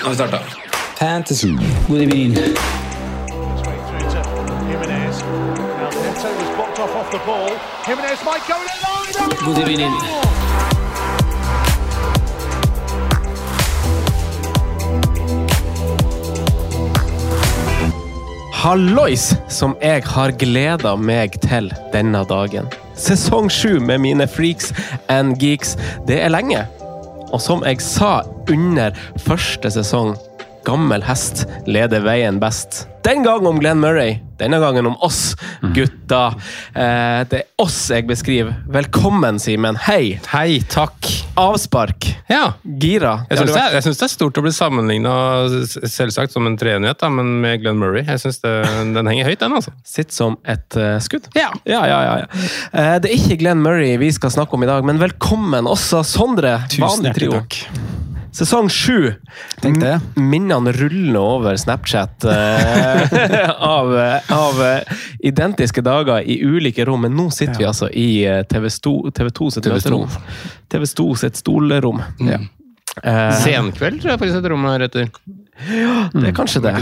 [0.00, 0.38] Nå har vi starta.
[0.98, 1.48] Fantasy.
[1.88, 2.34] God evening.
[9.44, 9.92] God evening.
[18.52, 22.72] Hallois, som jeg har gleda meg til denne dagen.
[22.96, 24.72] Sesong sju med mine freaks
[25.08, 25.76] and geeks.
[26.08, 26.79] Det er lenge.
[27.30, 30.16] Og som jeg sa under første sesong,
[30.66, 32.86] gammel hest leder veien best.
[33.02, 35.32] Den gang om Glenn Murray, denne gangen om oss
[35.74, 36.34] gutta.
[36.76, 38.52] Eh, det er oss jeg beskriver.
[38.68, 39.78] Velkommen, Simen.
[39.86, 40.18] Hei.
[40.28, 41.08] Hei, takk.
[41.40, 42.04] Avspark.
[42.28, 43.14] Ja, Gira.
[43.30, 45.14] jeg syns det, er- jeg det er stort å bli sammenligna,
[45.88, 48.04] selvsagt som en treenighet, da, men med Glenn Murray.
[48.04, 48.54] Jeg synes det,
[48.94, 49.72] Den henger høyt, den, altså.
[49.84, 51.30] Sitt som et eh, skudd.
[51.34, 51.48] Ja.
[51.64, 52.26] Ja, ja, ja, ja.
[52.74, 56.04] Eh, det er ikke Glenn Murray vi skal snakke om i dag, men velkommen også,
[56.04, 56.58] Sondre.
[56.68, 57.40] Tusen Vanlig hjertelig trio.
[57.40, 57.88] takk.
[58.32, 59.12] Sesong sju.
[60.14, 63.90] Minnene ruller over Snapchat eh, av,
[64.28, 68.94] av eh, identiske dager i ulike rom, men nå sitter vi altså i eh, TV2,
[69.16, 70.08] TV2 sitt møterom.
[70.70, 72.02] TV2 sitt stolerom.
[72.22, 72.38] Ja.
[73.02, 75.10] Eh, Senkveld, tror jeg faktisk et rom her etter.
[75.60, 76.74] det er kanskje det.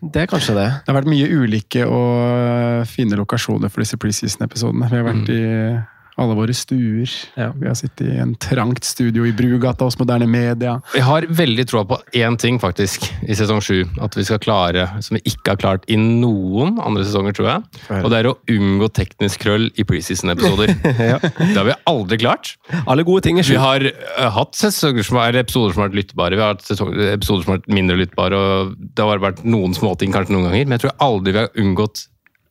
[0.00, 0.68] Det er kanskje det.
[0.82, 4.90] Det har vært mye ulike og fine lokasjoner for disse preseason-episodene.
[4.90, 5.42] Vi har vært i
[6.16, 7.10] alle våre stuer.
[7.36, 7.50] Ja.
[7.56, 10.78] Vi har sittet i en trangt studio i Brugata hos Moderne Media.
[10.96, 13.82] Jeg har veldig troa på én ting, faktisk, i sesong sju.
[14.02, 18.00] At vi skal klare, som vi ikke har klart i noen andre sesonger, tror jeg.
[18.00, 20.72] Og det er å unngå teknisk krøll i preseason-episoder.
[21.46, 22.54] Det har vi aldri klart.
[22.88, 26.00] Alle gode ting er Vi har eh, hatt sesonger som er, episoder som har vært
[26.00, 29.76] lyttbare, vi har hatt episoder som har vært mindre lyttbare, og det har vært noen
[29.76, 32.06] småting kanskje noen ganger, men jeg tror aldri vi har unngått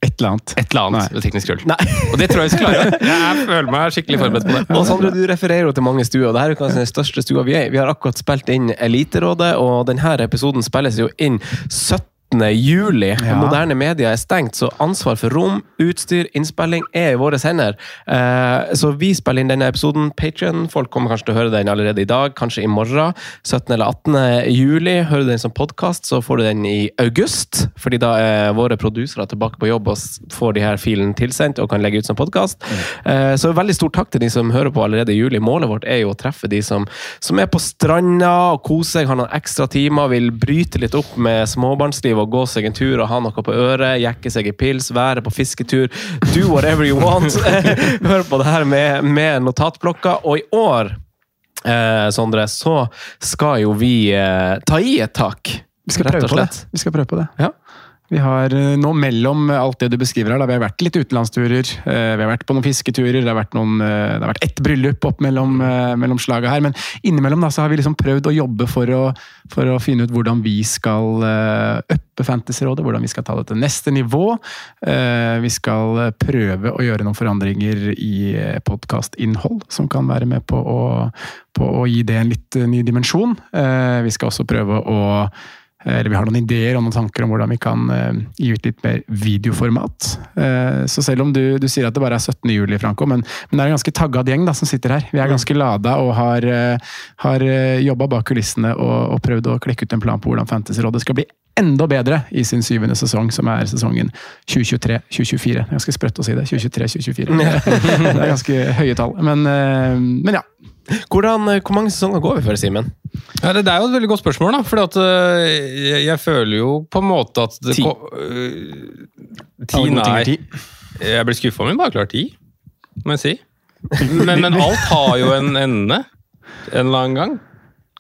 [0.06, 0.56] Et eller annet.
[0.56, 1.24] et eller annet Nei.
[1.26, 1.64] teknisk krøll.
[2.12, 3.00] Og det tror jeg vi skal klare.
[3.12, 4.64] Jeg føler meg skikkelig forberedt på det.
[4.78, 6.28] Og Sandre, du refererer jo til mange stuer.
[6.30, 7.72] og Dette er kanskje den største stua vi er i.
[7.74, 12.06] Vi har akkurat spilt inn Eliterådet, og denne episoden spilles jo inn 17.
[12.42, 13.12] juli.
[13.14, 13.38] Ja.
[13.40, 17.78] Moderne media er stengt, så ansvar for rom, utstyr, innspilling er i våre hender.
[18.08, 20.12] Eh, så vi spiller inn denne episoden.
[20.18, 23.14] Patreon, folk kommer kanskje til å høre den allerede i dag, kanskje i morgen.
[23.46, 23.74] 17.
[23.76, 24.50] eller 18.
[24.54, 24.98] juli.
[25.06, 27.68] Hører du den som podkast, så får du den i august.
[27.82, 31.70] Fordi da er våre produsere tilbake på jobb og får de her filene tilsendt og
[31.74, 32.64] kan legge ut som podkast.
[33.06, 35.42] Eh, så veldig stor takk til de som hører på allerede i juli.
[35.44, 36.88] Målet vårt er jo å treffe de som,
[37.24, 41.16] som er på stranda og koser seg, har noen ekstra timer, vil bryte litt opp
[41.22, 44.56] med småbarnsliv og gå seg en tur og ha noe på øret, jekke seg i
[44.58, 45.88] pils, være på fisketur.
[46.34, 47.38] Do whatever you want.
[48.10, 50.20] Hør på det her med, med notatblokka.
[50.26, 50.96] Og i år,
[51.66, 52.86] eh, Sondre, så
[53.24, 55.54] skal jo vi eh, ta i et tak.
[55.86, 56.50] Vi skal prøve på det.
[56.74, 57.28] Vi skal prøve på det.
[57.38, 57.52] Ja.
[58.14, 60.98] Vi har eh, nå mellom alt det du beskriver her, da, vi har vært litt
[61.00, 64.34] utenlandsturer, eh, vi har vært på noen fisketurer, det har vært, noen, eh, det har
[64.36, 65.58] vært ett bryllup opp mellom,
[65.98, 69.02] mellom slaga her, men innimellom da, så har vi liksom prøvd å jobbe for å,
[69.54, 73.60] for å finne ut hvordan vi skal uppe Fantasyrådet, hvordan vi skal ta det til
[73.60, 74.38] neste nivå.
[75.44, 78.16] Vi skal prøve å gjøre noen forandringer i
[78.66, 80.80] podkastinnhold som kan være med på å,
[81.56, 83.36] på å gi det en litt ny dimensjon.
[84.06, 85.02] Vi skal også prøve å
[85.86, 88.68] eller vi har noen ideer og noen tanker om hvordan vi kan eh, gi ut
[88.68, 90.10] litt mer videoformat.
[90.34, 92.52] Eh, så selv om du, du sier at det bare er 17.
[92.54, 95.08] juli, Franco, men, men det er en ganske taggad gjeng da, som sitter her.
[95.14, 96.50] Vi er ganske lada og har,
[97.24, 97.50] har
[97.86, 101.20] jobba bak kulissene og, og prøvd å klekke ut en plan på hvordan Fantasyrådet skal
[101.22, 101.28] bli
[101.60, 104.12] enda bedre i sin syvende sesong, som er sesongen
[104.52, 105.54] 2023-2024.
[105.54, 106.48] Det er ganske sprøtt å si det.
[106.52, 107.38] 2023-2024.
[107.40, 109.16] det er ganske høye tall.
[109.24, 110.44] Men, eh, men ja.
[111.10, 112.92] Hvordan, eh, hvor mange sesonger går vi for, Simen?
[113.42, 114.62] Ja, det, det er jo et veldig godt spørsmål, da.
[114.68, 117.86] For jeg, jeg føler jo på en måte at det Ti.
[117.86, 119.08] øh,
[119.68, 120.24] Ti, nei.
[120.28, 120.36] ti.
[121.02, 122.26] Jeg blir skuffa om vi bare klarer ti,
[123.06, 123.34] må jeg si.
[124.26, 125.98] Men, men alt har jo en ende
[126.72, 127.34] en eller annen gang.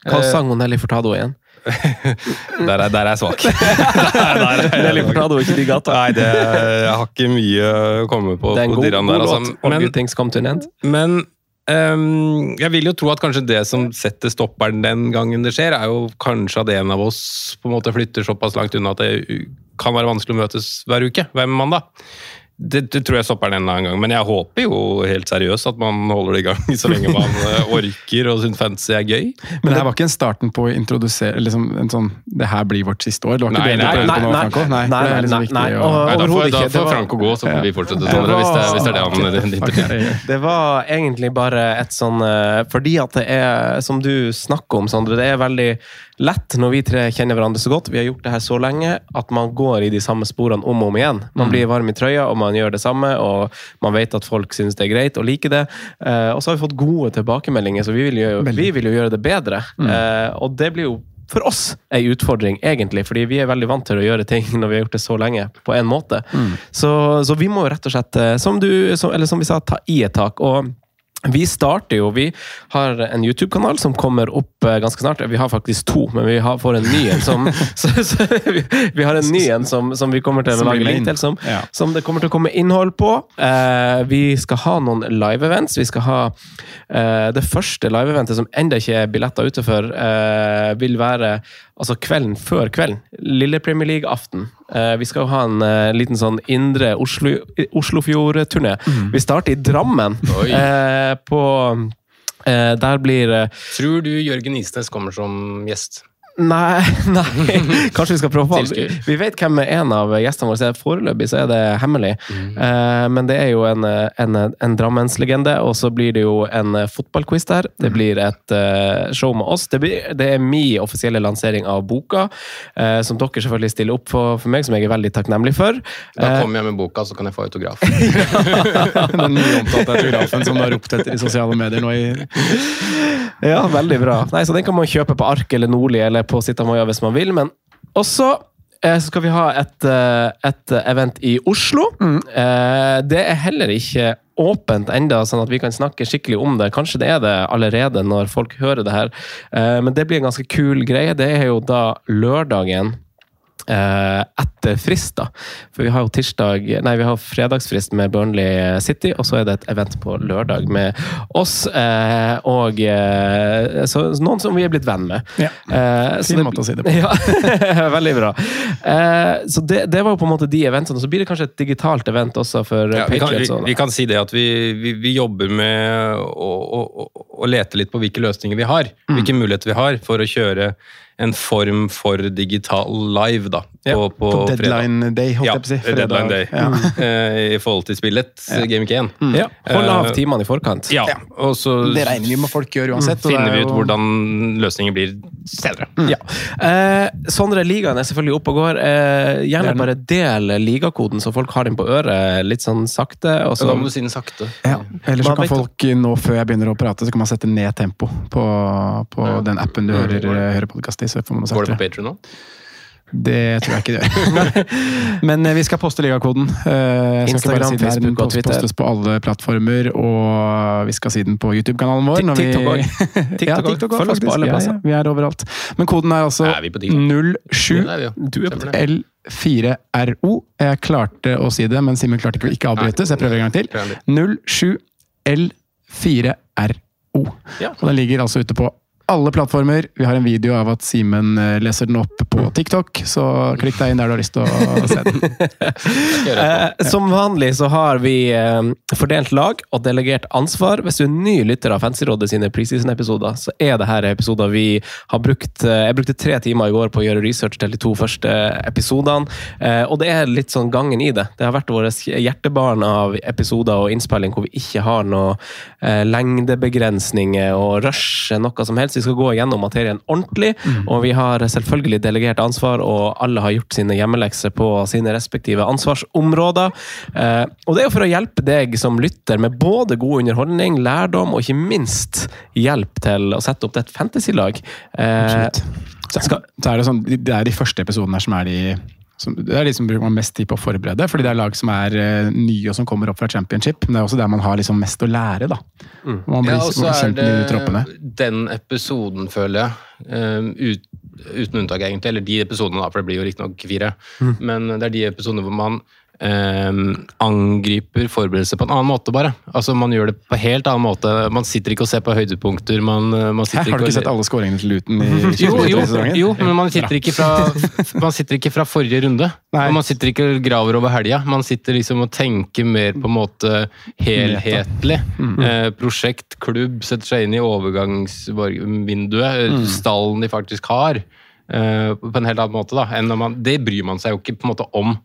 [0.05, 1.33] Hva Eh, sang hun Nelly Furtado igjen?
[1.65, 3.41] der, er, der er jeg svak.
[4.13, 5.95] der, der, Nelly Furtado ikke de gata.
[5.97, 7.71] Nei, det, jeg har ikke mye
[8.03, 8.53] å komme på.
[8.53, 9.39] Det er en på god, god der, altså.
[10.85, 11.15] Men, men
[11.71, 15.75] ehm, jeg vil jo tro at kanskje det som setter stopperen den gangen det skjer,
[15.77, 17.21] er jo kanskje at en av oss
[17.61, 19.45] på en måte flytter såpass langt unna at det
[19.81, 21.89] kan være vanskelig å møtes hver uke, hver mandag.
[22.57, 25.27] Det, det tror jeg stopper den en eller annen gang, men jeg håper jo helt
[25.27, 28.93] seriøst at man holder det i gang så lenge man eh, orker og syns fantasy
[28.95, 29.25] er gøy.
[29.59, 32.63] Men det her var ikke en starten på å introdusere liksom, en sånn Det her
[32.69, 33.41] blir vårt siste år.
[33.41, 34.39] Det var ikke Nei, det du nei, prøvde nei, på nå, nei.
[34.45, 34.63] Franco?
[34.71, 37.33] Nei, Nei, det er liksom nei, nei, og- Nei, da får, da får Franco gå,
[37.35, 39.27] så får vi fortsette sånn, hvis, det, hvis det er det han
[39.59, 40.23] interesserer.
[40.31, 44.87] Det var egentlig bare et sånn eh, Fordi at det er, som du snakker om,
[44.91, 45.69] Sondre, det er veldig
[46.23, 48.93] lett når vi tre kjenner hverandre så godt, vi har gjort det her så lenge,
[49.19, 51.17] at man går i de samme sporene om og om igjen.
[51.35, 54.53] Man blir varm i trøya, og man gjør det samme, og man vet at folk
[54.53, 55.63] syns det er greit og liker det.
[56.05, 58.95] Eh, og så har vi fått gode tilbakemeldinger, så vi vil jo, vi vil jo
[58.99, 59.63] gjøre det bedre.
[59.81, 60.95] Eh, og det blir jo
[61.31, 64.69] for oss ei utfordring, egentlig, fordi vi er veldig vant til å gjøre ting når
[64.69, 66.21] vi har gjort det så lenge, på en måte.
[66.69, 66.91] Så,
[67.25, 68.69] så vi må jo rett og slett, eh, som, du,
[68.99, 70.43] som, eller som vi sa, ta i et tak.
[70.43, 70.73] og
[71.33, 72.27] vi starter jo, vi
[72.75, 75.21] har en YouTube-kanal som kommer opp eh, ganske snart.
[75.29, 78.63] Vi har faktisk to, men vi har, får en ny en som så, så, vi,
[78.93, 81.37] vi har en ny en som, som vi kommer til å lage link til, som,
[81.47, 81.61] Ja.
[81.75, 83.11] som det kommer til å komme innhold på.
[83.37, 85.77] Eh, vi skal ha noen live-events.
[85.79, 90.73] Vi skal ha eh, det første live-eventet som enda ikke er billetter ute for, eh,
[90.81, 91.39] vil være
[91.75, 93.01] altså kvelden før kvelden.
[93.19, 94.47] Lille Premier League-aften.
[94.75, 97.37] Eh, vi skal jo ha en eh, liten sånn indre Oslo,
[97.79, 98.75] Oslofjord-turné.
[99.13, 100.17] Vi starter i Drammen.
[100.45, 101.43] Eh, på
[102.45, 103.31] Der blir
[103.73, 106.03] Tror du Jørgen Isnes kommer som gjest?
[106.35, 106.83] Nei,
[107.15, 107.59] nei.
[107.95, 110.67] kanskje vi skal prøve på Vi vet hvem er en av gjestene våre.
[110.67, 110.75] er.
[110.75, 112.15] Foreløpig så er det hemmelig.
[112.27, 116.75] Eh, men det er jo en, en, en Drammenslegende, og så blir det jo en
[116.91, 117.69] fotballquiz der.
[117.79, 119.69] Det blir et eh, show med oss.
[119.71, 122.27] Det, blir, det er min offisielle lansering av boka,
[122.75, 125.79] eh, som dere selvfølgelig stiller opp for, for meg, som jeg er veldig takknemlig for.
[126.19, 127.79] Da kommer jeg med boka, så kan jeg få autograf.
[129.23, 132.03] Den mye omtalte autografen som du har ropt etter i sosiale medier nå i
[133.45, 134.19] Ja, veldig bra.
[134.33, 137.13] Nei, så Den kan man kjøpe på Ark eller Nordli eller på Sitamoya hvis man
[137.15, 137.31] vil.
[137.33, 137.49] Men
[137.95, 138.33] også
[138.83, 141.87] eh, så skal vi ha et, eh, et event i Oslo.
[142.01, 146.73] Eh, Det er heller ikke åpent enda, sånn at vi kan snakke skikkelig om det.
[146.75, 149.09] Kanskje det er det allerede når folk hører det her.
[149.53, 151.15] Eh, Men det blir en ganske kul greie.
[151.15, 152.95] Det er jo da lørdagen
[153.71, 155.27] etter frist, da.
[155.75, 159.47] For vi har jo tirsdag Nei, vi har fredagsfrist med Burnley City, og så er
[159.47, 160.97] det et event på lørdag med
[161.37, 165.25] oss eh, og eh, så, noen som vi er blitt venn med.
[165.41, 165.49] Ja.
[165.69, 166.93] Eh, så Fin det- måte å si det på.
[167.75, 168.31] Ja, veldig bra.
[168.85, 171.01] Eh, så det, det var jo på en måte de eventene.
[171.01, 173.91] Så blir det kanskje et digitalt event også for Ja, vi, kan, vi, vi kan
[173.93, 174.45] si det at vi,
[174.79, 178.91] vi, vi jobber med å, å, å, å lete litt på hvilke løsninger vi har.
[179.09, 179.17] Mm.
[179.19, 180.73] Hvilke muligheter vi har for å kjøre
[181.17, 184.57] en form for digital live da, på, Ja, på, På fredag.
[184.65, 185.93] deadline day, holdt Ja, jeg på å si.
[185.95, 186.47] deadline day.
[186.51, 186.65] Ja.
[187.05, 188.31] Eh, I forhold til spillet,
[188.67, 189.09] Game Week 1.
[189.35, 190.89] ja, Hold av Eh, timene i forkant.
[190.91, 191.05] Ja,
[191.37, 193.21] og så Det regner vi med folk gjør uansett.
[193.23, 195.13] Så finner er vi ut hvordan løsningen blir
[195.47, 195.87] senere.
[196.09, 196.17] Ja.
[196.59, 198.79] Eh, Sondre, ligaen er selvfølgelig oppe og går.
[198.81, 203.37] Eh, gjerne er bare del ligakoden, så folk har den på øret litt sånn sakte.
[203.47, 204.49] Og Så så, da må du si den sakte.
[204.65, 204.79] Ja.
[205.05, 207.71] Eller så kan folk nå, før jeg begynner å prate, så kan man sette ned
[207.75, 208.45] tempo på,
[209.15, 210.25] på den appen du hører,
[210.57, 211.04] hører podkast i.
[211.11, 211.81] Så får man Går det på.
[211.85, 212.15] Patreon nå?
[213.13, 214.63] Det tror jeg ikke det gjør.
[215.29, 216.47] Men eh, vi skal poste ligakoden.
[216.65, 218.49] Eh, jeg Instagram, si Facebook og Twitter.
[218.55, 222.23] postes på alle plattformer, og vi skal si den på YouTube-kanalen vår.
[222.25, 222.65] når vi- TikTok
[223.45, 223.59] ja.
[223.61, 224.73] TikTok også, Følg oss på alle plasser.
[224.73, 225.45] ja, vi er overalt.
[225.77, 226.97] Men koden er altså Er vi på TikTok?
[227.05, 228.11] Det er vi jo.
[228.17, 228.73] Du er på det.
[229.29, 230.33] L4RO.
[230.65, 233.37] Jeg klarte å si det, men Simen klarte ikke å ikke avbryte, så jeg prøver
[233.37, 233.69] en gang til.
[235.85, 237.21] 07L4RO.
[237.21, 238.65] Og den ligger altså ute på
[239.07, 239.87] alle plattformer.
[239.95, 243.25] Vi har en video av at Simen eh, leser den opp på TikTok, så
[243.59, 245.21] klikk deg inn der du har lyst til å se den.
[246.35, 248.61] Eh, som vanlig så har vi eh,
[248.97, 250.81] fordelt lag og delegert ansvar.
[250.85, 254.65] Hvis du er ny lytter av Fancyrådet sine preseason-episoder, så er det her episoder vi
[255.13, 257.81] har brukt eh, Jeg brukte tre timer i går på å gjøre research til de
[257.81, 258.31] to første
[258.65, 261.27] episodene, eh, og det er litt sånn gangen i det.
[261.37, 265.35] Det har vært vårt hjertebarn av episoder og innspilling hvor vi ikke har noe
[265.85, 268.94] lengdebegrensninger og rush noe som helst.
[268.95, 270.53] Vi skal gå gjennom materien ordentlig,
[270.87, 275.65] og vi har selvfølgelig delegert ansvar, og alle har gjort sine hjemmelekser på sine respektive
[275.67, 276.71] ansvarsområder.
[277.15, 280.79] Eh, og det er jo for å hjelpe deg som lytter med både god underholdning,
[280.85, 282.25] lærdom og ikke minst
[282.55, 284.61] hjelp til å sette opp ditt fantasy-lag.
[284.97, 285.49] Eh,
[286.15, 288.59] Så, så er det, sånn, det er de første episodene her som er de
[289.17, 291.37] som, det er de som bruker man mest tid på å forberede, fordi det er
[291.39, 293.85] lag som er uh, nye og som kommer opp fra championship.
[293.87, 295.59] Men det er også der man har liksom mest å lære, da.
[296.03, 297.85] Man blir Ja, og så er troppene.
[297.87, 299.71] det den episoden, føler jeg.
[300.11, 300.81] Um, ut,
[301.31, 304.35] uten unntak egentlig, eller de episodene, da, for det blir jo riktignok fire, Mm.
[304.39, 305.79] men det er de episodene hvor man
[306.19, 306.71] eh,
[307.23, 309.33] angriper forberedelser på en annen måte, bare.
[309.53, 311.11] Altså Man gjør det på helt annen måte.
[311.33, 312.81] Man sitter ikke og ser på høydepunkter.
[312.85, 314.99] Man, man Her, har du og- ikke sett alle skåringene til Luton
[315.39, 315.79] jo, jo,
[316.15, 317.29] jo, men man sitter, fra,
[318.01, 319.31] man sitter ikke fra forrige runde.
[319.55, 321.21] Og man sitter ikke og graver over helga.
[321.25, 323.51] Man sitter liksom og tenker mer på en måte
[324.03, 324.99] helhetlig.
[325.19, 329.51] Eh, prosjekt, klubb, setter seg inn i overgangsvinduet.
[329.55, 329.65] Mm.
[329.69, 330.95] Stallen de faktisk har.
[331.47, 334.47] eh, på en helt annen måte da, man, Det bryr man seg jo ikke på
[334.47, 334.95] en måte om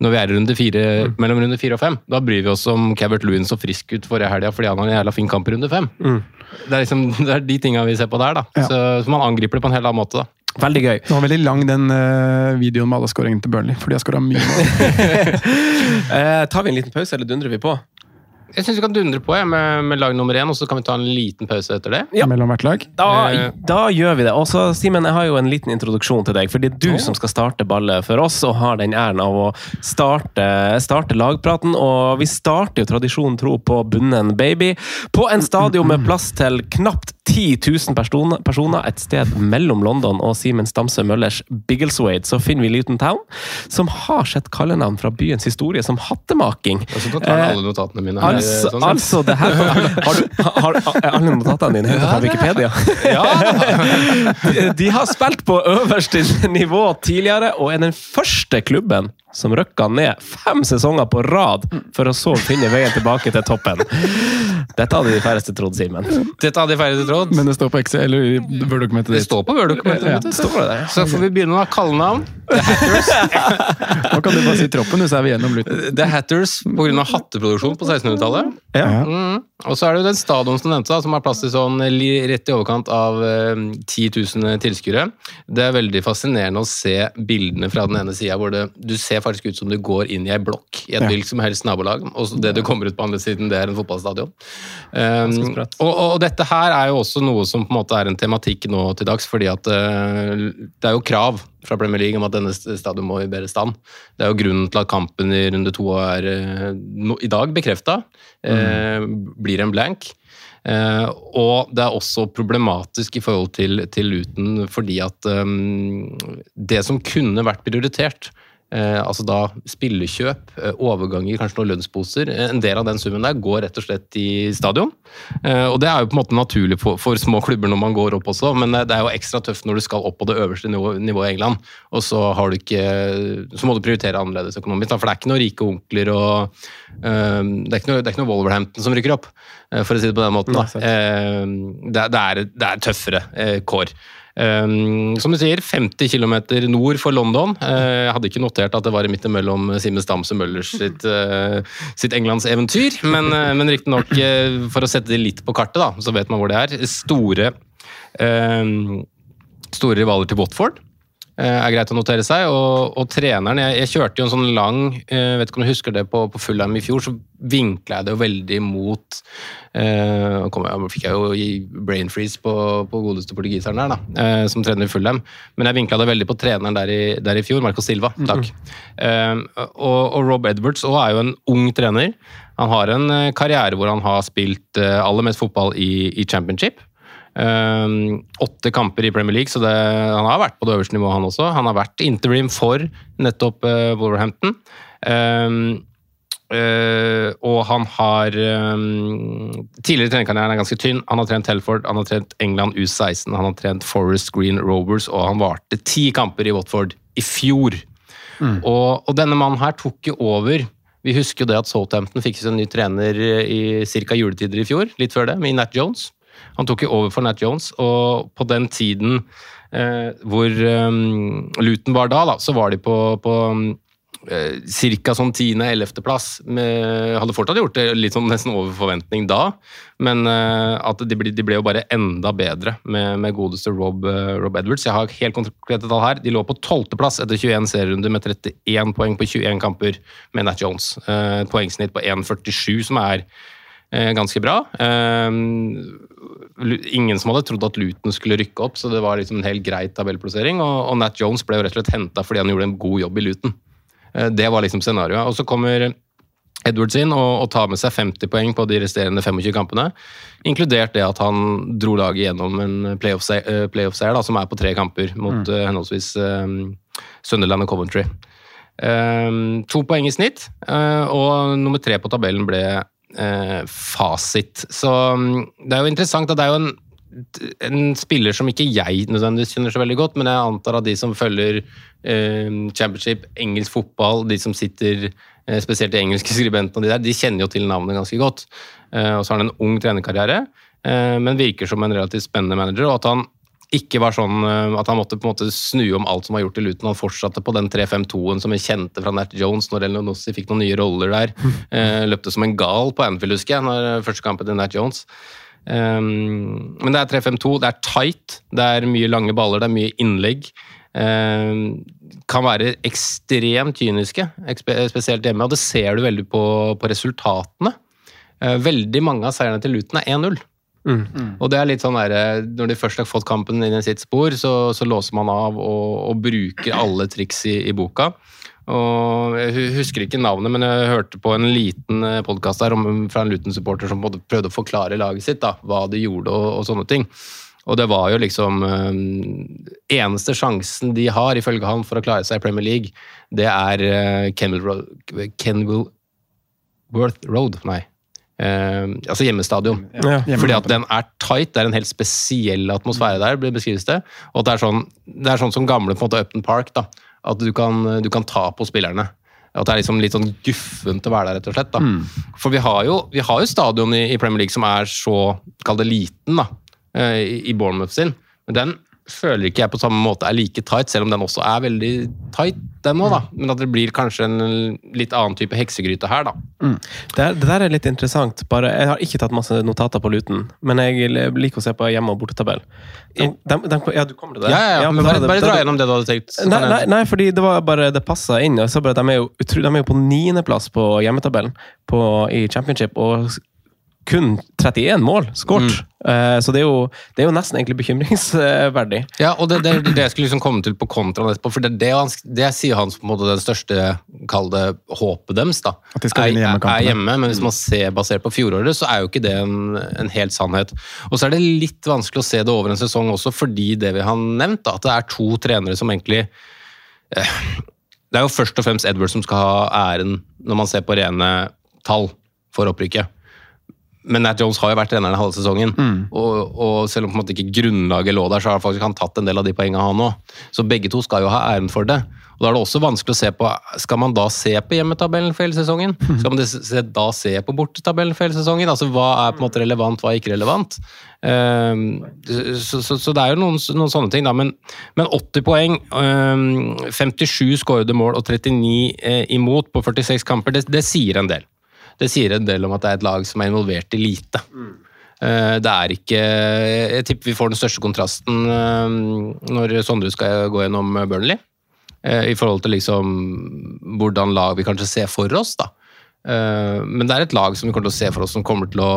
[0.00, 1.14] når vi er i runde fire, Mm.
[1.18, 1.96] mellom runde fire og fem.
[2.08, 4.86] Da bryr vi oss om Cavert Lewin så frisk ut forrige helga fordi han har
[4.86, 5.88] en jævla fin kamp i runde fem.
[5.98, 8.34] Det, er liksom, det er de tinga vi ser på der.
[8.38, 8.44] da.
[8.54, 8.62] Mm.
[8.62, 8.66] Ja.
[8.68, 10.22] Så, så man angriper det på en helt annen måte.
[10.22, 10.28] da.
[10.58, 10.98] Veldig gøy.
[11.06, 14.02] Det var veldig lang den uh, videoen med alle skåringene til Burnley, for de har
[14.02, 14.66] skåra mye mål.
[16.08, 17.72] Eh, tar vi en liten pause, eller dundrer vi på?
[18.56, 20.78] Jeg syns vi kan dundre på jeg, med, med lag nummer én, og så kan
[20.80, 22.02] vi ta en liten pause etter det.
[22.16, 22.26] Ja.
[22.26, 22.86] mellom hvert lag.
[22.96, 23.50] Da, Eh.
[23.68, 24.32] da gjør vi det.
[24.32, 26.50] Og så, Simen, jeg har jo en liten introduksjon til deg.
[26.50, 29.36] For det er du som skal starte ballet for oss, og har den æren av
[29.36, 29.46] å
[29.84, 30.46] starte,
[30.80, 31.74] starte lagpraten.
[31.76, 34.74] Og vi starter jo tradisjonen tro på Bunnen Baby.
[35.12, 40.20] På en stadion med plass til knapt 10 000 personer, personer et sted mellom London
[40.24, 43.18] og Simen Stamse Møllers Biggleswade, så finner vi Luton Town,
[43.68, 46.80] som har sett kallenavn fra byens historie som hattemaking.
[46.88, 48.22] Og så tar jeg alle notatene mine.
[48.24, 49.54] her, Altså, sånn altså det her
[50.06, 52.70] har du, har, Er alle notatene dine hentet fra Wikipedia?
[54.48, 59.88] de, de har spilt på øverste nivå tidligere, og er den første klubben som røkka
[59.92, 61.66] ned fem sesonger på rad,
[61.96, 63.82] for å så finne veien tilbake til toppen.
[64.78, 66.06] Dette hadde de færreste trodd, Simen.
[66.38, 67.34] Dette hadde de færreste trodd.
[67.36, 70.06] Men det står på Excel, eller Word-dokumentet Det står på Word-dokumentet.
[70.06, 70.20] Ja.
[70.22, 70.88] ja.
[70.92, 72.24] Så får vi begynne med kallenavn.
[72.48, 73.08] The Hatters.
[74.14, 75.82] Nå kan du bare si troppen, så er vi gjennom Luton.
[75.98, 77.04] The Hatters pga.
[77.10, 78.54] hatteproduksjon på 1600-tallet.
[78.76, 78.86] Ja.
[79.04, 79.42] Mm.
[79.66, 81.82] Og så er det jo den stadion som du nevnte, som har plass til sånn
[82.30, 85.08] rett i overkant av eh, 10 000 tilskuere.
[85.50, 89.17] Det er veldig fascinerende å se bildene fra den ene sida, hvor det, du ser
[89.24, 91.08] faktisk ut som du går inn i ei blokk i et Ja.
[91.08, 93.76] hvilket som helst nabolag, og det du kommer ut på andre siden, det er en
[93.76, 94.32] fotballstadion.
[94.92, 95.36] Um,
[95.80, 98.68] og, og dette her er jo også noe som på en måte er en tematikk
[98.70, 102.32] nå til dags, fordi at uh, det er jo krav fra Premier League om at
[102.32, 103.74] denne stadion må i bedre stand.
[104.16, 107.52] Det er jo grunnen til at kampen i runde to er uh, no, i dag
[107.56, 108.02] bekrefta.
[108.46, 109.02] Eh,
[109.42, 110.12] blir en blank.
[110.68, 111.08] Uh,
[111.38, 116.10] og det er også problematisk i forhold til, til Luton, fordi at um,
[116.54, 118.28] det som kunne vært prioritert,
[118.68, 122.28] Eh, altså da spillekjøp, eh, overganger, kanskje noen lønnsposer.
[122.28, 124.90] eh, En del av den summen der går rett og slett i stadion.
[125.42, 127.94] Eh, og det er jo på en måte naturlig for, for små klubber når man
[127.96, 130.28] går opp også, men eh, det er jo ekstra tøft når du skal opp på
[130.28, 131.56] det øverste nivå- nivået i England,
[131.96, 132.82] og så har du ikke
[133.56, 136.52] Så må du prioritere annerledes økonomisk, da, for det er ikke noen rike onkler og
[137.00, 139.30] eh, det, er ikke noe, det er ikke noe Wolverhampton som rykker opp,
[139.72, 140.56] for å si det på den måten.
[140.56, 140.64] Da.
[141.92, 143.24] Det, det, er, det er tøffere
[143.68, 143.92] kår.
[144.38, 146.36] Um, som du sier, 50 km
[146.70, 147.56] nord for London.
[147.58, 151.58] Uh, jeg hadde ikke notert at det var midt imellom Simen Stamse Møllers sitt, uh,
[151.98, 154.14] sitt englandseventyr, men, uh, men riktignok,
[154.70, 156.86] for å sette det litt på kartet, da, så vet man hvor det er.
[156.90, 157.50] Store,
[158.22, 159.00] um,
[159.74, 160.78] store rivaler til Watford.
[161.38, 164.52] Uh, er greit å notere seg, og, og treneren jeg, jeg kjørte jo en sånn
[164.56, 168.00] lang jeg vet ikke om du husker det på, på Fullheim i fjor, så vinkla
[168.00, 169.18] jeg det jo veldig mot
[169.78, 171.48] eh, kom jeg, fikk jeg jo i
[171.86, 172.54] brain freeze på,
[172.90, 175.20] på godeste portugiseren der, da, eh, som trener i Fullheim.
[175.56, 178.10] Men jeg vinkla det veldig på treneren der i, der i fjor, Marco Silva.
[178.18, 178.50] Takk.
[178.98, 179.44] Uh,
[179.76, 182.12] og, og Rob Edwards òg er jo en ung trener.
[182.58, 186.82] Han har en uh, karriere hvor han har spilt aller mest fotball i, i championship.
[187.38, 191.14] Um, åtte kamper i Premier League, så det, han har vært på det øverste nivået,
[191.14, 191.52] han også.
[191.54, 192.82] Han har vært interim for
[193.22, 194.56] nettopp uh, Wolverhampton.
[195.06, 195.58] Um,
[196.50, 198.34] uh, og han har
[198.74, 201.04] um, Tidligere trenerkarrieren er ganske tynn.
[201.06, 205.06] Han har trent Telford, han har trent England U16, han har trent Forest Green Rovers,
[205.06, 207.78] og han varte ti kamper i Watford i fjor.
[208.38, 210.62] Og, og denne mannen her tok jo over
[211.02, 214.14] Vi husker jo det at Southampton fikk seg en ny trener i ca.
[214.14, 216.10] juletider i fjor, litt før det, med Nat Jones.
[216.58, 219.20] Han tok jo over for Nat Jones, og på den tiden
[219.72, 223.34] eh, hvor um, Luton var da, da, så var de på, på
[224.26, 224.58] eh,
[225.04, 225.14] ca.
[225.14, 226.26] sånn 10.-11.-plass.
[226.48, 229.52] Hadde fortsatt gjort det litt sånn nesten over forventning da,
[230.02, 234.02] men eh, at de ble, de ble jo bare enda bedre med, med godeste Rob,
[234.42, 234.88] Rob Edwards.
[234.88, 236.24] Jeg har helt konkrete tall her.
[236.24, 240.02] De lå på 12.-plass etter 21 serierunder med 31 poeng på 21 kamper
[240.34, 240.96] med Nat Jones.
[241.06, 243.28] Et poengsnitt på 1,47, som er
[243.90, 244.58] ganske bra.
[244.78, 245.30] Eh,
[246.92, 249.64] ingen som hadde trodd at Luton skulle rykke opp, så det var liksom en helt
[249.66, 250.60] grei tabellplassering.
[250.64, 253.18] Og, Nat Jones ble jo rett og slett henta fordi han gjorde en god jobb
[253.18, 253.54] i Luton.
[254.14, 255.26] Eh, Det var liksom scenarioet.
[255.26, 255.92] Og så kommer
[256.66, 259.92] Edwards inn og, og tar med seg 50 poeng på de resterende 25 kampene.
[260.44, 265.14] Inkludert det at han dro laget gjennom en playoff-seier, playoff som er på tre kamper,
[265.16, 265.52] mot mm.
[265.54, 266.74] uh, henholdsvis um,
[267.22, 268.04] Sunderland og Coventry.
[268.82, 272.60] Um, to poeng i snitt, og nummer tre på tabellen ble
[273.72, 274.66] fasit.
[274.68, 276.68] Så um, det er jo interessant at det er jo en
[277.64, 280.94] en spiller som ikke jeg nødvendigvis kjenner så veldig godt, men jeg antar at de
[280.98, 286.92] som følger eh, championship, engelsk fotball, de som sitter eh, spesielt de engelske skribentene, de
[286.92, 288.46] der, de kjenner jo til navnet ganske godt.
[288.92, 290.42] Eh, og så har han en ung trenerkarriere,
[290.84, 292.88] eh, men virker som en relativt spennende manager.
[292.90, 293.26] og at han
[293.74, 296.44] ikke var sånn eh, at han måtte på en måte snu om alt som var
[296.46, 296.88] gjort i Luton.
[296.88, 300.64] Han fortsatte på den 3-5-2-en som vi kjente fra Nat Jones når Elionossi fikk noen
[300.64, 301.34] nye roller der.
[301.78, 305.02] Eh, løpte som en gal på Anfield, husker jeg, når første kampen til Nat Jones.
[305.68, 309.74] Um, men det er 3-5-2, det er tight, det er mye lange baller, det er
[309.74, 310.48] mye innlegg.
[310.96, 311.60] Um,
[312.30, 314.24] kan være ekstremt kyniske,
[314.88, 316.42] spesielt hjemme, og det ser du veldig på,
[316.80, 317.74] på resultatene.
[318.64, 320.40] Veldig mange av seierne til Luton er 1-0.
[320.86, 321.04] Mm.
[321.12, 321.30] Mm.
[321.42, 324.00] Og det er litt sånn der, Når de først har fått kampen inn i sitt
[324.00, 328.12] spor, så, så låser man av og, og bruker alle triks i, i boka.
[328.68, 333.30] Og jeg husker ikke navnet, men jeg hørte på en liten eh, podkast fra en
[333.32, 337.06] Luton-supporter som prøvde å forklare laget sitt, da, hva de gjorde og, og, sånne ting.
[337.68, 338.98] Og det var jo liksom øh,
[339.92, 342.92] Eneste sjansen de har, ifølge han, for å klare seg i Premier League,
[343.32, 344.82] det er øh, Kenville,
[345.40, 345.86] Kenville
[346.92, 347.82] Worth Road, nei.
[348.38, 349.80] Uh, altså hjemmestadion.
[349.98, 353.98] Ja, Fordi at den er tight, det er en helt spesiell atmosfære der, beskrives det.
[354.32, 356.74] Og det er sånn, det er sånn som gamle på en måte Upton Park.
[356.78, 356.86] da
[357.26, 359.08] at du kan, du kan ta på spillerne.
[359.56, 361.78] At det er liksom litt sånn guffent å være der, rett og slett.
[361.82, 362.34] Mm.
[362.38, 365.16] For vi har jo, vi har jo stadion i, i, Premier League som er så,
[365.66, 366.46] kall det liten, da,
[366.94, 368.14] eh, i, i Bournemouth sin.
[368.48, 368.76] Men den
[369.12, 371.92] føler ikke jeg på samme måte er like tight, selv om den også er veldig
[372.34, 373.20] tight, den òg, da.
[373.34, 374.36] Men at det blir kanskje en
[374.96, 376.34] litt annen type heksegryte her, da.
[376.62, 376.76] Mm.
[377.16, 378.44] Det, det, der er litt interessant.
[378.52, 381.90] Bare, jeg har ikke tatt masse notater på Luton, men jeg liker å se på
[381.92, 382.62] hjemme- og bortetabell.
[383.18, 384.52] De, de, de, ja, du kommer til det?
[384.54, 384.92] Ja, ja, ja.
[384.94, 386.38] men bare, bare dra gjennom det du hadde tenkt.
[386.46, 388.60] Nei, nei, nei, fordi det var bare det passa inn.
[388.62, 391.56] Jeg så bare, de, er jo, de er jo på niendeplass på hjemmetabellen
[391.90, 392.00] på,
[392.30, 392.98] i championship.
[392.98, 393.32] og
[394.08, 395.74] kun 31 mål skåret.
[395.74, 395.84] Mm.
[395.98, 399.00] Uh, så det er, jo, det er, jo, nesten egentlig bekymringsverdig.
[399.22, 401.72] Ja, og det, det, det jeg skulle liksom komme til på kontraen etterpå, for det,
[401.80, 401.90] det,
[402.38, 403.88] det sier han på en måte den største
[404.30, 404.64] kall det
[405.00, 405.60] håpet deres.
[405.64, 405.74] da.
[405.92, 406.76] At de skal vinne hjemmekampene.
[406.78, 409.58] Er hjemme, men hvis man ser basert på fjoråret, så er jo ikke det en,
[409.76, 410.72] en helt sannhet.
[411.10, 413.92] Og så er det litt vanskelig å se det over en sesong også, fordi det
[413.98, 417.36] vi har nevnt, da, at det er to trenere som egentlig eh,
[418.08, 420.96] Det er jo først og fremst Edward som skal ha æren når man ser på
[420.96, 421.50] rene
[421.84, 422.08] tall
[422.54, 423.17] for opprykket.
[424.04, 425.74] Men Nat Jones har jo vært treneren halve sesongen.
[425.76, 425.98] Mm.
[426.12, 428.96] Og, og, selv om på en måte ikke grunnlaget lå der, så har faktisk han
[428.98, 430.38] tatt en del av de poengene, han òg.
[430.54, 432.00] Så begge to skal jo ha æren for det.
[432.38, 433.48] Og Da er det også vanskelig å se på
[433.82, 435.96] Skal man da se på hjemmetabellen for hele sesongen?
[435.98, 436.18] Mm.
[436.20, 438.70] Skal man da se på bortetabellen for hele sesongen?
[438.70, 440.78] Altså Hva er på en måte relevant, hva er ikke relevant?
[441.18, 444.30] Um, så, så, så, det er jo noen, noen sånne ting, da.
[444.38, 444.52] Men,
[444.94, 450.68] men 80 poeng, um, 57 skårede mål og 39 eh, imot på 46 kamper, det,
[450.70, 451.42] det sier en del
[451.98, 454.42] det sier en del om at det er et lag som er involvert i lite.
[454.54, 454.76] Mm.
[455.18, 456.18] Det er ikke
[456.94, 458.92] Jeg tipper vi får den største kontrasten eh,
[459.50, 461.40] når Sondre skal gå gjennom Burnley.
[462.06, 463.16] Eh, I forhold til liksom
[463.98, 465.72] hvordan lag vi kanskje ser for oss, da.
[466.28, 468.68] Men det er et lag som vi kommer til å se for oss som kommer
[468.68, 468.90] til å,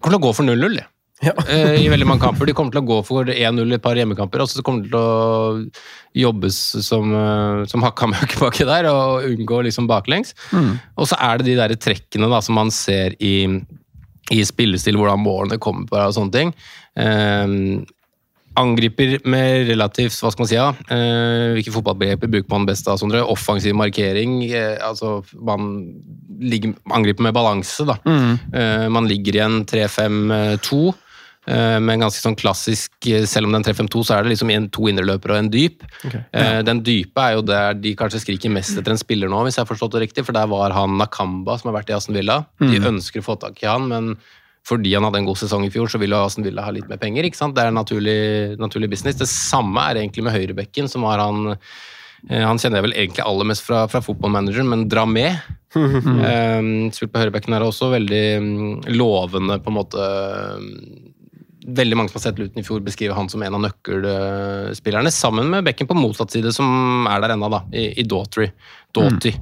[0.00, 0.78] kommer til å gå for 0-0.
[1.24, 1.32] Ja.
[1.48, 2.48] Eh, i veldig mange kamper.
[2.48, 4.92] De kommer til å gå for 1-0 i et par hjemmekamper, og så kommer det
[4.92, 10.34] til å jobbes som, eh, som hakka møkk baki der, og unngå liksom baklengs.
[10.52, 10.76] Mm.
[10.96, 13.48] Og så er det de der trekkene da, som man ser i,
[14.34, 16.54] i spillestil, hvordan målene kommer på og sånne ting.
[17.00, 17.86] Eh,
[18.56, 20.56] angriper med relativt Hva skal man si?
[20.56, 20.68] Ja?
[20.92, 23.24] Eh, hvilke fotballbegreper bruker man best da, Sondre?
[23.24, 24.38] Offensiv markering.
[24.48, 25.94] Eh, altså Man
[26.40, 27.98] ligger, angriper med balanse, da.
[28.04, 28.38] Mm.
[28.52, 30.94] Eh, man ligger igjen 3-5-2.
[31.46, 34.32] Eh, med en ganske sånn klassisk Selv om det er en 3-5-2, så er det
[34.32, 35.84] liksom en, to indreløpere og en dyp.
[36.00, 36.24] Okay.
[36.34, 36.62] Ja.
[36.66, 39.62] Den dype er jo der de kanskje skriker mest etter en spiller nå, hvis jeg
[39.62, 40.26] har forstått det riktig.
[40.26, 42.40] For der var han Nakamba, som har vært i Aston Villa.
[42.58, 42.90] De mm.
[42.94, 44.16] ønsker å få tak i han, men
[44.66, 46.98] fordi han hadde en god sesong i fjor, så vil Aston Villa ha litt mer
[46.98, 47.28] penger.
[47.28, 47.54] ikke sant?
[47.54, 48.18] Det er naturlig,
[48.58, 49.20] naturlig business.
[49.20, 51.60] Det samme er egentlig med høyrebekken, som var han
[52.26, 55.36] han kjenner jeg vel egentlig aller mest fra, fra fotballmanageren, men dra med.
[55.76, 56.06] Mm.
[56.08, 58.48] um, Spilt på høyrebekken er også veldig um,
[58.88, 60.08] lovende, på en måte.
[61.66, 65.50] Veldig mange som har sett Luton i fjor, beskriver han som en av nøkkelspillerne, sammen
[65.50, 68.52] med bekken på motsatt side, som er der ennå, da, i, i Daughtry.
[68.94, 69.34] Doughty.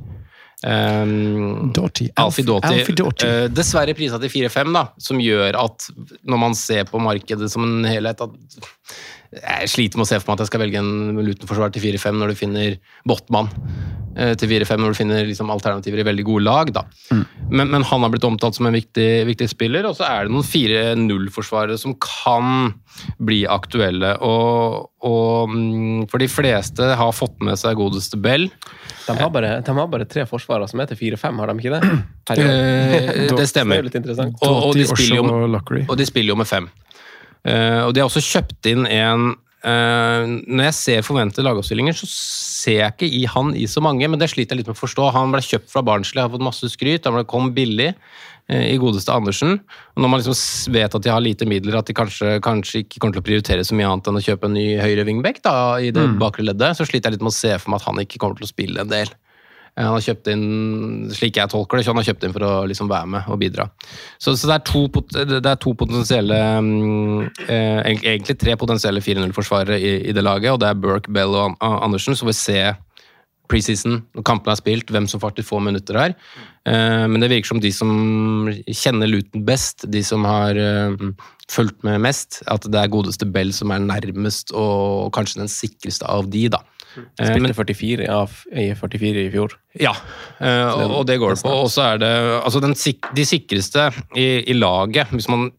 [0.64, 2.08] Um, Doughty.
[2.16, 3.26] Alfie Doughty.
[3.26, 5.90] Uh, dessverre prisa til 4-5, da, som gjør at
[6.24, 8.40] når man ser på markedet som en helhet at
[9.34, 12.20] Jeg sliter med å se for meg at jeg skal velge en Luton-forsvarer til 4-5
[12.20, 12.76] når du finner
[13.08, 13.50] Botman
[14.14, 16.70] til 4-5 når du finner liksom alternativer i veldig gode lag.
[16.74, 16.84] Da.
[17.50, 20.34] Men, men han har blitt omtalt som en viktig, viktig spiller, og så er det
[20.34, 22.74] noen 4-0-forsvarere som kan
[23.18, 24.14] bli aktuelle.
[24.24, 28.48] Og, og mm, for de fleste har fått med seg godeste Bell.
[29.04, 31.94] De har bare, de har bare tre forsvarere som heter 4-5, har de ikke det?
[32.24, 33.84] Eh, det er stemmer.
[33.84, 35.24] Og, og, de spiller jo,
[35.84, 36.70] og de spiller jo med fem.
[37.44, 42.08] Eh, og de har også kjøpt inn en eh, Når jeg ser forventede lagoppstillinger, så
[42.64, 44.82] ser jeg ikke i han i så mange, men det sliter jeg litt med å
[44.82, 45.08] forstå.
[45.16, 48.76] Han ble kjøpt fra Barnsley, har fått masse skryt, han ble kom billig eh, i
[48.80, 49.56] godeste Andersen.
[49.94, 53.00] Og når man liksom vet at de har lite midler, at de kanskje, kanskje ikke
[53.00, 55.56] kommer til å prioritere så mye annet enn å kjøpe en ny høyre wingback da,
[55.80, 58.04] i det bakre leddet, så sliter jeg litt med å se for meg at han
[58.04, 59.16] ikke kommer til å spille en del.
[59.76, 60.44] Han har kjøpt inn,
[61.10, 63.40] slik jeg tolker det, så han har kjøpt inn for å liksom være med og
[63.40, 63.66] bidra.
[64.22, 64.84] Så, så det, er to,
[65.34, 70.62] det er to potensielle mm, eh, Egentlig tre potensielle 4-0-forsvarere i, i det laget, og
[70.62, 72.14] det er Burke, Bell og An- An- Andersen.
[72.14, 72.60] Så vi se
[73.50, 76.14] preseason, når kampene er spilt, hvem som faktisk får minutter her.
[76.70, 77.90] Eh, men det virker som de som
[78.70, 80.94] kjenner Luton best, de som har eh,
[81.52, 86.08] fulgt med mest, at det er godeste Bell som er nærmest og kanskje den sikreste
[86.08, 86.62] av de, da.
[86.98, 89.56] Eh, Spilte 44 av i 44 i fjor.
[89.80, 89.94] ja,
[90.38, 91.56] eh, og, det går det på.
[91.64, 95.50] Og så er det altså den, de sikreste i, i laget, hvis man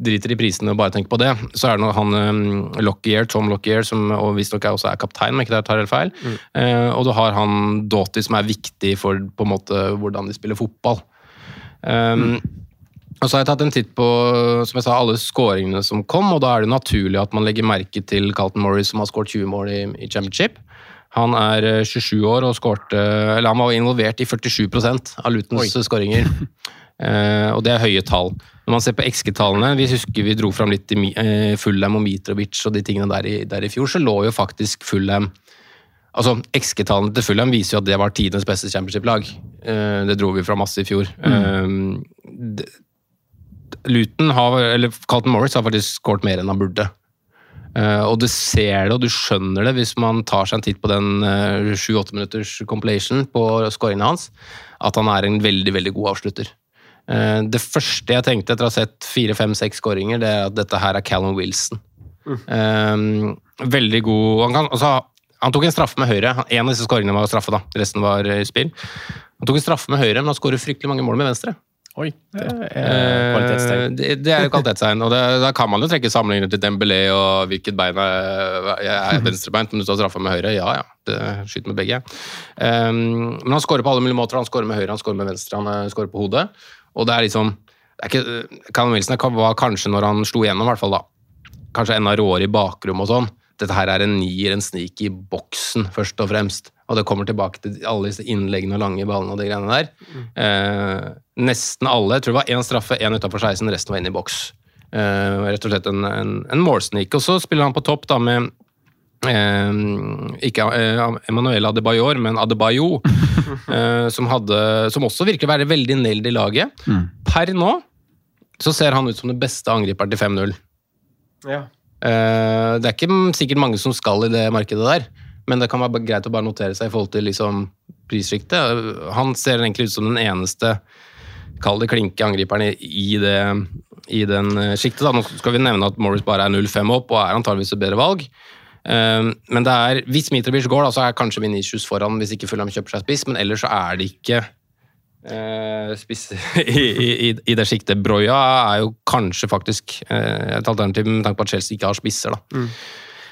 [0.00, 2.44] driter i prisene og bare tenker på det, så er det han um,
[2.80, 6.12] Lockyer, Tom Lockyer, som og visstnok også er kaptein, om ikke det tar helt feil.
[6.56, 10.36] Eh, og du har han Doughty, som er viktig for på en måte hvordan de
[10.36, 11.02] spiller fotball.
[11.84, 12.38] Um,
[13.20, 14.06] og så har jeg tatt en titt på
[14.64, 17.66] som jeg sa, alle skåringene som kom, og da er det naturlig at man legger
[17.68, 20.56] merke til Carlton Morris, som har skåret 20 mål i, i championship.
[21.18, 22.94] Han er eh, 27 år og skårte
[23.34, 24.68] Eller han var involvert i 47
[25.24, 26.30] av Lutens skåringer.
[27.00, 28.34] Eh, og det er høye tall.
[28.66, 32.02] Når man ser på XG-tallene, vi husker vi dro fram litt i eh, Fulham og
[32.04, 35.30] Mitrovic og de tingene der i, der i fjor, så lå jo faktisk Fulham
[36.10, 39.24] Altså, XG-tallene til Fulham viser jo at det var tidenes beste championship-lag.
[39.62, 41.06] Eh, det dro vi fra masse i fjor.
[41.06, 41.72] Eh,
[42.58, 42.66] det,
[43.88, 46.88] Luton har, eller Carlton Morris har faktisk skåret mer enn han burde.
[47.70, 50.80] Uh, og du ser det, og du skjønner det hvis man tar seg en titt
[50.82, 51.22] på den
[51.78, 54.30] sju-åtte minutters compilation på skåringene hans,
[54.82, 56.50] at han er en veldig, veldig god avslutter.
[57.10, 60.50] Uh, det første jeg tenkte etter å ha sett fire, fem, seks skåringer, det er
[60.50, 61.80] at dette her er Callum Wilson.
[62.28, 62.96] Eh,
[63.64, 64.90] veldig god han, kan, altså,
[65.40, 66.34] han tok en straffe med høyre.
[66.46, 67.62] En av disse skåringene var straffe, da.
[67.80, 68.70] Resten var spill.
[69.40, 71.56] Han tok en straffe med høyre, men han skårer fryktelig mange mål med venstre.
[71.98, 73.96] Oi, det er Eh, kvalitetstegn.
[73.98, 77.00] Det, det er jo kvalitetstegn, og det, da kan man jo trekke sammenligninger til Dembélé
[77.10, 80.52] og hvilket bein er, jeg er venstrebeint, men du står straffa med høyre.
[80.54, 81.18] Ja ja, det
[81.50, 81.98] skyter med begge.
[82.54, 84.38] Um, men han skårer på alle mulige måter.
[84.38, 86.46] Han skårer med høyre, han skårer med venstre, han eh, skårer på hodet.
[86.94, 87.56] Og det er liksom
[88.72, 91.02] Callum Wilson var kanskje når han slo igjennom, i hvert fall da.
[91.76, 93.30] Kanskje enda råere i bakrommet og sånn.
[93.60, 96.72] Dette her er en nier, en snik i boksen, først og fremst.
[96.90, 99.90] Og det kommer tilbake til alle disse innleggene og lange ballene og de greiene der.
[100.34, 102.18] Eh, nesten alle.
[102.18, 104.40] Jeg tror det var én straffe, én utafor 16, resten var inne i boks.
[104.90, 107.14] Eh, rett og slett en, en, en målsnik.
[107.14, 108.50] Og så spiller han på topp da med
[109.30, 109.70] eh,
[110.50, 112.96] ikke eh, Emanuel Adebayor, men Adebayo,
[113.76, 114.58] eh, som, hadde,
[114.90, 116.88] som også virker å være veldig nailed i laget.
[117.30, 117.76] Per nå
[118.60, 120.58] så ser han ut som den beste angriperen til 5-0.
[121.48, 121.64] Ja.
[122.00, 125.06] Eh, det er ikke sikkert mange som skal i det markedet der,
[125.50, 127.64] men det kan være greit å bare notere seg i forhold til liksom
[128.10, 128.90] prissjiktet.
[129.16, 130.76] Han ser egentlig ut som den eneste
[131.60, 133.40] kall det klinke angriperen i, det,
[134.08, 135.04] i den eh, sjiktet.
[135.14, 137.98] Nå skal vi nevne at Morris bare er 0-5 opp og er antageligvis et bedre
[138.00, 138.24] valg.
[138.88, 142.48] Eh, men det er, hvis Mitrovic går, da, så er kanskje Vinicius foran hvis ikke
[142.50, 146.30] Fulham kjøper seg spiss, men ellers så er det ikke eh, spiss
[146.64, 146.86] i,
[147.28, 148.00] i, i det sjiktet.
[148.04, 148.40] Broya
[148.72, 152.36] er jo kanskje faktisk et alternativ med tanke på at Chelsea ikke har spisser.
[152.36, 152.66] da.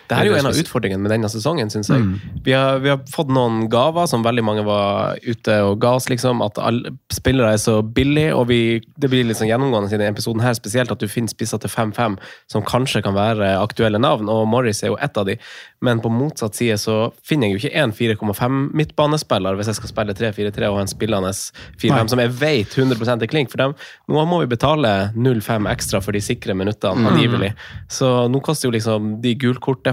[0.09, 2.05] Det er jo en av utfordringene med denne sesongen, syns jeg.
[2.47, 6.09] Vi, har, vi har fått noen gaver som veldig mange var ute og ga oss,
[6.09, 6.43] liksom.
[6.45, 10.43] At alle spillere er så billige, og vi, det blir liksom gjennomgående i denne episoden
[10.45, 12.17] her spesielt at du finner spisser til 5-5
[12.51, 15.37] som kanskje kan være aktuelle navn, og Morris er jo ett av de.
[15.85, 19.93] Men på motsatt side så finner jeg jo ikke en 4,5 midtbanespiller hvis jeg skal
[19.93, 23.53] spille 3-4-3 og en spillende 4-5 som jeg vet 100 er klink.
[23.53, 23.77] For dem,
[24.11, 27.53] nå må vi betale 0-5 ekstra for de sikre minuttene, angivelig.
[27.93, 29.37] Så nå koster jo liksom de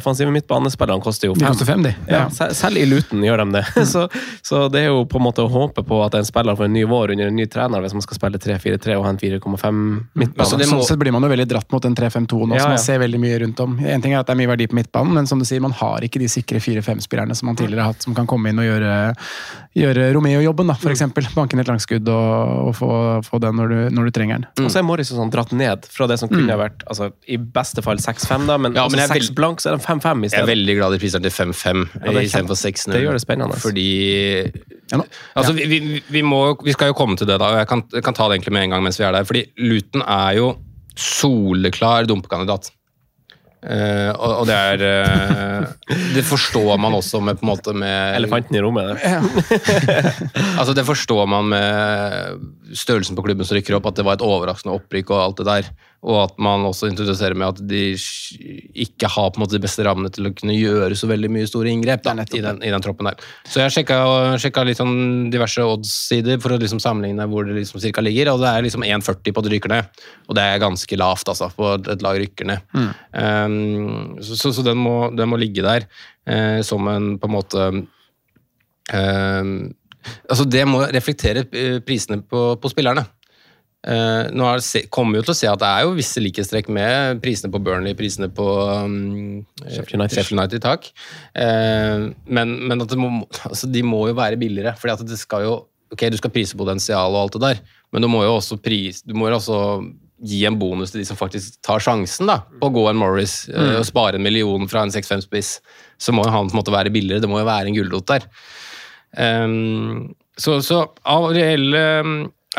[0.06, 1.48] gulkortdefensive midtbanespillerne koster jo fem.
[1.48, 1.86] koster fem.
[2.08, 3.66] Ja, selv i Luton gjør de det.
[3.96, 4.08] Så,
[4.42, 6.74] så det er jo på en måte å håpe på at en spiller får en
[6.74, 9.82] ny vår under en ny trener hvis man skal spille 3-4-3 og ha en 4,5
[10.14, 10.48] midtbane.
[10.50, 12.66] Så det må- Sånn sett blir man jo veldig dratt mot en 3-5-2 nå, Ja,
[12.66, 13.78] som man ser veldig mye rundt om.
[13.80, 15.72] En ting er at det er mye verdi på midtbanen, men som du sier, man
[15.72, 18.66] har ikke de sikre 4-5-spillerne som man tidligere har hatt, som kan komme inn og
[18.66, 19.16] gjøre,
[19.76, 21.14] gjøre Romeo-jobben, da, for Mm.
[21.36, 22.90] Banke ned et langskudd og, og få,
[23.26, 24.66] få den når du, når du trenger den.
[24.66, 26.60] Og så er Morris sånn dratt ned fra det som kunne mm.
[26.62, 29.60] vært altså, i beste fall 6-5, da, men, Ja, altså, men jeg 6 vil- blank,
[29.62, 32.14] så er de 5-5 i Jeg er veldig glad de priser den til 5-5 Ja,
[32.22, 32.92] istedenfor 6-0.
[32.94, 33.60] det gjør det spennende.
[33.64, 33.88] Fordi
[34.92, 35.02] Ja,
[35.36, 37.52] Altså, vi, vi, vi, må, vi skal jo komme til det, da.
[37.52, 39.24] og Jeg kan, jeg kan ta det egentlig med en gang mens vi er der.
[39.28, 40.56] Fordi Luton er jo
[40.96, 42.72] soleklar dumpekandidat.
[43.66, 48.14] Uh, og, og det er uh, Det forstår man også med på en måte med
[48.20, 48.92] Elefanten i rommet.
[48.94, 49.00] der.
[50.60, 54.26] Altså Det forstår man med størrelsen på klubben som rykker opp, at det var et
[54.26, 55.72] overraskende opprykk og alt det der.
[56.06, 57.82] Og at man også introduserer med at de
[58.86, 61.48] ikke har på en måte de beste rammene til å kunne gjøre så veldig mye
[61.50, 63.18] store inngrep da, i, den, i den troppen der.
[63.50, 63.98] Så jeg sjekka,
[64.42, 68.44] sjekka litt sånn diverse odds-sider for å liksom sammenligne hvor det liksom cirka ligger, og
[68.44, 70.04] det er liksom 1,40 på at det rykker ned.
[70.30, 72.78] Og det er ganske lavt altså, på at et lag rykker ned.
[73.16, 75.90] Um, så, så, så den, må, den må ligge der
[76.30, 77.68] uh, som en på en måte
[78.94, 79.58] um,
[80.30, 83.08] altså Det må reflektere eh, prisene på, på spillerne.
[83.86, 86.72] Eh, nå er, kommer vi jo til å se at det er jo visse likhetstrekk
[86.74, 88.46] med prisene på Burnley, prisene på
[88.82, 90.16] um, Sheffield United.
[90.16, 90.90] Sheffield United, takk.
[91.38, 93.12] Uh, men men må,
[93.46, 94.74] altså de må jo være billigere.
[94.80, 95.56] fordi at det skal jo
[95.94, 97.60] Ok, du skal prise potensial og alt det der,
[97.94, 99.58] men du må jo også, pris, du må jo også
[100.26, 103.36] gi en bonus til de som faktisk tar sjansen da, på å gå en Morris
[103.54, 105.52] eh, og spare en million fra en 6-5-spiss.
[106.02, 107.22] Så må jo han på en måte være billigere.
[107.24, 108.26] Det må jo være en gulrot der.
[109.16, 111.84] Um, så, så av reelle,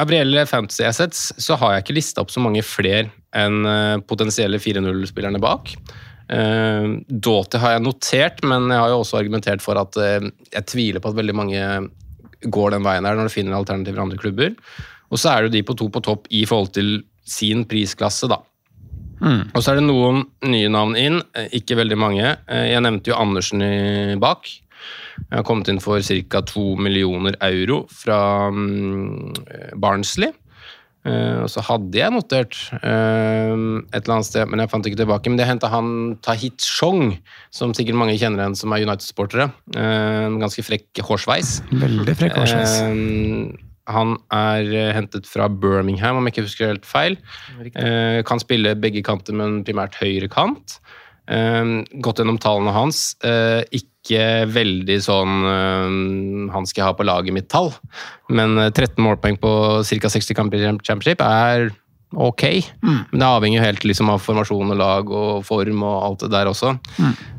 [0.00, 3.98] av reelle fantasy assets så har jeg ikke lista opp så mange flere enn eh,
[4.08, 5.72] potensielle 4-0-spillerne bak.
[6.26, 10.66] Uh, Doughty har jeg notert, men jeg har jo også argumentert for at uh, jeg
[10.66, 11.60] tviler på at veldig mange
[12.42, 14.56] går den veien her når de finner alternativer i andre klubber.
[15.06, 16.90] Og så er det jo de på to på topp i forhold til
[17.26, 18.40] sin prisklasse, da.
[19.54, 22.34] Og så er det noen nye navn inn, eh, ikke veldig mange.
[22.50, 24.50] Uh, Jeg nevnte jo Andersen i bak.
[25.26, 26.42] Jeg har kommet inn for ca.
[26.46, 28.18] 2 millioner euro fra
[28.52, 30.32] mm, Barnsley.
[31.06, 35.00] Eh, og så hadde jeg notert eh, et eller annet sted, men jeg fant ikke
[35.02, 35.30] tilbake.
[35.30, 37.14] Men det henta han Tahit Chong,
[37.54, 39.50] som sikkert mange kjenner igjen som er United-sportere.
[39.76, 41.60] Eh, en ganske frekk hårsveis.
[41.70, 42.80] Veldig frekk hårsveis.
[42.82, 43.62] Eh,
[43.94, 47.18] han er eh, hentet fra Birmingham, om jeg ikke husker helt feil.
[47.70, 50.80] Eh, kan spille begge kanter, men primært høyre kant.
[51.30, 51.62] Eh,
[52.02, 53.12] gått gjennom tallene hans.
[53.22, 53.62] Eh,
[54.06, 55.96] ikke veldig sånn eh,
[56.54, 57.72] han skal jeg ha på laget mitt-tall,
[58.30, 59.50] men eh, 13 målpoeng på
[59.82, 60.12] ca.
[60.14, 61.68] 60 kamper i championship er
[62.14, 62.44] ok.
[63.10, 66.30] Men det avhenger jo helt liksom av formasjon og lag og form og alt det
[66.32, 66.76] der også.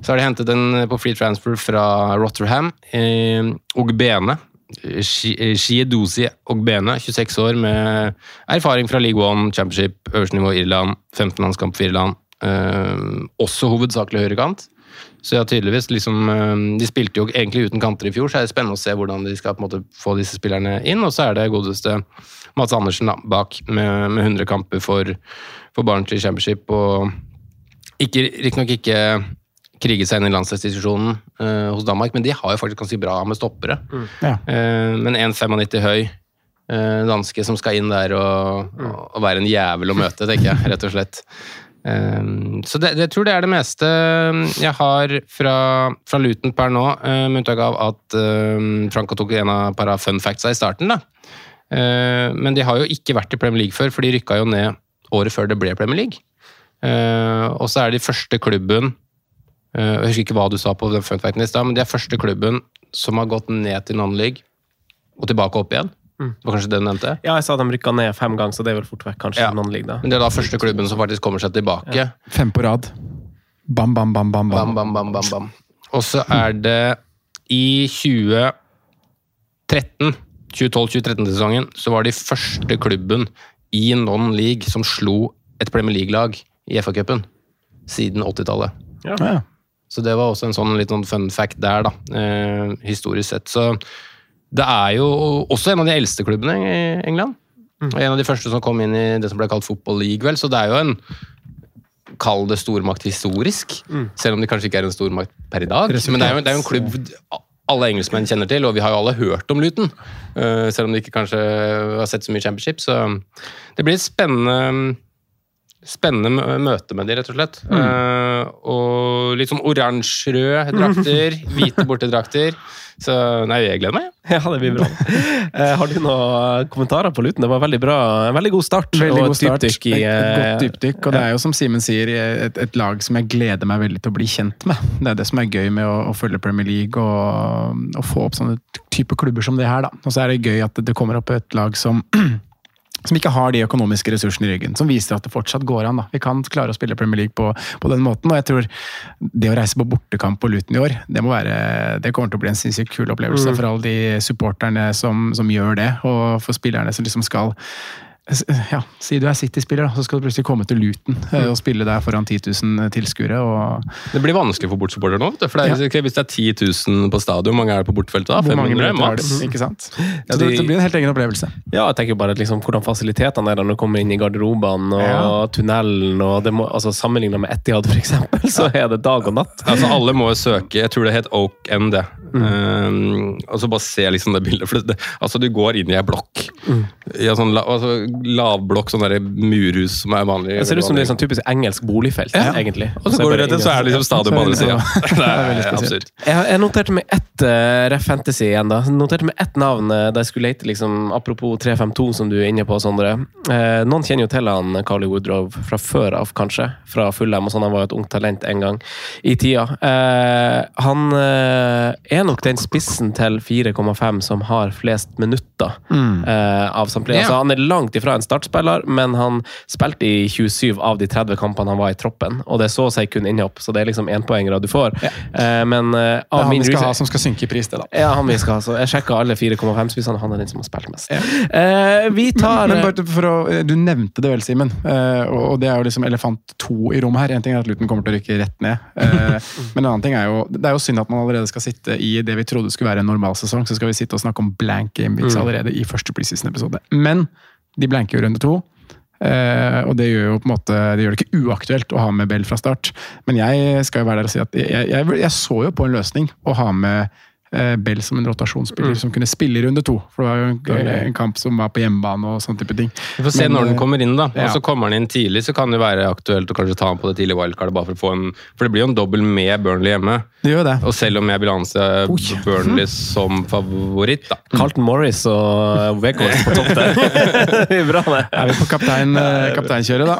[0.04, 1.86] Så har de hentet en på free transfer fra
[2.20, 2.74] Rotterham.
[2.92, 3.48] Eh,
[3.80, 4.36] Ogbene.
[4.68, 8.18] Shiedozi Ogbene, 26 år, med
[8.52, 12.18] erfaring fra League One, Championship, øverste nivå Irland, 15 landskamp for Irland.
[12.44, 12.98] Eh,
[13.40, 14.68] også hovedsakelig høyrekant.
[15.28, 18.46] Så ja, tydeligvis liksom eh, De spilte jo egentlig uten kanter i fjor, så er
[18.46, 21.04] det spennende å se hvordan de skal på en måte få disse spillerne inn.
[21.04, 21.98] Og så er det godeste
[22.58, 25.12] Mats Andersen da, bak, med, med 100 kamper for,
[25.76, 26.64] for Barnsley Championship.
[26.72, 27.12] Og
[28.00, 29.02] ikke, riktignok ikke
[29.84, 31.12] kriget seg inn i landslagsdiskusjonen
[31.42, 33.78] uh, hos Danmark, men de har jo faktisk ganske bra med stoppere.
[34.24, 34.38] Ja.
[34.48, 39.50] Uh, men 1,95 høy uh, danske som skal inn der og, og, og være en
[39.50, 41.22] jævel å møte, tenker jeg, rett og slett.
[41.88, 42.24] Eh,
[42.68, 43.88] så det, jeg tror det er det meste
[44.60, 45.56] jeg har fra,
[46.10, 49.98] fra Luton per nå, eh, med unntak av at eh, Franco tok en av para
[50.02, 50.92] fun factsa i starten.
[50.94, 51.02] da.
[51.68, 54.78] Men de har jo ikke vært i Premier League før, for de rykka jo ned
[55.12, 56.22] året før det ble Premier League.
[56.80, 58.94] Og så er de første klubben
[59.76, 61.90] Jeg husker ikke hva du sa på den fun facten i stad, men de er
[61.90, 62.62] første klubben
[62.96, 64.48] som har gått ned til non-league
[65.20, 65.92] og tilbake opp igjen.
[66.18, 67.12] Det var kanskje det du nevnte?
[67.24, 69.20] Ja, jeg sa at de rykka ned fem ganger, så det er vel fort vekk
[69.22, 69.52] kanskje Ja.
[69.54, 70.00] non-ligg da.
[70.02, 72.08] Men det er da første klubben som faktisk kommer seg tilbake.
[72.34, 72.90] Fem på rad.
[73.68, 74.50] Bam, bam, bam, bam.
[74.50, 74.76] Bam, bam.
[74.76, 75.52] bam, bam, bam, bam.
[75.94, 76.98] Og så er det
[77.54, 80.16] i 2013,
[80.58, 83.28] 2012-2013-sesongen, så var de første klubben
[83.76, 86.38] i non-league som slo et Premier League-lag
[86.72, 87.26] i FA-cupen
[87.88, 88.72] siden 80-tallet.
[89.06, 89.42] Ja.
[89.88, 91.92] Så det var også en sånn litt sånn fun fact der, da.
[92.12, 93.48] Eh, historisk sett.
[93.52, 93.70] Så
[94.56, 95.08] det er jo
[95.52, 97.36] også en av de eldste klubbene i England.
[97.78, 97.92] Mm.
[97.94, 100.38] en av de første som kom inn i det som ble kalt Football League, vel.
[100.40, 100.96] Så det er jo en
[102.18, 103.76] Kall det stormakt historisk,
[104.18, 105.92] selv om det kanskje ikke er en stormakt per i dag.
[105.92, 106.96] Men det er jo, det er jo en klubb
[107.68, 109.92] alle engelskmenn kjenner til, og vi har jo alle hørt om Luton.
[110.38, 111.42] Uh, selv om de ikke kanskje
[112.00, 112.80] har sett så mye championship.
[112.82, 112.96] Så
[113.78, 114.96] det blir et spennende
[115.88, 117.60] spennende møte med de, rett og slett.
[117.64, 118.27] Eh,
[118.68, 122.58] og litt sånn oransje-røde drakter, hvite bortedrakter.
[122.98, 123.14] Så
[123.46, 124.06] nei, jeg gleder meg.
[124.28, 124.88] Ja, det blir bra.
[125.48, 127.44] Eh, har du noen kommentarer på luten?
[127.46, 127.98] Det var veldig bra.
[128.28, 128.98] En veldig god start.
[128.98, 129.62] Veldig god start.
[129.62, 131.00] dypdykk i Et, et eh, godt dypdykk.
[131.06, 132.10] Og det er jo som Simen sier,
[132.48, 134.82] et, et lag som jeg gleder meg veldig til å bli kjent med.
[134.98, 138.26] Det er det som er gøy med å, å følge Premier League og, og få
[138.26, 138.58] opp sånne
[138.94, 139.86] type klubber som det her.
[139.86, 139.94] da.
[140.02, 142.02] Og så er det gøy at det kommer opp et lag som
[143.06, 144.76] som ikke har de økonomiske ressursene i ryggen.
[144.80, 146.02] Som viser at det fortsatt går an.
[146.02, 146.08] da.
[146.12, 148.32] Vi kan klare å spille Premier League på, på den måten.
[148.32, 148.68] Og jeg tror
[149.20, 152.40] det å reise på bortekamp på Luton i år, det, må være, det kommer til
[152.42, 153.56] å bli en sinnssykt kul opplevelse Mm.
[153.56, 157.54] for alle de supporterne som, som gjør det, og for spillerne som liksom skal
[158.72, 161.86] ja, Si du er City-spiller, så skal du plutselig komme til Luton eh, og spille
[161.88, 163.38] der foran 10 000 tilskuere.
[163.40, 165.30] og Det blir vanskelig for bortsupporter nå.
[165.48, 167.96] For det er, Hvis det er 10 000 på stadion, hvor mange er det på
[167.96, 168.42] bortefeltet da?
[168.44, 169.30] Hvor mange 500 minutter har maks?
[169.40, 169.48] det?
[169.48, 169.88] Ikke sant?
[169.98, 171.50] Ja, det, de- det blir en helt egen opplevelse.
[171.72, 175.00] Ja, jeg tenker bare liksom, hvordan fasilitetene er da når du kommer inn i garderobene
[175.00, 175.48] og Ja.
[175.56, 176.20] tunnelen.
[176.22, 179.64] og det må, altså Sammenlignet med Etihad, eksempel, så er det dag og natt.
[179.68, 181.92] Altså Alle må søke Jeg tror det het Oak End.
[181.96, 182.04] det.
[182.36, 184.68] Um, og så bare se liksom det bildet.
[184.70, 186.44] For det, altså Du går inn i ei blokk.
[186.68, 190.58] I en sånn altså, lavblokk, sånn der murhus som er vanlig.
[190.60, 192.54] Det ser ut som det er sånn typisk engelsk boligfelt, Ja.
[192.54, 192.92] egentlig.
[193.04, 194.78] Og så går du rett inn, så er det liksom stadion på andre sida.
[195.04, 196.10] det er absurd.
[196.26, 198.70] Jeg, noterte meg ett uh, Ref Fantasy igjen.
[198.70, 198.82] da.
[198.90, 202.50] Noterte meg ett navn uh, da jeg skulle lete, liksom, apropos 352, som du er
[202.50, 203.14] inne på, Sondre.
[203.50, 206.72] Uh, noen kjenner jo til han Carly Woodrow fra før av, kanskje.
[206.90, 207.66] Fra Fulham og sånn.
[207.68, 208.82] Han var jo et ungt talent en gang
[209.24, 209.66] i tida.
[209.82, 216.92] Eh, han eh, er nok den spissen til 4,5 som har flest minutter eh, av
[216.92, 217.24] samtlige.
[217.24, 221.36] Altså, han er langt ifra en startspiller, men han spilte i 27 av de 30
[221.38, 222.42] kampene han var i troppen.
[222.48, 224.96] Og det er så å si kun innhopp, så det er liksom énpoengere du får.
[225.04, 227.78] Eh, men eh, Det er han vi skal ha som skal synke i pris, det,
[227.80, 227.86] da.
[227.92, 228.62] ja, han vi skal ha.
[228.62, 230.18] Så jeg sjekka alle 4,5-spissene.
[230.20, 231.12] Han er den som har spilt mest.
[231.12, 234.72] Eh, vi tar Men men for å, Du nevnte det vel, Simen.
[234.86, 237.36] eh, og det er jo liksom elefant to i rommet her.
[237.36, 238.78] En ting er at Luton kommer til å rykke rett ned.
[238.96, 239.40] eh,
[239.76, 241.98] men en annen ting er jo Det er jo synd at man allerede skal sitte
[242.00, 243.66] i det vi trodde skulle være en normalsesong.
[243.68, 245.42] Så skal vi sitte og snakke om blank game weeks Mm.
[245.42, 246.80] allerede i første preseason-episode.
[246.92, 247.28] Men
[247.78, 248.58] de blanker jo runde to.
[249.22, 252.12] eh, og det gjør jo på en måte Det gjør det ikke uaktuelt å ha
[252.12, 252.92] med Bell fra start.
[253.30, 255.88] Men jeg skal jo være der og si at jeg, jeg, jeg så jo på
[255.88, 258.96] en løsning å ha med Bell som en rotasjonsspiller Mm.
[259.00, 259.98] som kunne spille i runde to.
[260.16, 262.90] For det var jo en, en kamp som var på hjemmebane og sånne type ting.
[263.18, 264.30] Vi får se Men, når den eh, kommer inn, da.
[264.36, 264.46] ja.
[264.48, 267.00] Og så kommer den inn tidlig, så kan det være aktuelt å kanskje ta den
[267.02, 267.74] på det tidlige wildcardet.
[267.76, 270.18] bare For å få en, for det blir jo en dobbel med Burnley hjemme.
[270.44, 270.76] Det gjør det.
[270.88, 271.86] Og selv om jeg vil anse
[272.46, 274.38] Burnley som favoritt, da.
[274.56, 276.94] Carlton Morris og Weghorst på topp der.
[277.72, 278.22] det er bra, det.
[278.32, 280.18] Er vi på kaptein, eh, kapteinkjøret, da?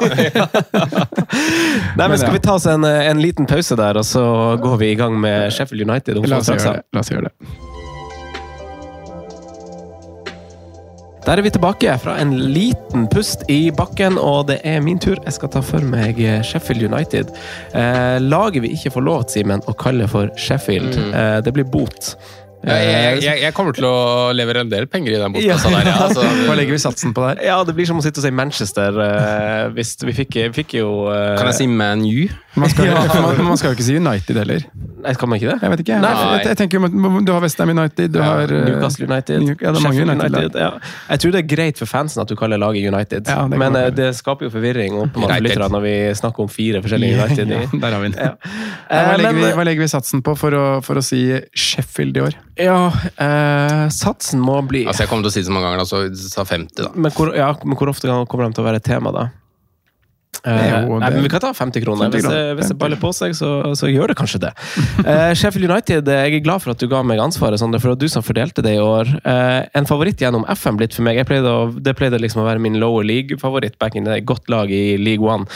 [1.98, 4.22] Nei, men Skal vi ta oss en, en liten pause der, og så
[4.62, 6.18] går vi i gang med Sheffield United?
[6.18, 6.64] om få straks.
[6.94, 7.17] La oss gjøre det.
[11.28, 15.18] Der er vi tilbake fra en liten pust i bakken, og det er min tur.
[15.26, 17.34] Jeg skal ta for meg Sheffield United.
[17.76, 20.96] Eh, laget vi ikke får lov, Simen, å kalle for Sheffield.
[20.96, 22.14] Eh, det blir bot.
[22.58, 25.90] Jeg, jeg, jeg, jeg kommer til å levere en del penger i den botkassa der.
[25.92, 25.98] Ja.
[26.08, 27.42] Altså, Hva legger vi satsen på der?
[27.46, 28.98] Ja, det blir som å sitte og si Manchester.
[29.04, 32.24] eh, hvis vi fikk, vi fikk jo eh, kan jeg si Man U?
[32.58, 33.22] Man skal, Ja.
[33.22, 34.64] man, man skal jo ikke si United heller.
[34.98, 35.58] Nei, Skal man ikke det?
[35.62, 35.96] Jeg vet ikke.
[36.02, 36.82] Nei, jeg, jeg tenker
[37.22, 40.34] Du har Westham United, du har eh, Newcastle United, New- ja, det er mange United,
[40.34, 40.56] United.
[40.58, 40.70] Ja.
[41.12, 43.76] Jeg tror det er greit for fansen at du kaller laget United, Ja, det men
[43.78, 43.92] være.
[43.92, 44.98] eh, det skaper jo forvirring
[45.38, 47.46] lytterne når vi snakker om fire forskjellige United.
[47.54, 48.18] i- Ja, der har vi den.
[48.18, 48.34] Ja.
[48.90, 51.22] Hva, Eh, legger vi, hva legger vi satsen på for å, for å si
[51.54, 52.34] Sheffield i år?
[52.58, 52.90] Ja,
[53.22, 55.84] eh, satsen må bli Altså, jeg kommer til å si det så mange ganger, da,
[55.86, 56.90] så sa 50, da.
[56.94, 59.28] men, hvor, ja, men hvor ofte kommer de til å være et tema, da?
[60.46, 62.08] Eh, jo nei, men vi kan ta 50 kroner.
[62.08, 62.58] 50 Hvis, det, kroner.
[62.58, 64.52] hvis det baller på seg, så, så gjør det kanskje det.
[65.02, 67.90] uh, Sheffield United, eh, jeg er glad for at du ga meg ansvaret, Sander, for
[67.90, 69.10] det var du som fordelte det i år.
[69.26, 71.20] Uh, en favoritt gjennom FM blitt for meg.
[71.28, 74.24] Pleide å, det pleide liksom å være min lower league-favoritt back in the day.
[74.24, 75.48] Godt lag i League One.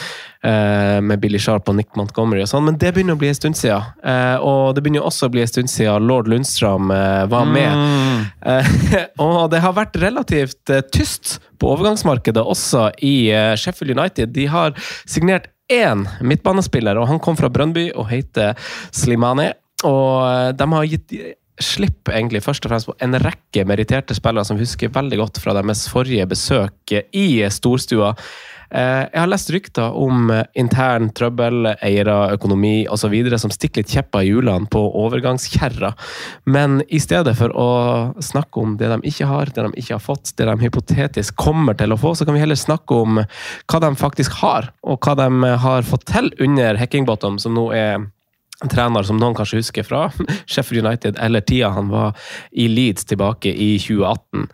[0.43, 3.37] Eh, med Billy Sharp og Nick Montgomery og sånn, men det begynner å bli en
[3.37, 3.85] stund siden.
[4.03, 8.29] Eh, og det begynner også å bli en stund siden lord Lundstrøm eh, var med.
[8.45, 8.71] Eh,
[9.25, 13.15] og det har vært relativt tyst på overgangsmarkedet også i
[13.59, 14.33] Sheffield United.
[14.35, 18.59] De har signert én midtbanespiller, og han kom fra Brøndby og heter
[18.91, 19.53] Slimane.
[19.87, 21.15] Og de har gitt
[21.61, 25.53] slipp egentlig først og fremst på en rekke meritterte spillere som husker veldig godt fra
[25.55, 28.13] deres forrige besøk i storstua.
[28.73, 33.13] Eh, Jeg har lest rykter om eh, intern trøbbel, eiere, økonomi osv.
[33.37, 35.93] som stikker litt kjepper i hjulene på overgangskjerra.
[36.45, 37.69] Men i stedet for å
[38.23, 41.77] snakke om det de ikke har, det de ikke har fått, det de hypotetisk kommer
[41.77, 45.15] til å få, så kan vi heller snakke om hva de faktisk har, og hva
[45.21, 48.09] de har fått til under Hackingbottom, som nå er
[48.69, 50.07] trener som noen kanskje husker fra
[50.45, 52.17] Sheffield United, eller tida han var
[52.51, 54.47] i Leeds tilbake i 2018.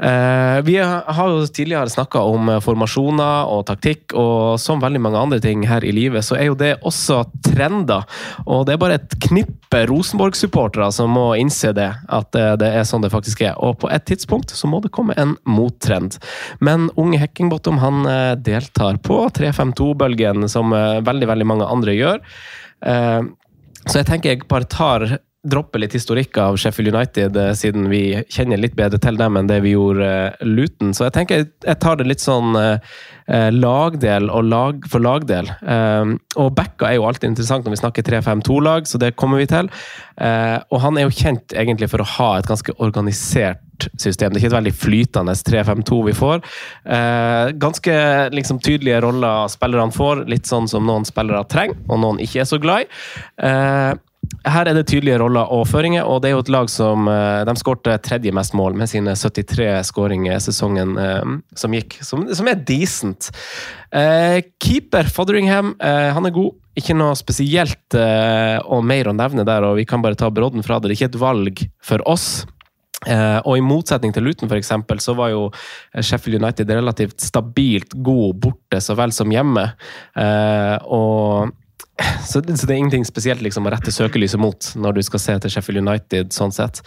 [0.00, 5.40] Eh, vi har jo tidligere snakka om formasjoner og taktikk, og som veldig mange andre
[5.44, 8.06] ting her i livet, så er jo det også trender.
[8.46, 12.88] Og det er bare et knippe Rosenborg-supportere som må innse det, at eh, det er
[12.88, 13.58] sånn det faktisk er.
[13.60, 16.16] Og på et tidspunkt så må det komme en mottrend.
[16.64, 22.24] Men unge Heckingbottom han eh, deltar på 3-5-2-bølgen, som veldig, veldig mange andre gjør.
[22.82, 23.20] Eh,
[23.86, 28.02] Så jeg tenker jeg bare tar droppe litt historikk av Sheffield United, eh, siden vi
[28.28, 30.92] kjenner litt bedre til dem enn det vi gjorde eh, Luton.
[30.96, 35.46] Så jeg tenker jeg tar det litt sånn eh, lagdel og lag for lagdel.
[36.42, 39.68] Og backa er jo alltid interessant når vi snakker 3-5-2-lag, så det kommer vi til.
[40.18, 44.34] Og han er jo kjent egentlig for å ha et ganske organisert system.
[44.34, 46.42] Det er ikke et veldig flytende 3-5-2 vi får.
[47.62, 47.96] ganske
[48.34, 52.50] liksom, tydelige roller spillerne får, litt sånn som noen spillere trenger, og noen ikke er
[52.50, 54.00] så glad i.
[54.40, 57.42] Her er det tydelige roller og føringer, og det er jo et lag som eh,
[57.44, 62.48] de skårte tredje mest mål med sine 73 skåringer sesongen eh, som gikk, som, som
[62.48, 63.28] er decent.
[63.92, 66.56] Eh, keeper Fotheringham, han er god.
[66.78, 70.78] Ikke noe spesielt og mer å nevne der, og vi kan bare ta brodden fra
[70.78, 70.88] det.
[70.88, 72.28] Det er ikke et valg for oss.
[73.10, 75.48] Og I motsetning til Luton eksempel, så var jo
[75.98, 79.66] Sheffield United relativt stabilt god borte så vel som hjemme.
[80.86, 81.50] Og
[82.24, 85.36] så, så, det er ingenting spesielt liksom, å rette søkelyset mot når du skal se
[85.42, 86.32] til Sheffield United.
[86.34, 86.82] sånn sett.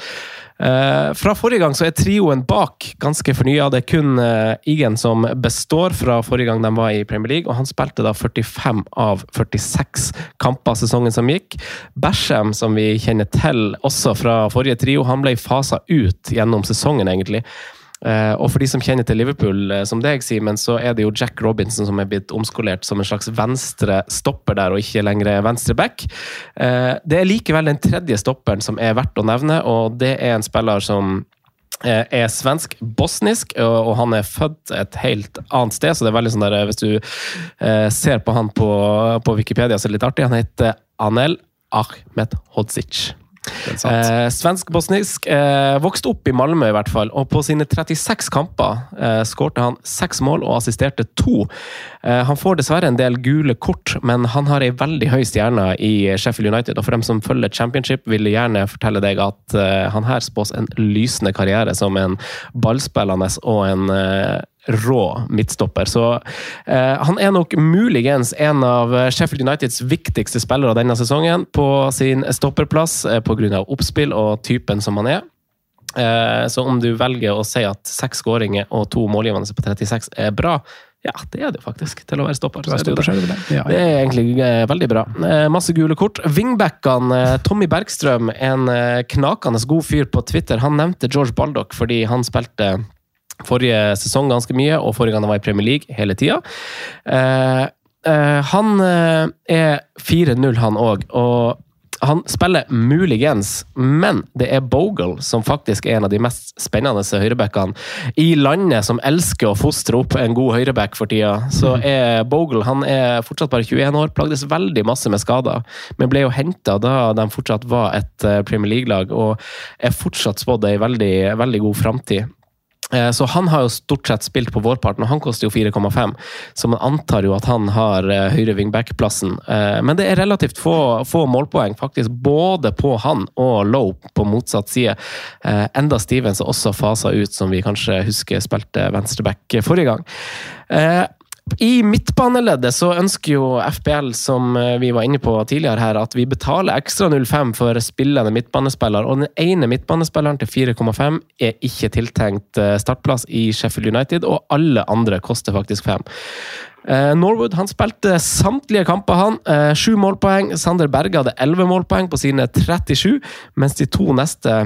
[0.61, 3.69] Uh, fra forrige gang så er trioen bak ganske fornya.
[3.73, 7.49] Det er kun uh, Igen som består fra forrige gang de var i Premier League,
[7.49, 10.11] og han spilte da 45 av 46
[10.43, 11.57] kamper sesongen som gikk.
[11.99, 17.09] Basham, som vi kjenner til også fra forrige trio, han ble fasa ut gjennom sesongen,
[17.11, 17.43] egentlig.
[18.03, 21.05] Uh, og for de som kjenner til Liverpool, uh, som deg, Simen, så er det
[21.05, 25.05] jo Jack Robinson som er blitt omskolert som en slags venstre stopper der, og ikke
[25.05, 26.03] lenger venstre back.
[26.59, 30.35] Uh, det er likevel den tredje stopperen som er verdt å nevne, og det er
[30.35, 31.21] en spiller som
[31.83, 35.91] er svensk-bosnisk, og han er født et helt annet sted.
[35.91, 37.09] Så det er veldig sånn der, hvis du
[37.91, 38.69] ser på han på,
[39.25, 40.29] på Wikipedia, så er det litt artig.
[40.29, 41.35] Han heter Anel
[41.75, 43.09] Ahmed Hodzic.
[43.49, 45.27] Eh, Svensk-bosnisk.
[45.27, 47.11] Eh, vokste opp i Malmö, i hvert fall.
[47.17, 51.43] Og på sine 36 kamper eh, skårte han seks mål og assisterte to.
[52.03, 55.73] Eh, han får dessverre en del gule kort, men han har ei veldig høy stjerne
[55.79, 56.77] i Sheffield United.
[56.77, 60.53] Og for dem som følger championship, vil gjerne fortelle deg at eh, han her spås
[60.55, 62.17] en lysende karriere som en
[62.53, 65.89] ballspillende og en eh, rå midtstopper.
[65.89, 66.05] Så
[66.65, 72.23] eh, han er nok muligens en av Sheffield Uniteds viktigste spillere denne sesongen på sin
[72.31, 73.63] stopperplass eh, pga.
[73.67, 75.21] oppspill og typen som han er.
[75.97, 80.09] Eh, så om du velger å si at seks skåringer og to målgivende på 36
[80.17, 80.57] er bra,
[81.03, 82.63] ja, det er det jo faktisk, til å være stopper.
[82.63, 83.37] Er det, det.
[83.51, 85.03] Det, er egentlig eh, veldig bra.
[85.27, 86.21] Eh, masse gule kort.
[86.23, 91.75] Wingbackene, eh, Tommy Bergstrøm, en eh, knakende god fyr på Twitter, han nevnte George Baldock
[91.75, 92.77] fordi han spilte
[93.47, 96.41] forrige sesong ganske mye, og forrige gang han var i Premier League hele tida.
[97.05, 97.65] Eh,
[98.09, 101.07] eh, han uh, er 4-0, han òg.
[101.13, 101.61] Og
[102.03, 106.99] han spiller muligens, men det er Bogle som faktisk er en av de mest spennende
[106.99, 107.77] høyrebackene
[108.19, 111.47] i landet, som elsker å fostre opp en god høyreback for tida.
[111.53, 111.87] Så mm.
[111.87, 115.63] er Bogle han er fortsatt bare 21 år, plagdes veldig masse med skader,
[115.95, 119.39] men ble jo henta da de fortsatt var et Premier League-lag, og
[119.79, 122.39] er fortsatt spådd ei veldig, veldig god framtid.
[122.93, 126.15] Eh, så han har jo stort sett spilt på vårparten, og han koster jo 4,5.
[126.53, 129.37] Så man antar jo at han har eh, høyre wingback-plassen.
[129.47, 130.75] Eh, men det er relativt få,
[131.09, 134.95] få, målpoeng, faktisk, både på han og Low på motsatt side.
[135.43, 140.05] Enda Stevens er også fasa ut, som vi kanskje husker spilte venstreback forrige gang.
[141.61, 146.15] I midtbaneleddet så ønsker jo FPL, som eh, vi var inne på tidligere her, at
[146.15, 149.05] vi betaler ekstra 0,5 for spillende midtbanespiller.
[149.05, 154.45] Og den ene midtbanespilleren til 4,5 er ikke tiltenkt eh, startplass i Sheffield United, og
[154.55, 156.07] alle andre koster faktisk 5.
[156.87, 159.75] Eh, Norwood han spilte samtlige kamper, han.
[159.77, 160.55] Sju målpoeng.
[160.57, 163.19] Sander Berge hadde elleve målpoeng på sine 37,
[163.59, 164.63] mens de to neste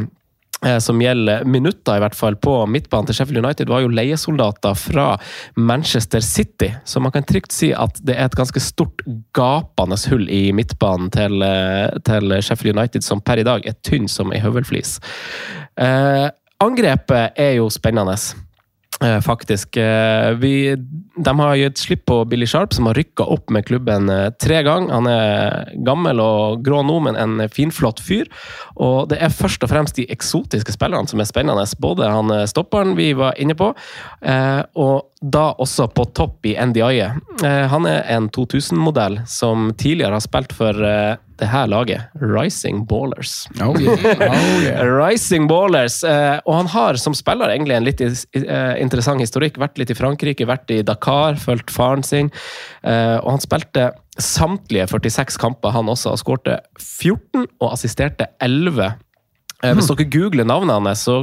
[0.81, 5.05] som gjelder minutter, i hvert fall, på midtbanen til Sheffield United, var jo leiesoldater fra
[5.53, 6.71] Manchester City.
[6.81, 9.03] Så man kan trygt si at det er et ganske stort,
[9.37, 14.09] gapende hull i midtbanen til, eh, til Sheffield United, som per i dag er tynn
[14.09, 14.97] som ei høvelflis.
[15.77, 16.25] Eh,
[16.59, 18.17] angrepet er jo spennende.
[19.03, 19.77] Eh, faktisk.
[19.77, 20.75] Eh, vi,
[21.15, 24.63] de har gitt slipp på Billy Sharp, som har rykka opp med klubben eh, tre
[24.65, 24.93] ganger.
[24.93, 28.25] Han er gammel og grå nå, men en finflott fyr.
[28.73, 31.67] Og det er først og fremst de eksotiske spillerne som er spennende.
[31.81, 33.69] Både han stopperen vi var inne på,
[34.77, 37.43] og da også på topp i NDI-et.
[37.71, 40.77] Han er en 2000-modell som tidligere har spilt for
[41.39, 42.09] det her laget.
[42.21, 43.47] Rising Ballers.
[43.61, 43.95] Oh yeah.
[44.27, 44.81] Oh yeah.
[45.01, 46.01] Rising Ballers.
[46.03, 49.59] Eh, og han har som spiller egentlig en litt eh, interessant historikk.
[49.61, 52.31] Vært litt i Frankrike, vært i Dakar, fulgt faren sin.
[52.83, 56.15] Eh, og han spilte samtlige 46 kamper, han også.
[56.17, 59.06] Skårte 14 og assisterte 11 Eh,
[59.57, 61.15] Hvis dere googler navnet hans, så,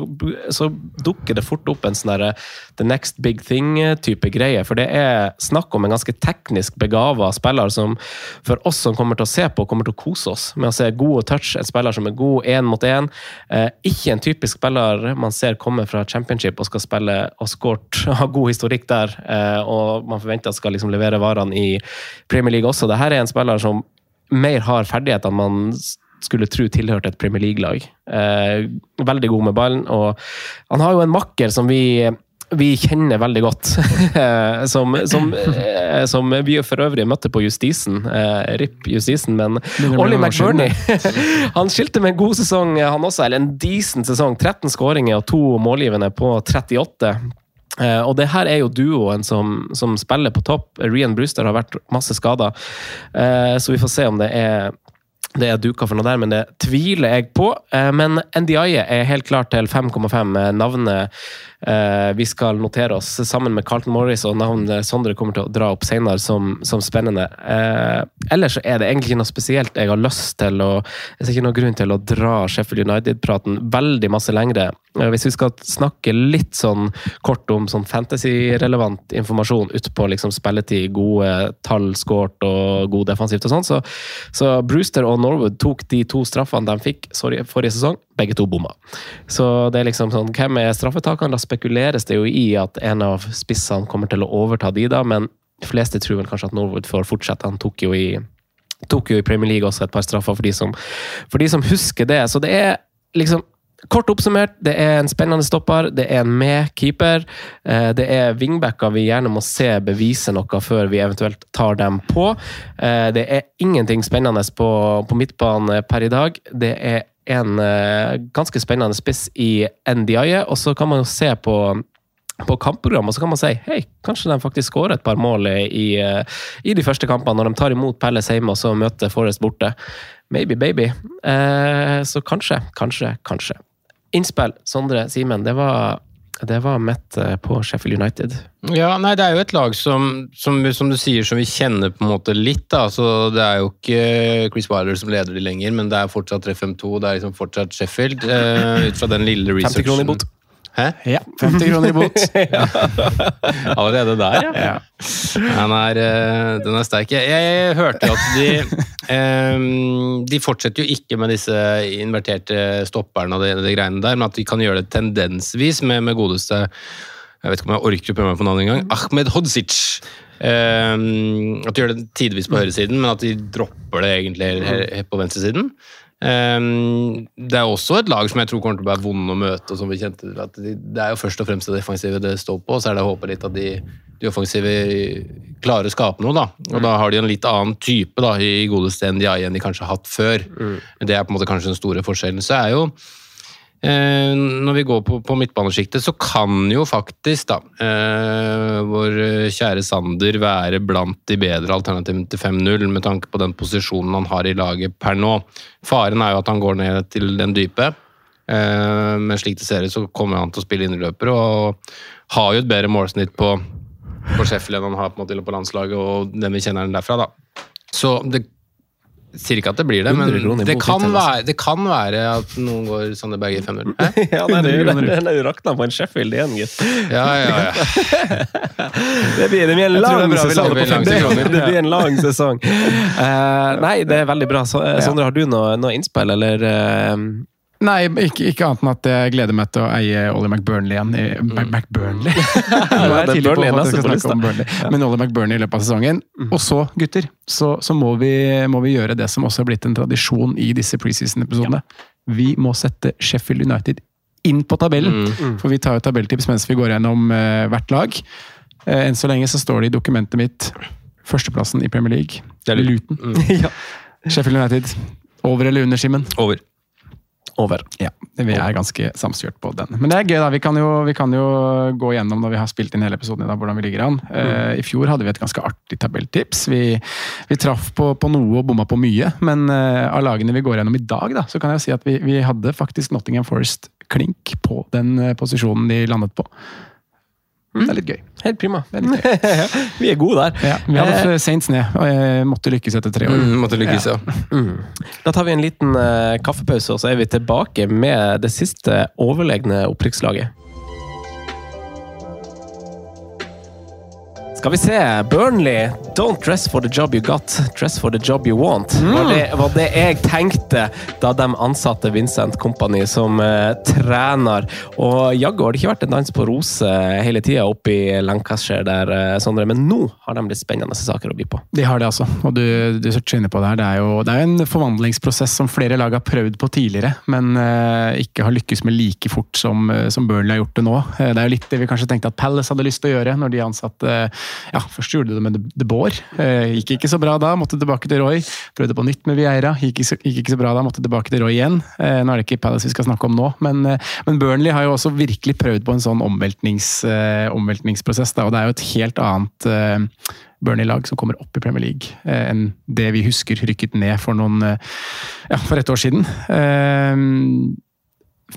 [0.51, 0.67] så
[1.07, 2.41] dukker det fort opp en sånn der,
[2.81, 4.65] The Next Big Thing-type greie.
[4.67, 7.95] For det er snakk om en ganske teknisk begava spiller som
[8.47, 10.75] for oss som kommer til å se på, kommer til å kose oss med å
[10.75, 11.55] se gode touch.
[11.61, 13.07] En spiller som er god én mot én.
[13.55, 18.03] Eh, ikke en typisk spiller man ser komme fra championship og skal spille og skåret,
[18.19, 19.15] ha god historikk der.
[19.25, 21.69] Eh, og man forventer at skal liksom levere varene i
[22.27, 22.91] Premier League også.
[22.91, 23.87] Dette er en spiller som
[24.35, 25.71] mer har ferdigheter man
[26.25, 27.85] skulle tro tilhørte et Premier League-lag.
[28.11, 28.69] Eh,
[29.05, 30.21] veldig god med ballen, og
[30.73, 32.11] han har jo en makker som vi
[32.55, 33.67] vi kjenner veldig godt.
[34.73, 38.05] som, som, eh, som, vi for øvrig møtte på Justisen.
[38.07, 39.59] Eh, RIP Justisen, men
[39.99, 40.71] Ollie McBurney
[41.59, 43.27] Han skilte med en god sesong, han også.
[43.27, 44.37] Eller en decent sesong.
[44.37, 47.17] 13 skåringer og to målgivende på 38.
[47.75, 50.69] Uh, og det her er jo duoen som, som spiller på topp.
[50.79, 52.53] Rian Brewster har vært masse skada,
[53.17, 54.69] uh, så vi får se om det er
[55.41, 57.51] det er duka for noe der, men det tviler jeg på.
[57.75, 60.35] Uh, men NDI er helt klart til 5,5.
[60.55, 61.15] Navnet
[62.15, 65.71] vi skal notere oss sammen med Carlton Morris og navnet Sondre kommer til å dra
[65.73, 67.25] opp senere som, som spennende.
[68.35, 71.47] ellers er det egentlig ikke noe spesielt jeg har lyst til å Jeg ser ikke
[71.47, 74.71] noen grunn til å dra Sheffield United-praten veldig masse lengre.
[74.95, 76.93] Hvis vi skal snakke litt sånn
[77.27, 83.55] kort om sånn fantasy-relevant informasjon utpå liksom spilletid, gode tall skåret og god defensivt og
[83.57, 83.81] sånn, så,
[84.31, 87.99] så, Brewster og Norwood tok de to straffene de fikk sorry, forrige sesong.
[88.19, 88.75] Begge to bomma.
[89.27, 91.35] Så det er liksom sånn, hvem er straffetakerne?
[91.35, 95.03] Da spekuleres det jo i at en av spissene kommer til å overta de, da,
[95.03, 95.27] men
[95.63, 97.49] de fleste tror vel kanskje at Norwood får fortsette.
[97.49, 98.07] Han tok jo i
[98.91, 100.75] tok jo i Premier League også et par straffer for de som,
[101.33, 102.21] for de som husker det.
[102.31, 102.79] Så det er
[103.17, 103.45] liksom
[103.93, 107.27] Kort oppsummert, det er en spennende stopper, det er en med keeper.
[107.69, 111.99] Eh, det er wingbacker vi gjerne må se bevise noe før vi eventuelt tar dem
[112.09, 112.31] på.
[112.79, 114.71] Eh, det er ingenting spennende på,
[115.05, 116.41] på midtbanen per i dag.
[116.49, 121.33] Det er en eh, ganske spennende spiss i NDI, og så kan man jo se
[121.37, 121.59] på
[122.35, 125.47] på kampprogram, og så kan man si hei, kanskje de faktisk skårer et par mål
[125.47, 129.39] i, i, de første kampene, når de tar imot Pelles hjemme og så møter Forest
[129.45, 129.71] borte.
[130.35, 130.89] Maybe, baby.
[131.23, 133.55] Eh, så kanskje, kanskje, kanskje.
[134.19, 135.47] Innspill, Sondre, Simen.
[135.47, 136.03] Det var,
[136.49, 138.37] det var mitt eh, på Sheffield United.
[138.73, 141.93] Ja, nei, det er jo et lag som, som, som, du sier, som vi kjenner
[141.93, 142.67] på en måte litt.
[142.73, 146.13] da, så Det er jo ikke Chris Wilder som leder de lenger, men det er
[146.13, 146.95] fortsatt 3-5-2.
[147.03, 148.25] Det er liksom fortsatt Sheffield.
[148.25, 149.85] Uh, ut fra den lille researchen.
[149.85, 150.27] 50 kroner i bot.
[150.75, 150.89] Hæ?
[151.07, 151.21] Ja.
[151.39, 152.17] 50 kroner i bot.
[152.57, 152.65] ja.
[153.79, 154.51] Allerede der, ja.
[154.59, 154.73] ja.
[155.37, 157.15] Den, er, eh, den er sterk.
[157.15, 158.49] Jeg, jeg hørte at de
[159.55, 161.55] um, De fortsetter jo ikke med disse
[161.95, 162.59] inverterte
[162.91, 166.19] stopperne og de, de, greiene der, men at de kan gjøre det tendensvis med, med
[166.19, 168.87] godeste Jeg vet ikke om jeg orker å prøve meg på navnet engang.
[168.99, 169.81] Ahmed Hodzic.
[170.45, 175.13] Um, at de gjør det tidvis på høyresiden, men at de dropper det egentlig helt
[175.13, 175.71] på venstresiden.
[176.25, 179.37] Um, det er også et lag som jeg tror kommer til å være vonde å
[179.37, 179.75] møte.
[179.75, 182.39] og som vi kjente at de, Det er jo først og fremst det defensive det
[182.41, 183.75] står på, og så er det å håpe litt at de,
[184.23, 184.73] de offensive
[185.65, 186.33] klarer å skape noe.
[186.33, 189.43] da, Og da har de en litt annen type da, i godeste enn de har
[189.43, 190.47] igjen de kanskje har hatt før.
[190.57, 190.79] Mm.
[191.05, 192.45] Det er på en måte kanskje den store forskjellen.
[192.45, 192.87] Så er jo
[193.85, 199.19] når vi går på, på midtbanesjiktet, så kan jo faktisk da eh, vår
[199.53, 204.31] kjære Sander være blant de bedre alternativene til 5-0, med tanke på den posisjonen han
[204.31, 205.37] har i laget per nå.
[205.85, 207.91] Faren er jo at han går ned til den dype,
[208.49, 211.95] eh, men slik det ser ut, så kommer han til å spille innløper, og
[212.39, 213.53] har jo et bedre målsnitt på,
[214.33, 217.27] på Sheffield enn han har på, på landslaget, og den vi kjenner den derfra.
[217.27, 217.65] da.
[217.95, 218.47] Så det
[219.35, 220.31] Sier ikke at det blir det, men
[220.63, 223.95] det kan, være, det kan være at noen går Sander Berge 5-0.
[224.37, 226.77] ja, nei, det, det, det, det rakna på en Sheffield igjen, gitt.
[227.11, 227.73] Ja, ja, ja.
[229.39, 230.71] det, blir, det blir en lang sesong.
[230.75, 232.63] Det blir en lang sesong.
[232.63, 234.63] Uh, nei, det er veldig bra.
[234.69, 236.63] Sondre, har du noe, noe innspill, eller?
[236.63, 237.27] Uh,
[237.85, 241.11] Nei, ikke, ikke, annet enn at jeg gleder meg til å eie Ollie McBurnley igjen.
[241.19, 241.53] I, mm.
[241.67, 242.33] McBurnley?
[243.11, 244.69] Nå er tidlig på at jeg skal snakke om Burnley.
[244.95, 246.23] Men Ollie McBurnley i løpet av sesongen.
[246.41, 246.49] Mm.
[246.49, 248.33] Og så, gutter, så, så må, vi,
[248.73, 251.83] må, vi, gjøre det som også er blitt en tradisjon i disse preseason-episodene.
[252.33, 254.01] Vi må sette Sheffield United
[254.49, 255.25] inn på tabellen.
[255.29, 255.57] Mm.
[255.61, 258.21] For vi tar jo tabelltips mens vi går gjennom uh, hvert lag.
[258.85, 260.73] Uh, enn så lenge så står det i dokumentet mitt
[261.25, 262.45] førsteplassen i Premier League.
[262.65, 263.21] Det er Luton.
[263.21, 263.43] Mm.
[263.67, 263.73] ja.
[264.25, 264.95] Sheffield United.
[265.45, 266.25] Over eller under, Simen?
[266.41, 266.63] Over
[267.61, 267.83] over.
[268.01, 269.97] Ja, vi er ganske samstyrt på den.
[270.01, 270.51] Men det er gøy, da.
[270.53, 271.45] Vi kan, jo, vi kan jo
[272.01, 274.19] gå gjennom når vi har spilt inn hele episoden i dag, hvordan vi ligger an.
[274.25, 274.33] Mm.
[274.35, 276.67] Uh, I fjor hadde vi et ganske artig tabelltips.
[276.73, 276.83] Vi,
[277.51, 279.35] vi traff på, på, noe og bomma på mye.
[279.45, 282.07] Men uh, av lagene vi går gjennom i dag, da, så kan jeg si at
[282.09, 286.47] vi, vi hadde faktisk Nottingham Forest klink på den uh, posisjonen de landet på.
[287.75, 288.19] Det er litt gøy.
[288.45, 288.83] Helt prima.
[288.95, 289.79] Er litt gøy.
[290.03, 290.59] Vi er gode der.
[290.63, 293.41] Ja, vi hadde seint sne, og jeg måtte lykkes etter tre år.
[293.41, 294.19] Mm, måtte lykkes, ja.
[295.25, 299.07] Da tar vi en liten uh, kaffepause, og så er vi tilbake med det siste
[299.23, 300.64] overlegne opprykkslaget.
[304.65, 305.25] Skal vi se.
[305.31, 308.95] Burnley, don't dress for the job you got, dress for the job you want.
[308.95, 310.87] Var, det, var det jeg tenkte
[311.21, 314.65] da de ansatte Vincent Company som uh, trener.
[314.97, 318.87] Og jaggu har det ikke vært en dans på roser hele tida oppe i Lancashire
[318.89, 321.61] der, uh, Sondre, men nå har de litt spennende saker å by på.
[321.77, 322.25] De har det, altså.
[322.41, 322.65] Og du,
[323.05, 323.83] du toucher inne på det her.
[323.83, 327.53] Det er jo det er en forvandlingsprosess som flere lag har prøvd på tidligere, men
[327.61, 330.97] uh, ikke har lykkes med like fort som, eh, som Burnley har gjort det nå.
[331.19, 333.19] Eh, det er jo litt det vi kanskje tenkte at Palace hadde lyst til å
[333.19, 334.17] gjøre når de ansatte
[334.73, 336.15] Ja, først gjorde de det med De- Boer.
[336.41, 338.41] Eh, gikk ikke så bra da, måtte tilbake til Roy.
[338.77, 341.53] Prøvde på nytt med Vieira, gikk gikk ikke så bra da, måtte tilbake til Roy
[341.59, 341.81] igjen.
[341.99, 344.73] Eh, nå er det ikke Palace vi skal snakke om nå, men, eh, men Burnley
[344.73, 347.05] har jo også virkelig prøvd på en sånn omveltnings,
[347.55, 349.69] omveltningsprosess, da, og det er jo et helt annet
[350.65, 354.63] Burnley-lag som kommer opp i Premier League enn det vi husker rykket ned for noen
[354.65, 356.25] ja, for et år siden.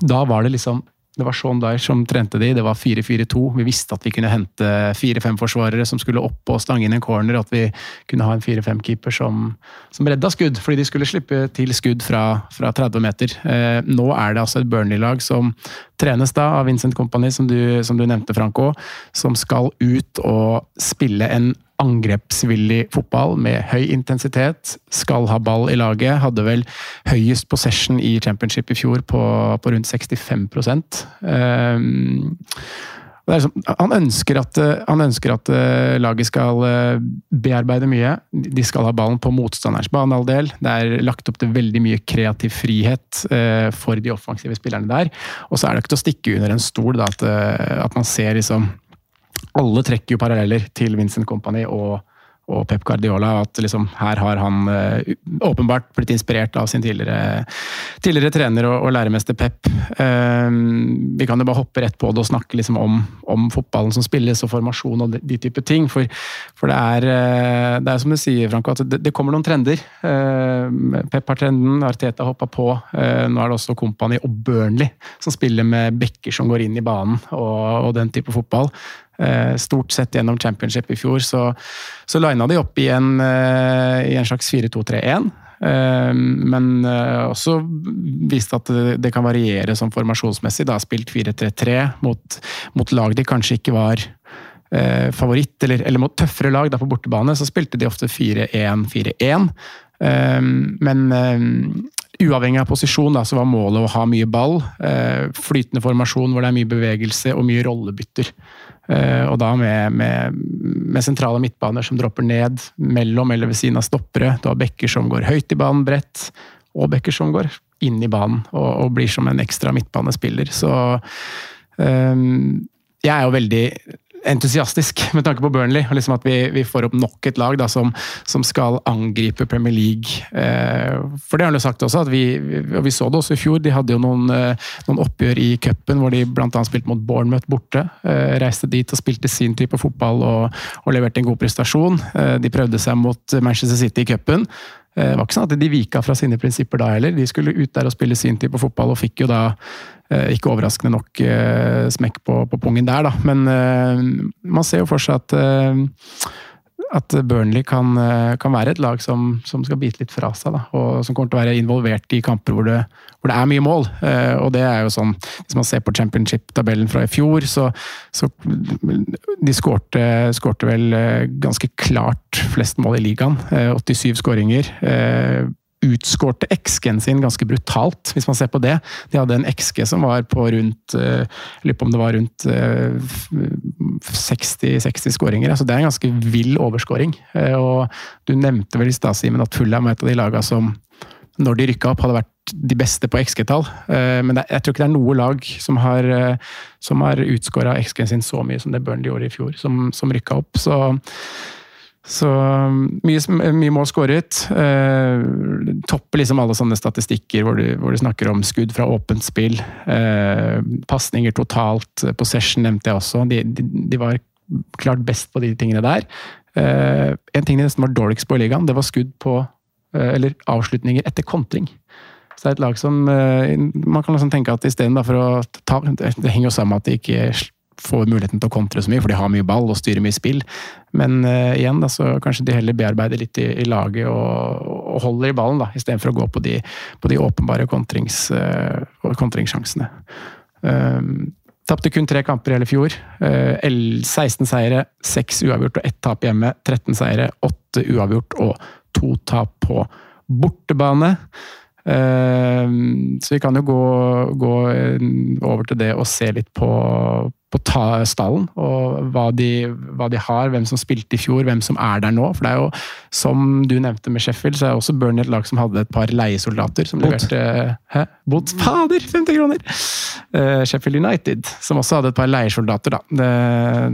[0.08, 0.82] Da var det liksom
[1.18, 3.42] det var Sean Dyer som trente de, det var 4-4-2.
[3.56, 7.02] Vi visste at vi kunne hente fire-fem forsvarere som skulle opp og stange inn en
[7.02, 7.64] corner, at vi
[8.10, 9.50] kunne ha en 4-5-keeper som,
[9.94, 12.22] som redda skudd, fordi de skulle slippe til skudd fra,
[12.54, 13.34] fra 30 meter.
[13.50, 15.50] Eh, nå er det altså et Burnley-lag som
[15.98, 18.70] trenes da av Vincent Company, som du, som du nevnte, Franco,
[19.10, 21.50] som skal ut og spille en
[21.82, 24.76] angrepsvillig fotball med høy intensitet.
[24.94, 26.20] Skal ha ball i laget.
[26.24, 26.66] Hadde vel
[27.08, 29.22] høyest possession i championship i fjor på,
[29.62, 30.48] på rundt 65
[31.22, 32.36] um,
[33.28, 34.58] liksom, han ønsker at,
[34.88, 38.16] han ønsker at eh, laget skal eh, bearbeide mye.
[38.32, 40.50] De skal ha ballen på motstanderens banehalvdel.
[40.58, 45.12] Det er lagt opp til veldig mye kreativ frihet uh, for de offensive spillerne der.
[45.52, 47.24] Og så er det ikke til å stikke under en stol da, at,
[47.86, 48.70] at man ser liksom
[49.58, 51.98] alle trekker jo paralleller til Vincent Company og,
[52.48, 53.42] og Pep Guardiola.
[53.42, 55.14] At liksom, her har han uh,
[55.44, 57.44] åpenbart blitt inspirert av sin tidligere,
[58.04, 59.68] tidligere trener og, og læremester Pep.
[59.98, 60.48] Uh,
[61.18, 64.04] vi kan jo bare hoppe rett på det og snakke liksom om, om fotballen som
[64.04, 65.88] spilles og formasjon og de, de type ting.
[65.92, 66.08] For,
[66.58, 69.46] for det, er, uh, det er som du sier, Franco, at det, det kommer noen
[69.46, 69.82] trender.
[71.08, 72.70] Pep har trenden, Arteta hoppa på.
[72.92, 74.88] nå er det også Company og Burnley
[75.22, 78.70] som spiller med bekker som går inn i banen og, og den type fotball.
[79.22, 81.50] Eh, stort sett gjennom championship i fjor så,
[82.06, 85.26] så lina de opp i en, eh, i en slags 4-2-3-1.
[85.58, 87.56] Eh, Men også
[88.30, 88.70] viste at
[89.02, 90.68] det, kan variere som formasjonsmessig.
[90.68, 92.38] Da spilt 4-3-3 mot,
[92.78, 94.06] mot lag de kanskje ikke var
[95.16, 99.46] favoritt, eller, eller mot tøffere lag da på bortebane, så spilte de ofte 4-1-4-1.
[100.04, 100.42] Eh,
[100.84, 101.06] men
[102.20, 104.58] uavhengig av posisjon da, så var målet å ha mye ball.
[105.40, 108.28] Flytende formasjon hvor det er mye bevegelse og mye rollebytter.
[108.88, 110.38] Eh, og da med, med,
[110.94, 114.36] med sentrale midtbaner som dropper ned mellom eller ved siden av stoppere.
[114.42, 116.30] Du har bekker som går høyt i banen, bredt,
[116.78, 117.50] og bekker som går
[117.84, 120.50] inn i banen og, og blir som en ekstra midtbanespiller.
[120.54, 120.70] Så
[121.76, 122.66] um,
[123.04, 123.64] jeg er jo veldig
[124.28, 125.84] entusiastisk med tanke på Burnley.
[125.88, 127.92] og liksom At vi, vi får opp nok et lag da, som,
[128.28, 130.22] som skal angripe Premier League.
[130.32, 132.22] Eh, for det har han jo sagt også, at vi,
[132.76, 133.62] og vi så det også i fjor.
[133.64, 136.64] De hadde jo noen, eh, noen oppgjør i cupen hvor de bl.a.
[136.68, 137.86] spilte mot Bournemouth borte.
[138.04, 142.00] Eh, reiste dit og spilte sin type fotball og, og leverte en god prestasjon.
[142.14, 144.46] Eh, de prøvde seg mot Manchester City i cupen.
[144.98, 147.14] Det var ikke sånn at de vika fra sine prinsipper da heller.
[147.14, 149.42] De skulle ut der og spille sin type fotball, og fikk jo da
[150.10, 153.12] eh, ikke overraskende nok eh, smekk på, på pungen der, da.
[153.28, 154.02] Men eh,
[154.42, 155.38] man ser jo for seg at
[156.88, 157.90] at Burnley kan,
[158.40, 160.54] kan, være et lag som, som, skal bite litt fra seg.
[160.54, 162.78] Da, og som kommer til å være involvert i kamper hvor det,
[163.18, 163.86] hvor det er mye mål.
[164.38, 167.68] og det er jo sånn, Hvis man ser på championship-tabellen fra i fjor, så,
[168.14, 170.94] så De skårte, skårte, vel
[171.42, 173.38] ganske klart flest mål i ligaen.
[173.50, 174.70] 87 skåringer
[175.84, 178.78] utskårte XG-en sin ganske brutalt, hvis man ser på det.
[179.12, 181.28] De hadde en XG som var på rundt Jeg
[181.66, 182.46] lurer på om det var rundt
[184.08, 185.50] 60-60 skåringer.
[185.54, 187.14] Altså det er en ganske vill overskåring.
[187.58, 187.86] Og
[188.26, 190.74] du nevnte vel i stad, Simen, at Fulham er et av de lagene som
[191.38, 193.66] når de rykka opp, hadde vært de beste på XG-tall.
[193.88, 196.08] Men jeg tror ikke det er noe lag som har,
[196.82, 200.12] som har utskåra XG-en sin så mye som det Burnley gjorde i fjor, som, som
[200.14, 200.60] rykka opp.
[200.60, 200.78] Så
[202.08, 202.28] så
[203.04, 203.20] mye,
[203.52, 204.40] mye mål skåret.
[204.48, 205.24] Eh,
[205.90, 209.58] topper liksom alle sånne statistikker hvor du, hvor du, snakker om skudd fra åpent spill.
[209.84, 210.56] Eh,
[210.88, 212.06] Pasninger totalt.
[212.16, 213.26] Possession nevnte jeg også.
[213.28, 214.16] De, de, de, var
[214.80, 216.08] klart best på de tingene der.
[216.56, 220.14] Eh, en ting de nesten var dårligst på i ligaen, det var skudd på eh,
[220.14, 221.68] Eller avslutninger etter kontring.
[222.38, 225.28] Så det er et lag som eh, Man kan liksom tenke at istedenfor å
[225.66, 228.90] ta Det henger jo sammen med at de ikke får muligheten til å kontre så
[228.90, 230.40] mye, for de har mye ball og styrer mye spill.
[230.98, 234.96] Men uh, igjen, da, så kanskje de heller bearbeider litt i, i laget og, og,
[235.04, 236.56] holder i ballen, da, istedenfor å gå på de,
[236.98, 238.82] på de åpenbare kontrings, uh,
[239.20, 239.86] kontringssjansene.
[240.66, 241.28] Um,
[241.68, 242.94] Tapte kun tre kamper i hele fjor.
[243.22, 246.54] Uh, 16 seire, 6 uavgjort og 1 tap hjemme.
[246.66, 249.86] 13 seire, 8 uavgjort og 2 tap på
[250.28, 251.14] bortebane.
[251.88, 253.82] Ehm, så vi kan jo gå,
[254.36, 254.54] gå,
[255.40, 256.68] over til det og se litt på,
[257.48, 257.60] på
[258.08, 258.44] stallen.
[258.60, 262.12] Og hva de, hva de, har, hvem som spilte i fjor, hvem som er der
[262.14, 262.28] nå.
[262.36, 262.68] For det er jo,
[263.14, 266.12] som du nevnte med Sheffield, så er også Burnley et lag som hadde et par
[266.12, 266.88] leiesoldater.
[266.90, 267.14] som Bot.
[267.14, 268.04] leverte Hæ?
[268.28, 268.52] Bot?
[268.60, 269.08] Fader!
[269.14, 269.64] 50 kroner!
[270.36, 273.00] Uh, Sheffield United, som også hadde et par leiesoldater, da.
[273.08, 273.30] Det,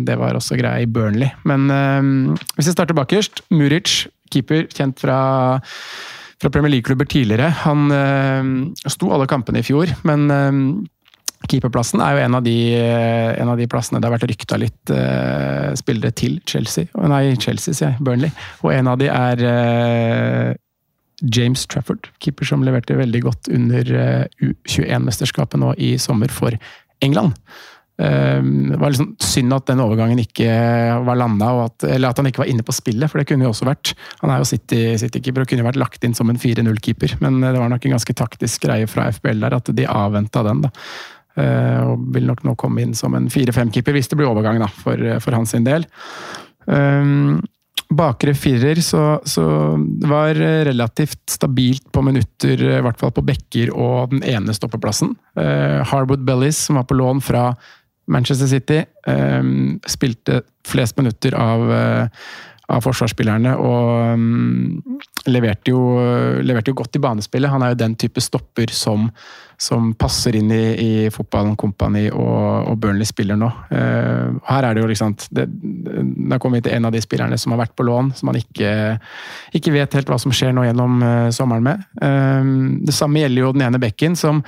[0.09, 1.31] det var også greia i Burnley.
[1.47, 5.21] Men uh, hvis vi starter bakerst, Muric, keeper, kjent fra
[6.45, 7.49] fra Premier League-klubber tidligere.
[7.65, 10.59] Han øh, sto alle kampene i fjor, men øh,
[11.49, 12.57] keeperplassen er jo en av de,
[13.41, 16.91] en av de plassene det har vært rykta litt øh, spillere til Chelsea.
[17.01, 18.05] Nei, Chelsea, sier jeg.
[18.05, 18.33] Burnley.
[18.63, 20.57] Og en av de er
[21.25, 23.93] James Trafford, keeper som leverte veldig godt under
[24.45, 26.57] U21-mesterskapet nå i sommer for
[27.05, 27.39] England.
[28.03, 30.51] Ehm, det var liksom synd at den overgangen ikke
[31.07, 31.53] var landa,
[31.87, 33.95] eller at han ikke var inne på spillet, for det kunne jo også vært.
[34.23, 37.71] Han er jo City-keeper og kunne vært lagt inn som en 4-0-keeper, men det var
[37.71, 40.65] nok en ganske taktisk greie fra FBL der at de avventa den.
[40.67, 40.73] da.
[41.39, 44.71] Ehm, og vil nok nå komme inn som en 4-5-keeper hvis det blir overgang da,
[44.83, 45.87] for, for hans del.
[46.65, 47.43] Um,
[47.95, 49.45] bakre firer så, så
[50.09, 55.13] var relativt stabilt på minutter, i hvert fall på bekker og den ene stoppeplassen.
[55.39, 57.51] Uh, Harwood Bellis, som var på lån fra
[58.07, 62.27] Manchester City um, spilte flest minutter av, uh,
[62.73, 64.99] av forsvarsspillerne og um,
[65.29, 65.81] leverte, jo,
[66.45, 67.51] leverte, jo, godt i banespillet.
[67.53, 69.07] Han er jo den type stopper som,
[69.61, 73.49] som passer inn i, i fotballen Company og, og, Burnley spiller nå.
[73.73, 77.41] Uh, her er det jo liksom det, det er kommet til en av de spillerne
[77.41, 78.73] som har vært på lån, som man ikke,
[79.57, 81.87] ikke vet helt hva som skjer nå gjennom uh, sommeren med.
[82.01, 84.45] Um, det samme gjelder jo den ene bekken, som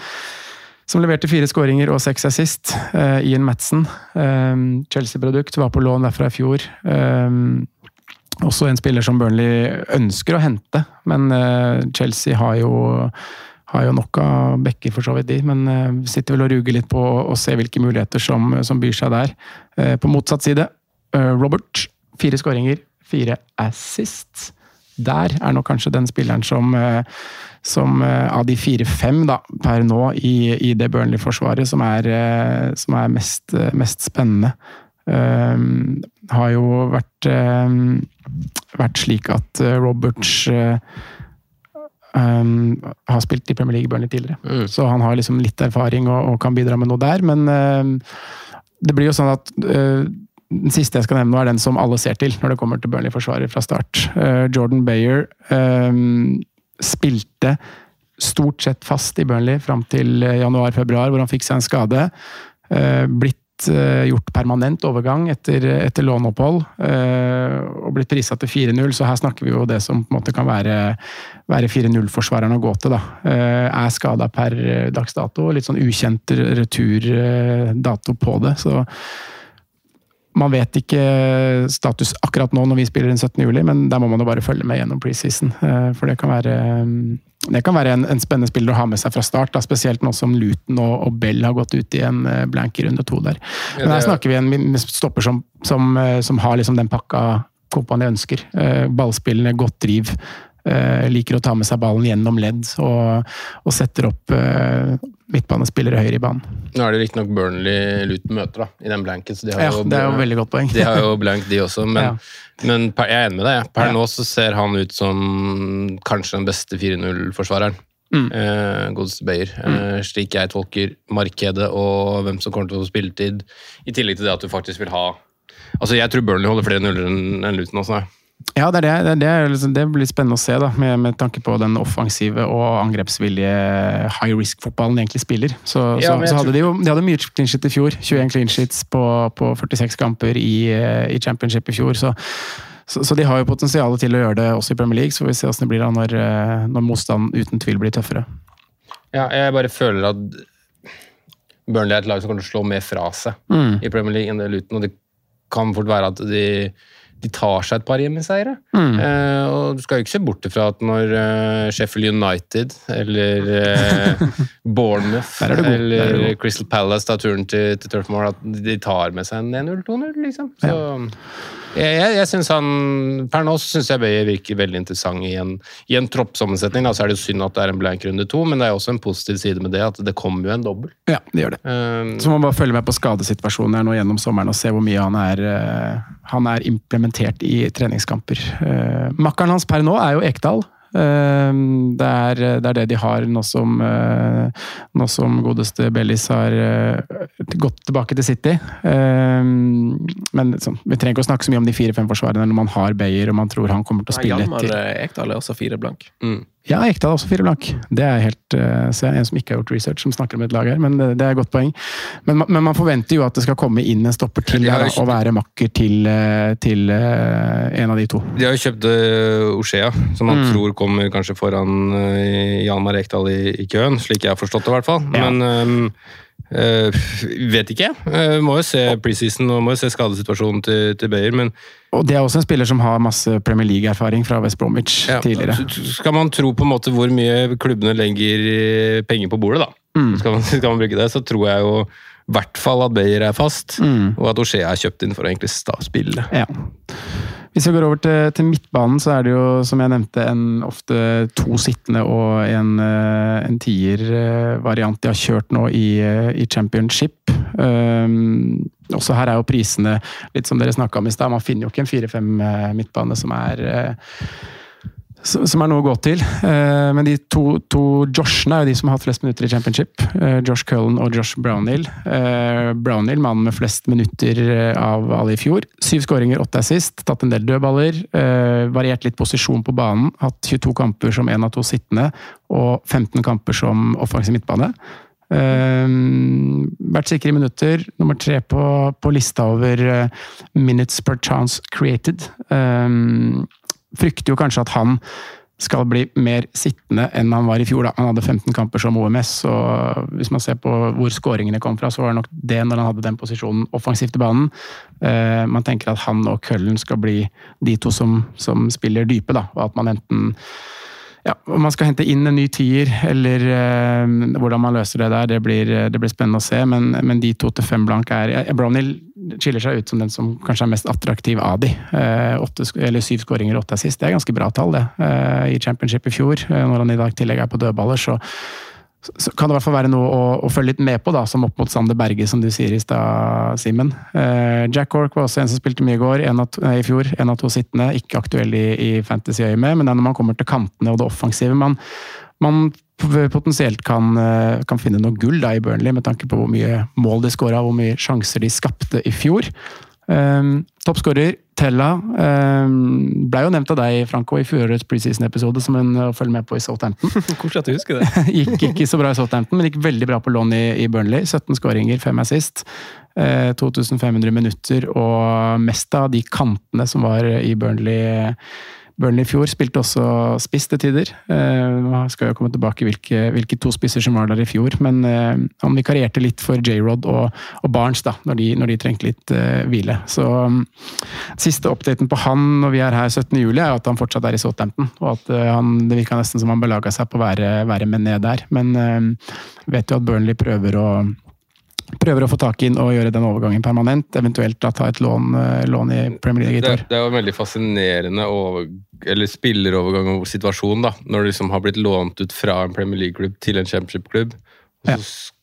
[0.87, 2.75] som leverte fire skåringer og seks assist.
[2.95, 3.85] Uh, Ian Madsen,
[4.15, 6.63] um, Chelsea-produkt, var på lån derfra i fjor.
[6.87, 7.67] Um,
[8.47, 12.71] også en spiller som Burnley ønsker å hente, men uh, Chelsea har jo,
[13.73, 15.41] har jo nok av bekker, for så vidt, de.
[15.49, 18.95] Men uh, sitter vel og ruger litt på å se hvilke muligheter som, som byr
[18.95, 19.35] seg der.
[20.01, 20.69] på motsatt side,
[21.13, 21.89] Robert.
[22.21, 24.53] Fire skåringer, fire assist.
[24.97, 26.73] Der er nok kanskje den spilleren som
[27.67, 29.25] som eh, av de fire-fem
[29.65, 34.55] per nå i, i det Burnley-forsvaret som er, eh, som er mest, eh, mest, spennende.
[35.07, 36.01] Um,
[36.33, 38.01] har jo vært, um,
[38.75, 40.81] vært slik at Roberts uh,
[42.11, 42.75] um,
[43.07, 44.41] har spilt i Premier League Burnley tidligere.
[44.43, 44.65] Mm.
[44.67, 47.47] Så han har liksom litt erfaring og, og, kan bidra med noe der, men
[48.83, 50.03] det blir jo sånn at uh,
[50.51, 52.91] den siste jeg skal nevne, er den som alle ser til når det kommer til
[52.91, 54.09] Burnley-forsvaret fra start.
[54.55, 55.29] Jordan Bayer
[56.83, 57.57] spilte
[58.19, 62.07] stort sett fast i Burnley fram til eh, januar-februar, hvor han fikk seg en skade.
[62.73, 69.09] Eh, blitt eh, gjort permanent overgang etter, etter låneopphold, og blitt prisa til 4-0, så
[69.09, 70.97] her snakker vi jo det som på en måte kan være,
[71.53, 72.97] være 4-0-forsvareren å gå til.
[72.97, 73.01] da.
[73.25, 74.57] Er skada per
[74.97, 78.57] dags dato, litt sånn ukjent returdato på det.
[78.61, 78.85] så
[80.37, 81.03] man vet ikke
[81.73, 83.41] status akkurat nå når vi spiller den 17.
[83.41, 85.53] juli, men der må man jo bare følge med gjennom preseason.
[85.65, 88.87] Eh, for det kan være, mm, det kan være en, en, spennende spiller å ha
[88.91, 91.97] med seg fra start, da, spesielt nå som Luton og, og, Bell har gått ut
[91.97, 93.41] i en eh, blank i runde to der.
[93.81, 98.07] Men her snakker vi en stopper som, som, eh, som har liksom den pakka Kompani
[98.07, 98.41] ønsker.
[98.95, 100.13] Ballspillende, godt driv.
[101.11, 103.27] Liker å ta med seg ballen gjennom ledd og,
[103.67, 104.33] og setter opp
[105.33, 106.61] midtbanespillere høyere i banen.
[106.77, 109.39] Nå er det riktignok Burnley Luton møter da, i den blanken.
[109.39, 110.71] så de ja, jo, det er jo veldig godt poeng.
[110.77, 111.87] de har jo blank, de også.
[111.89, 112.69] Men, ja.
[112.71, 113.73] men per, jeg er enig med deg.
[113.75, 113.97] Per ja.
[113.97, 115.19] nå så ser han ut som
[116.07, 117.79] kanskje den beste 4-0-forsvareren.
[118.15, 118.27] Mm.
[118.31, 119.51] Eh, Godeste Beyer.
[119.59, 119.77] Mm.
[119.77, 123.43] Eh, slik jeg tolker markedet og hvem som kommer til å få spilletid.
[123.87, 125.09] I tillegg til det at du faktisk vil ha
[125.77, 127.99] Altså, Jeg tror Burnley holder flere nuller enn Luton også.
[128.57, 131.17] Ja, det, er det, det, er liksom, det, blir spennende å se, da, med, med,
[131.21, 133.57] tanke på den offensive og angrepsvillige
[134.17, 135.57] high risk-fotballen de egentlig spiller.
[135.65, 137.97] Så, ja, så, så hadde de jo de hadde mye clean shit i fjor.
[138.01, 139.03] 21 clean sheets på,
[139.37, 142.01] på 46 kamper i, i, championship i fjor.
[142.01, 142.13] Så,
[142.87, 145.17] så, de har jo potensial til å gjøre det også i Premier League.
[145.17, 146.19] Så får vi se hvordan det blir da når,
[146.73, 148.25] når motstanden uten tvil blir tøffere.
[149.17, 150.23] Ja, jeg bare føler at
[151.67, 153.81] Burnley er et lag som kommer til å slå mer fra seg mm.
[153.83, 154.79] i Premier League enn det Luton.
[154.79, 154.95] Og det
[155.53, 156.47] kan fort være at de
[157.27, 158.55] de tar seg et par hjemmeseiere.
[158.77, 158.97] Mm.
[159.03, 163.51] Eh, og du skal jo ikke se bort ifra at når uh, Sheffield United eller
[163.51, 164.41] uh,
[164.79, 166.33] Bournemouth er er eller.
[166.41, 170.19] Crystal Palace tar turen til, til Turf Moor, at de tar med seg en 1-0-2-0,
[170.27, 170.53] liksom.
[170.63, 170.75] Så
[171.77, 172.67] jeg, jeg, jeg synes han
[173.33, 175.55] Per nå syns jeg Bøye virker veldig interessant i en,
[175.93, 176.87] i en troppssammensetning.
[176.87, 178.77] Da, så er det synd at det er en blank runde to, men det er
[178.77, 180.93] også en positiv side med det at det kommer jo en dobbel.
[181.11, 181.63] Ja, det gjør det.
[181.65, 184.73] Um, Så må man bare følge med på skadesituasjonen her nå gjennom sommeren og se
[184.75, 188.41] hvor mye han er, eh, han er implementert i treningskamper.
[188.61, 190.65] Uh, Makkeren hans per nå er jo Ekdal.
[190.95, 191.53] Eh,
[191.97, 194.51] Det er, det er det de har nå som, eh,
[194.95, 197.01] nå som godeste Bellis har eh,
[197.57, 198.55] gått tilbake til City.
[198.85, 202.55] Eh, Men liksom, vi trenger ikke å snakke så mye om de fire-fem forsvarerne når
[202.65, 204.77] man har Bayer og man tror han kommer til å spille Hjalmar etter.
[204.77, 206.11] eh, Ekdal er også fire blank.
[206.67, 207.69] Ja, Ekdal er også fire blank.
[207.95, 210.39] Det er helt, eh, så jeg er en som ikke har gjort research, som snakker
[210.39, 211.71] om et lag her, men det, det er et godt poeng.
[212.27, 215.07] Men, men man forventer jo at det skal komme inn en stopper til her, og
[215.09, 218.23] være makker til, eh, til eh, en av de to.
[218.37, 218.89] De har jo kjøpt
[219.57, 220.53] Oshea, som man Mm.
[220.53, 224.73] tror kommer kanskje foran uh, Hjalmar Ekdal i, i køen, slik jeg har forstått det
[224.73, 225.03] i hvert fall.
[225.15, 225.31] Ja.
[225.31, 225.91] Men um,
[226.55, 226.97] uh,
[227.53, 227.91] vet ikke.
[228.07, 231.53] Uh, må jo se preseason og må jo se skadesituasjonen til, til Bayer, men
[231.97, 235.21] Og det er også en spiller som har masse Premier League-erfaring fra West Bromwich ja,
[235.25, 235.57] tidligere.
[235.71, 239.71] skal man tro på en måte hvor mye klubbene legger eh, penger på bordet, da.
[239.97, 240.13] Mm.
[240.21, 241.73] Skal, man, skal man bruke det, så tror jeg jo
[242.27, 244.17] i hvert fall at Bayer er fast, Mm.
[244.19, 246.25] og at Oshea er kjøpt inn for å egentlig spille.
[246.35, 246.47] Ja.
[247.57, 250.61] Hvis vi går over til, til midtbanen, så er det jo, som jeg nevnte, en,
[250.67, 250.97] ofte
[251.41, 257.33] to sittende og en, eh, en tier-variant de har kjørt nå i, eh, i championship.
[257.57, 258.61] Um,
[258.93, 259.95] også her er jo prisene
[260.37, 261.33] litt som dere snakka om i stad.
[261.33, 264.13] Man finner jo ikke en fire-fem eh, midtbane som er eh,
[265.27, 266.23] som er noe å gå til.
[266.23, 267.83] Eh, Men de to, to
[268.15, 270.03] Joshene er jo de som har hatt flest minutter i championship.
[270.15, 271.87] Eh, Josh Cullen og Josh Brownhill.
[272.07, 274.41] Eh, Brownhill, mannen med flest minutter
[274.79, 275.67] av alle i fjor.
[275.85, 277.03] Syv skåringer, åtte assist.
[277.05, 278.05] Tatt en del dødballer.
[278.75, 280.13] Variert litt posisjon på banen.
[280.23, 282.11] Hatt 22 kamper som én av to sittende,
[282.53, 284.73] og 15 kamper som offensiv midtbane.
[285.27, 285.91] Uh,
[286.95, 287.83] vært sikre i minutter.
[287.99, 288.63] Nummer tre på,
[289.03, 292.29] på lista over uh, minutes per chance created.
[292.47, 292.87] Eh,
[293.99, 294.99] frykter jo kanskje at han
[295.63, 297.87] skal bli mer sittende enn han var i fjor.
[297.87, 297.95] Da.
[297.97, 301.89] Han hadde 15 kamper som OMS, og hvis man ser på hvor skåringene kom fra,
[301.93, 304.51] så var det nok det når han hadde den posisjonen offensivt i banen.
[305.01, 307.23] Eh, man tenker at han og Køllen skal bli
[307.65, 310.35] de to som, som spiller dype, da, og at man enten
[311.27, 315.11] ja, om man skal hente inn en ny tier, eller eh, hvordan man løser det
[315.11, 316.61] der, det blir, det blir spennende å se.
[316.69, 318.95] Men, men de to til fem blank er ja, Brownhill
[319.41, 321.73] skiller seg ut som den som kanskje er mest attraktiv av de.
[321.73, 324.01] Eh, åtte, eller syv skåringer, åtte assist.
[324.01, 324.85] Det er ganske bra tall, det.
[325.03, 328.19] Eh, I championship i fjor, eh, når han i dag tillegg er på dødballer, så
[329.17, 331.25] så kan det i hvert fall være noe å, å følge litt med på, da,
[331.29, 333.93] som opp mot Sander Berge, som du sier i stad, Simen.
[334.17, 337.11] Eh, Jack Cork var også en som spilte mye i går, av nei, i fjor.
[337.21, 337.93] En av to sittende.
[337.99, 341.09] Ikke aktuell i, i fantasy-øyet men det er når man kommer til kantene og det
[341.09, 341.79] offensive man,
[342.43, 346.49] man potensielt kan, eh, kan finne noe gull da, i Burnley, med tanke på hvor
[346.49, 349.49] mye mål de skåra, hvor mye sjanser de skapte i fjor.
[350.07, 352.75] Um, Toppskårer Tella um,
[353.33, 356.59] ble jo nevnt av deg, Franco, i fjorårets preseason-episode som en å følge med på
[356.59, 357.11] i Southampton.
[357.41, 358.27] Koselig at du husker det.
[358.43, 361.25] gikk ikke så bra i Southampton, men gikk veldig bra på lån i, i Burnley.
[361.25, 362.67] 17 skåringer, 5 assist.
[363.17, 368.37] Eh, 2500 minutter, og mest av de kantene som var i Burnley
[368.97, 370.05] Burnley i fjor spilte også
[370.41, 371.11] spiss til tider.
[371.33, 374.49] Eh, Nå skal jeg komme tilbake til hvilke, hvilke to spisser som var der i
[374.49, 377.29] fjor, men eh, han vikarierte litt for J-Rod og,
[377.61, 379.99] og Barnes da, når de, når de trengte litt eh, hvile.
[380.09, 380.63] Så um,
[381.41, 383.37] Siste updaten på han når vi er her 17.
[383.43, 384.89] juli, er at han fortsatt er i Southampton.
[385.03, 387.91] og at eh, han, Det virka nesten som han belaga seg på å være, være
[387.91, 388.47] med ned der.
[388.55, 389.37] Men eh,
[389.77, 390.89] vet jo at Burnley prøver å
[392.03, 394.09] prøver å få tak inn og gjøre den overgangen permanent.
[394.19, 397.19] Eventuelt da ta et lån, eh, lån i Premier League Det, det er jo en
[397.19, 398.67] veldig fascinerende over,
[399.07, 400.93] eller spillerovergang og situasjon, da.
[401.07, 404.35] Når du liksom har blitt lånt ut fra en Premier League-klubb til en championship-klubb.
[404.87, 404.99] Så ja.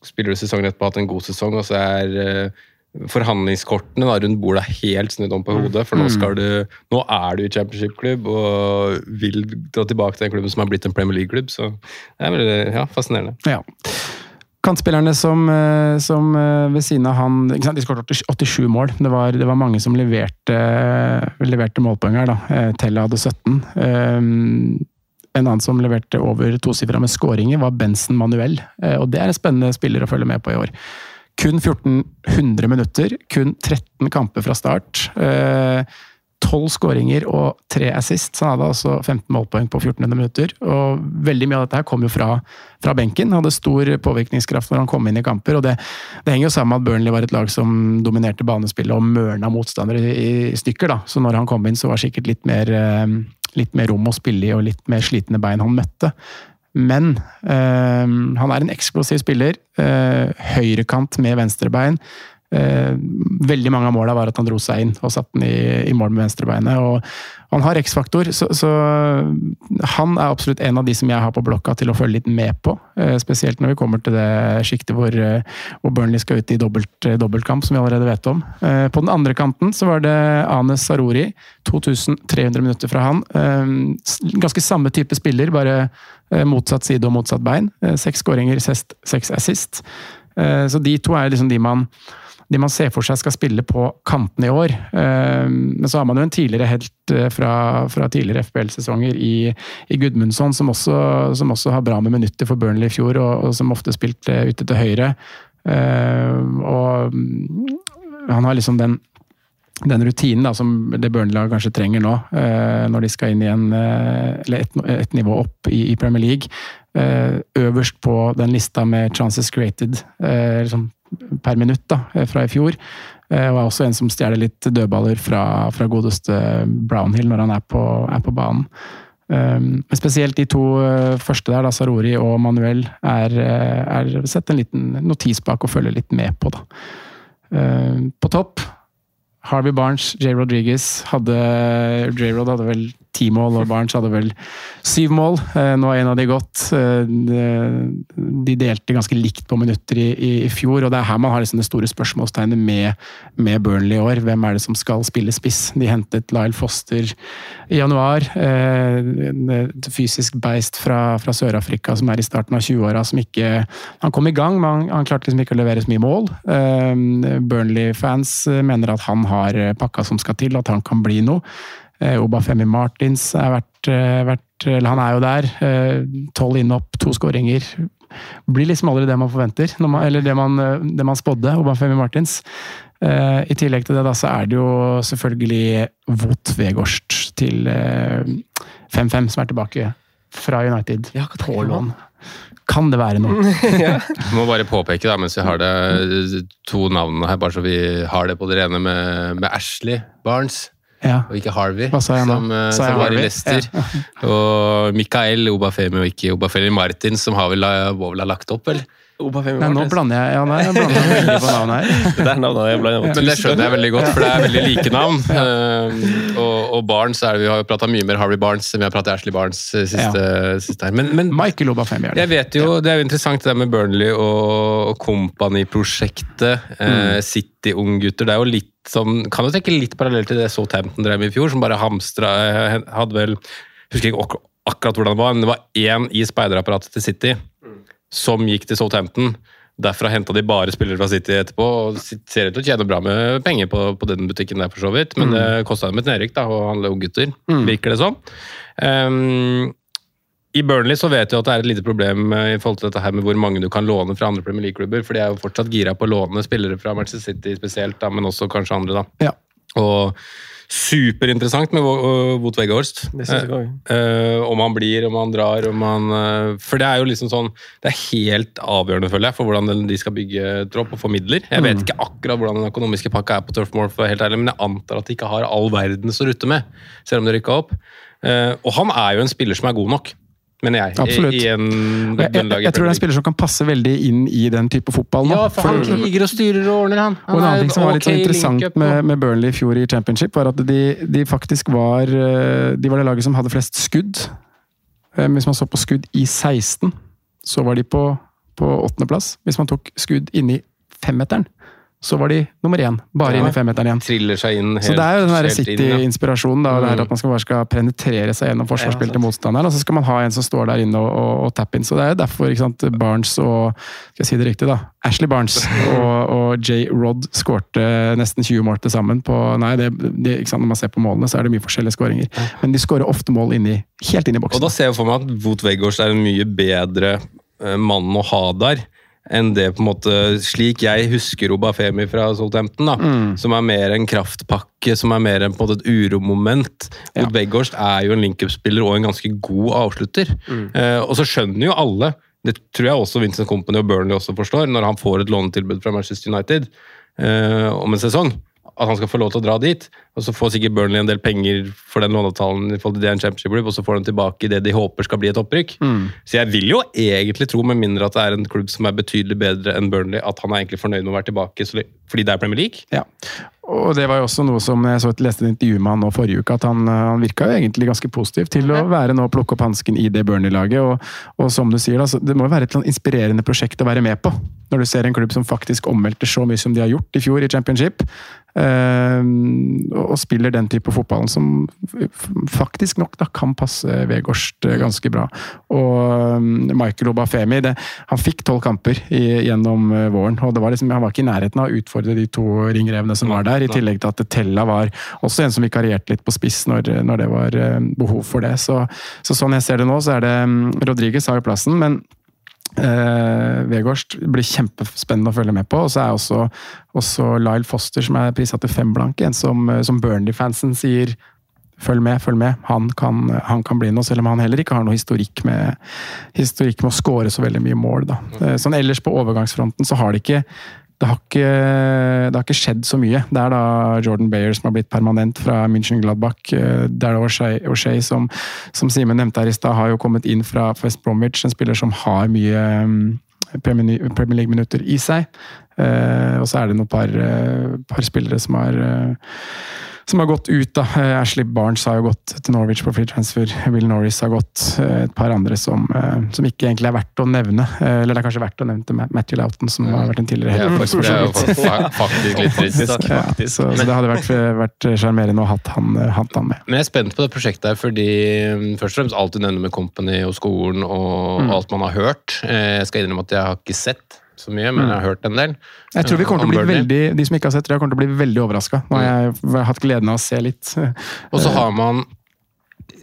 [0.08, 2.64] spiller du sesongen etterpå hatt en god sesong, og så er eh,
[3.10, 5.82] forhandlingskortene da, rundt bordet helt snudd om på hodet.
[5.88, 6.46] For nå, skal du,
[6.94, 9.42] nå er du i championship-klubb og vil
[9.74, 11.50] dra tilbake til den klubben som har blitt en Premier League-klubb.
[11.52, 13.34] Så det er veldig ja, fascinerende.
[13.48, 13.60] Ja.
[14.64, 17.48] Kantspillerne som, eh, som eh, ved siden av han?
[17.52, 18.94] De skåret 87 mål.
[18.98, 20.56] Det var, det var mange som leverte,
[21.44, 22.32] leverte målpoeng her.
[22.48, 23.60] Eh, Tella hadde 17.
[23.76, 24.80] Um,
[25.34, 28.54] en annen som leverte over tosifra med skåringer, var Benson Manuel.
[29.00, 30.70] Og Det er en spennende spiller å følge med på i år.
[31.34, 35.08] Kun 1400 minutter, kun 13 kamper fra start.
[35.18, 35.82] Eh,
[36.44, 40.54] 12 skåringer og 3 assist, så han hadde altså 15 målpoeng på 1400 minutter.
[40.64, 42.28] Og veldig mye av dette her kom jo fra,
[42.84, 43.32] fra benken.
[43.34, 45.58] Hadde stor påvirkningskraft når han kom inn i kamper.
[45.58, 45.76] og det,
[46.24, 49.52] det henger jo sammen med at Burnley var et lag som dominerte banespillet og mørna
[49.52, 50.92] motstandere i, i stykker.
[50.92, 53.06] da, Så når han kom inn, så var det sikkert litt mer, eh,
[53.58, 56.12] litt mer rom å spille i og litt mer slitne bein han møtte.
[56.74, 57.12] Men
[57.46, 59.58] øh, han er en eksplosiv spiller.
[59.78, 61.98] Øh, høyrekant med venstrebein.
[62.54, 62.94] Eh,
[63.48, 65.56] veldig mange av måla var at han dro seg inn og satte den i,
[65.90, 66.78] i mål med venstrebeinet.
[66.78, 67.02] og
[67.50, 68.70] Han har X-faktor, så, så,
[69.96, 72.30] han er absolutt en av de som jeg har på blokka til å følge litt
[72.30, 72.76] med på.
[73.00, 74.28] Eh, spesielt når vi kommer til det
[74.68, 75.42] sjiktet hvor, eh,
[75.82, 78.42] hvor, Burnley skal ut i dobbelt, dobbeltkamp, som vi allerede vet om.
[78.62, 80.14] På den andre kanten så var det
[80.50, 81.28] Anes Sarori.
[81.68, 83.22] 2300 minutter fra han.
[84.42, 85.88] Ganske samme type spiller, bare
[86.46, 87.70] motsatt side og motsatt bein.
[88.00, 89.80] Seks skåringer, seks assist.
[90.34, 91.86] Så de to er liksom de man
[92.54, 94.74] de man ser for seg skal spille på kantene i år.
[94.94, 97.54] Eh, men så har man jo en tidligere helt eh, fra,
[97.90, 99.36] fra tidligere FBL-sesonger i,
[99.90, 100.98] i Gudmundsson, som også,
[101.38, 104.44] som også, har bra med minutter for Burnley i fjor, og, og som ofte spilte
[104.50, 105.14] ute til høyre.
[105.64, 107.74] Og mm,
[108.28, 109.00] han har liksom den
[109.90, 112.12] den rutinen da, som det Burnley kanskje trenger nå,
[112.92, 116.46] når de skal inn i en, eller et, et nivå opp i, i Premier League.
[117.58, 120.86] øverst på den lista med chances created, liksom
[121.42, 122.76] per minutt da, eh, fra i fjor.
[123.30, 126.36] Eh, og er også en som stjeler litt dødballer fra, fra godeste
[126.66, 128.68] Brownhill når han er på, er på banen.
[129.24, 134.90] Um, spesielt de to uh, første der, Sarori og Manuel, er, er sett en liten
[135.00, 136.52] notis bak og følger litt med på.
[136.52, 136.60] da.
[137.48, 138.60] Uh, på topp
[139.48, 140.34] Harvey Barnes, J.
[140.36, 141.36] Rodriguez hadde
[142.16, 142.84] J-Rod hadde vel
[143.14, 144.30] ti mål, og Barnes hadde vel
[144.84, 145.38] syv mål.
[145.54, 146.66] Eh, nå har en av de gått.
[146.74, 150.08] Eh, de delte ganske likt på minutter i,
[150.44, 153.06] i fjor, og det er her man har liksom det store spørsmålstegnet med,
[153.36, 154.22] med, Burnley i år.
[154.24, 155.68] Hvem er det som skal spille spiss?
[155.78, 157.14] De hentet Lyle Foster
[157.70, 158.26] i januar.
[158.34, 158.98] Eh,
[159.60, 163.64] et fysisk beist fra, fra Sør-Afrika som er i starten av 20-åra, som ikke
[164.02, 166.26] Han kom i gang, men han, han klarte liksom ikke å levere så mye mål.
[167.48, 168.34] Burnley-fans
[168.66, 171.44] mener at han har pakka som skal til, at han kan bli noe.
[172.02, 175.50] Eh, Obafemi Martins er vært, eh, vært, eller han er jo der.
[175.62, 177.62] Eh, tolv innhopp, to skåringer.
[178.50, 180.56] Blir liksom aldri det man forventer, man, eller det man,
[180.96, 181.58] det man spådde.
[181.58, 182.42] Obafemi Martins.
[183.04, 185.88] I tillegg til det da, så er det jo selvfølgelig
[186.22, 189.90] Wot Vegårst til 5-5 som er tilbake
[190.32, 191.92] fra United ja, på lån.
[192.70, 193.44] Kan det være noe?
[193.84, 193.98] ja.
[194.32, 197.76] Må bare påpeke da, mens vi har det, to navnene her, bare så vi
[198.08, 200.70] har det på det rene med, med Ashley Barnes.
[201.04, 201.20] Ja.
[201.28, 203.70] og ikke Harvey, som, uh, som var i Leicester.
[203.70, 203.84] Ja.
[204.26, 207.66] og Mikael Obafemi og ikke Obafemi Martin, som har vel,
[208.00, 208.84] vel har lagt opp, vel?
[209.14, 212.06] Nei, nå blander jeg ja, nei, jeg blander veldig på navnet her.
[212.16, 214.64] det er navnet jeg blander Men det skjønner jeg veldig godt, for det er veldig
[214.66, 215.20] like navn.
[215.28, 218.82] Uh, og, og, Barnes er det, Vi har jo prata mye mer Harvey Barnes enn
[218.82, 220.58] vi har pratet Ashley Barnes eh, siste, ja.
[220.58, 220.98] siste her.
[220.98, 222.24] Men, men, Michael Obafemi er det.
[222.24, 226.74] Jeg vet jo, Det er jo interessant det der med Burnley og, og Company-prosjektet.
[226.74, 227.24] Uh, mm.
[227.30, 228.26] City unggutter.
[228.26, 231.32] Det er jo litt som Kan jo tenke litt parallelt til det Southampton drev med
[231.32, 232.30] i fjor, som bare hamstra
[232.82, 233.36] Hadde vel
[233.94, 237.34] Husker ikke akkurat hvordan det var, men det var én i speiderapparatet til City
[238.14, 239.34] som gikk til Southampton.
[239.84, 243.00] Derfra henta de bare spillere fra City etterpå, og ser ut til å tjene bra
[243.02, 245.16] med penger på, på den butikken der, for så vidt.
[245.18, 245.34] Men mm.
[245.34, 247.64] det kosta dem et nedrykk å handle unggutter, mm.
[247.66, 248.18] virker det sånn.
[248.78, 249.74] Um,
[250.54, 253.02] I Burnley så vet jeg at det er et lite problem i forhold til dette
[253.02, 255.42] her med hvor mange du kan låne fra andre Premier League-klubber, for de er jo
[255.42, 259.02] fortsatt gira på å låne spillere fra Manchester City spesielt, da, men også kanskje andre.
[259.02, 259.30] da.
[259.32, 259.34] Ja.
[259.82, 260.14] Og
[260.70, 263.02] superinteressant med Wout Weghorst.
[263.18, 266.14] Uh, om han blir, om han drar, om han
[266.62, 267.50] For det er jo liksom sånn
[267.84, 271.44] Det er helt avgjørende, føler jeg, for hvordan de skal bygge tropp og formidler.
[271.50, 271.84] Jeg vet mm.
[271.84, 275.02] ikke akkurat hvordan den økonomiske pakka er på Turfmore, for helt ærlig, men jeg antar
[275.02, 277.78] at de ikke har all verdens å rutte med, selv om de rykka opp.
[278.24, 280.14] Og han er jo en spiller som er god nok
[280.62, 280.96] mener jeg.
[281.02, 281.34] Absolutt.
[281.34, 281.64] I, i en,
[282.18, 284.68] jeg, jeg, jeg, tror det er en spiller som kan passe veldig inn i den
[284.72, 285.28] type fotball.
[285.28, 285.36] Nå.
[285.36, 287.18] Ja, for, for han kriger og styrer og ordner, han.
[287.26, 289.80] han og En annen ting som var litt okay, interessant med, med, Burnley i fjor
[289.80, 290.80] i championship, var at de,
[291.16, 294.26] de, faktisk var eh, De var det laget som hadde flest skudd.
[295.16, 296.92] Eh, hvis man så på skudd i 16,
[297.44, 298.06] så var de på,
[298.56, 299.34] på åttendeplass.
[299.44, 300.60] Hvis man tok skudd inni
[301.04, 301.46] femmeteren,
[302.04, 302.98] så var de nummer én.
[303.16, 304.00] Bare ja, inn i femmeteren igjen.
[304.04, 306.66] Triller seg inn helt, så det er jo den City-inspirasjonen.
[306.68, 306.92] Ja.
[306.92, 307.00] Mm.
[307.06, 309.70] At man skal bare skal penetrere seg gjennom forsvarsspillet til motstanderen.
[309.70, 311.86] Og så skal man ha en som står der inne og, og, og tappe inn.
[311.88, 314.76] Så det er jo derfor ikke sant, Barnes og skal jeg si det riktig da,
[315.08, 315.56] Ashley Barnes
[315.96, 316.90] og, og J.
[316.92, 317.86] Rod skårte
[318.20, 319.22] nesten 20 mål til sammen.
[319.24, 321.64] På, nei, det, det, ikke sant, Når man ser på målene, så er det mye
[321.64, 322.42] forskjellige skåringer.
[322.60, 323.78] Men de skårer ofte mål inni,
[324.10, 324.60] helt inn i boksen.
[324.60, 328.12] Og da ser jeg for meg at Wout Weghorst er en mye bedre eh, mann
[328.12, 328.84] å ha der
[329.32, 330.14] enn det på en måte
[330.44, 332.86] slik jeg husker Obafemi fra Southampton.
[332.86, 333.38] da, Mm.
[333.40, 336.90] Som er mer en kraftpakke, som er mer en, på en måte et uromoment.
[337.16, 337.28] Ja.
[337.32, 340.28] Weghorst er jo en link-up-spiller og en ganske god avslutter.
[340.74, 342.14] Eh, og så skjønner jo alle,
[342.44, 345.80] det tror jeg også Vincent Company og Burnley også forstår, når han får et lånetilbud
[345.82, 346.68] fra Manchester United
[347.18, 348.34] eh, om en sesong,
[348.74, 349.86] at han skal få lov til å dra dit.
[350.14, 353.12] Og så får sikkert Burnley en del penger for den låneavtalen, i forhold til det
[353.12, 355.76] en championship-klubb, og så får de tilbake i det de håper skal bli et opprykk.
[355.82, 356.04] Mm.
[356.22, 358.94] Så jeg vil jo egentlig tro, med mindre at det er en klubb som er
[358.98, 362.34] betydelig bedre enn Burnley, at han er egentlig fornøyd med å være tilbake fordi det
[362.34, 362.84] er Premier League.
[362.94, 363.02] Ja.
[363.64, 366.02] Og det var jo også noe som jeg så et leste et intervju med han
[366.04, 369.24] nå forrige uke, at han, han virka jo egentlig ganske positiv til å være nå
[369.32, 370.84] plukke opp hansken i det Burnley-laget.
[370.84, 373.88] Og, og som du sier, da, så det må jo være et inspirerende prosjekt å
[373.88, 374.34] være med på.
[374.72, 377.24] Når du ser en klubb som faktisk omvelter så mye som de har gjort i
[377.24, 378.04] fjor i championship.
[378.60, 379.20] Eh,
[379.94, 381.48] og spiller den type fotballen som
[382.50, 385.26] faktisk nok da kan passe Vegårst eh, ganske bra.
[385.74, 387.74] Og um, Michael Obafemi, det,
[388.10, 390.38] han fikk tolv kamper i, gjennom eh, våren.
[390.42, 393.16] og det var liksom, Han var ikke i nærheten av å utfordre de to ringrevene
[393.18, 394.92] som var der, i tillegg til at Tella var
[395.24, 398.56] også en som vikarierte litt på spiss når, når det var eh, behov for det.
[398.62, 398.82] Så,
[399.26, 402.02] så sånn jeg ser det nå, så er det um, Rodriguez har jo plassen, men
[402.74, 405.84] Uh, Vegårst blir kjempespennende å følge med på.
[405.86, 406.48] Og så er også,
[406.98, 411.16] også Lyle Foster, som er prisa til fem blanke, en som, eh, som Burnley-fansen sier
[411.84, 412.60] Følg med, følg med.
[412.68, 415.74] Han kan, han kan bli noe, selv om han heller ikke har noe historikk med,
[416.38, 418.06] historikk med å skåre så veldig mye mål.
[418.12, 418.20] Da.
[418.38, 420.44] Uh, sånn ellers på overgangsfronten så har det ikke
[421.00, 421.48] det har, ikke,
[422.30, 423.24] det har ikke skjedd så mye.
[423.28, 423.62] Det er da
[424.04, 426.38] Jordan Bayer som har blitt permanent fra München Gladbach.
[426.48, 428.28] Det er O'Shea som,
[428.72, 431.44] som Simen nevnte her i stad, har jo kommet inn fra West Bromwich.
[431.44, 432.64] En spiller som har mye
[433.62, 435.26] Premier Premier League-minutter i seg.
[435.78, 439.14] Eh, og så er det noen par, eh, par spillere som har eh,
[440.06, 440.72] som har gått ut.
[440.74, 440.82] da.
[440.96, 443.46] Eh, Ashley Barnes har jo gått til Norwich på free transfer.
[443.72, 444.78] Will Norris har gått.
[444.78, 447.66] eh, Et par andre som, eh, som ikke egentlig er verdt å nevne.
[447.80, 450.68] Eller det er kanskje verdt å nevne Matthew Loughton, som har vært en tidligere Ja,
[450.68, 453.08] helt faktisk, det er jo faktisk litt trist.
[453.08, 456.60] Ja, så, så det hadde vært, sjarmerende å ha hatt han, hatt han med.
[456.66, 458.08] Men jeg er spent på det prosjektet her, fordi
[458.54, 461.50] mm, først og fremst alt du nevner med Company og skolen og Mm.
[461.50, 462.40] alt man har hørt.
[462.44, 464.90] Eh, Jeg skal innrømme at jeg har ikke sett så mye, men Mm.
[464.90, 465.56] jeg har hørt en del.
[465.94, 467.94] Jeg tror vi kommer til å bli veldig, De som ikke har sett, jeg kommer
[467.96, 468.82] til å bli veldig overraska.
[468.90, 470.74] Nå har jeg hatt gleden av å se litt.
[471.32, 472.04] Og så har man,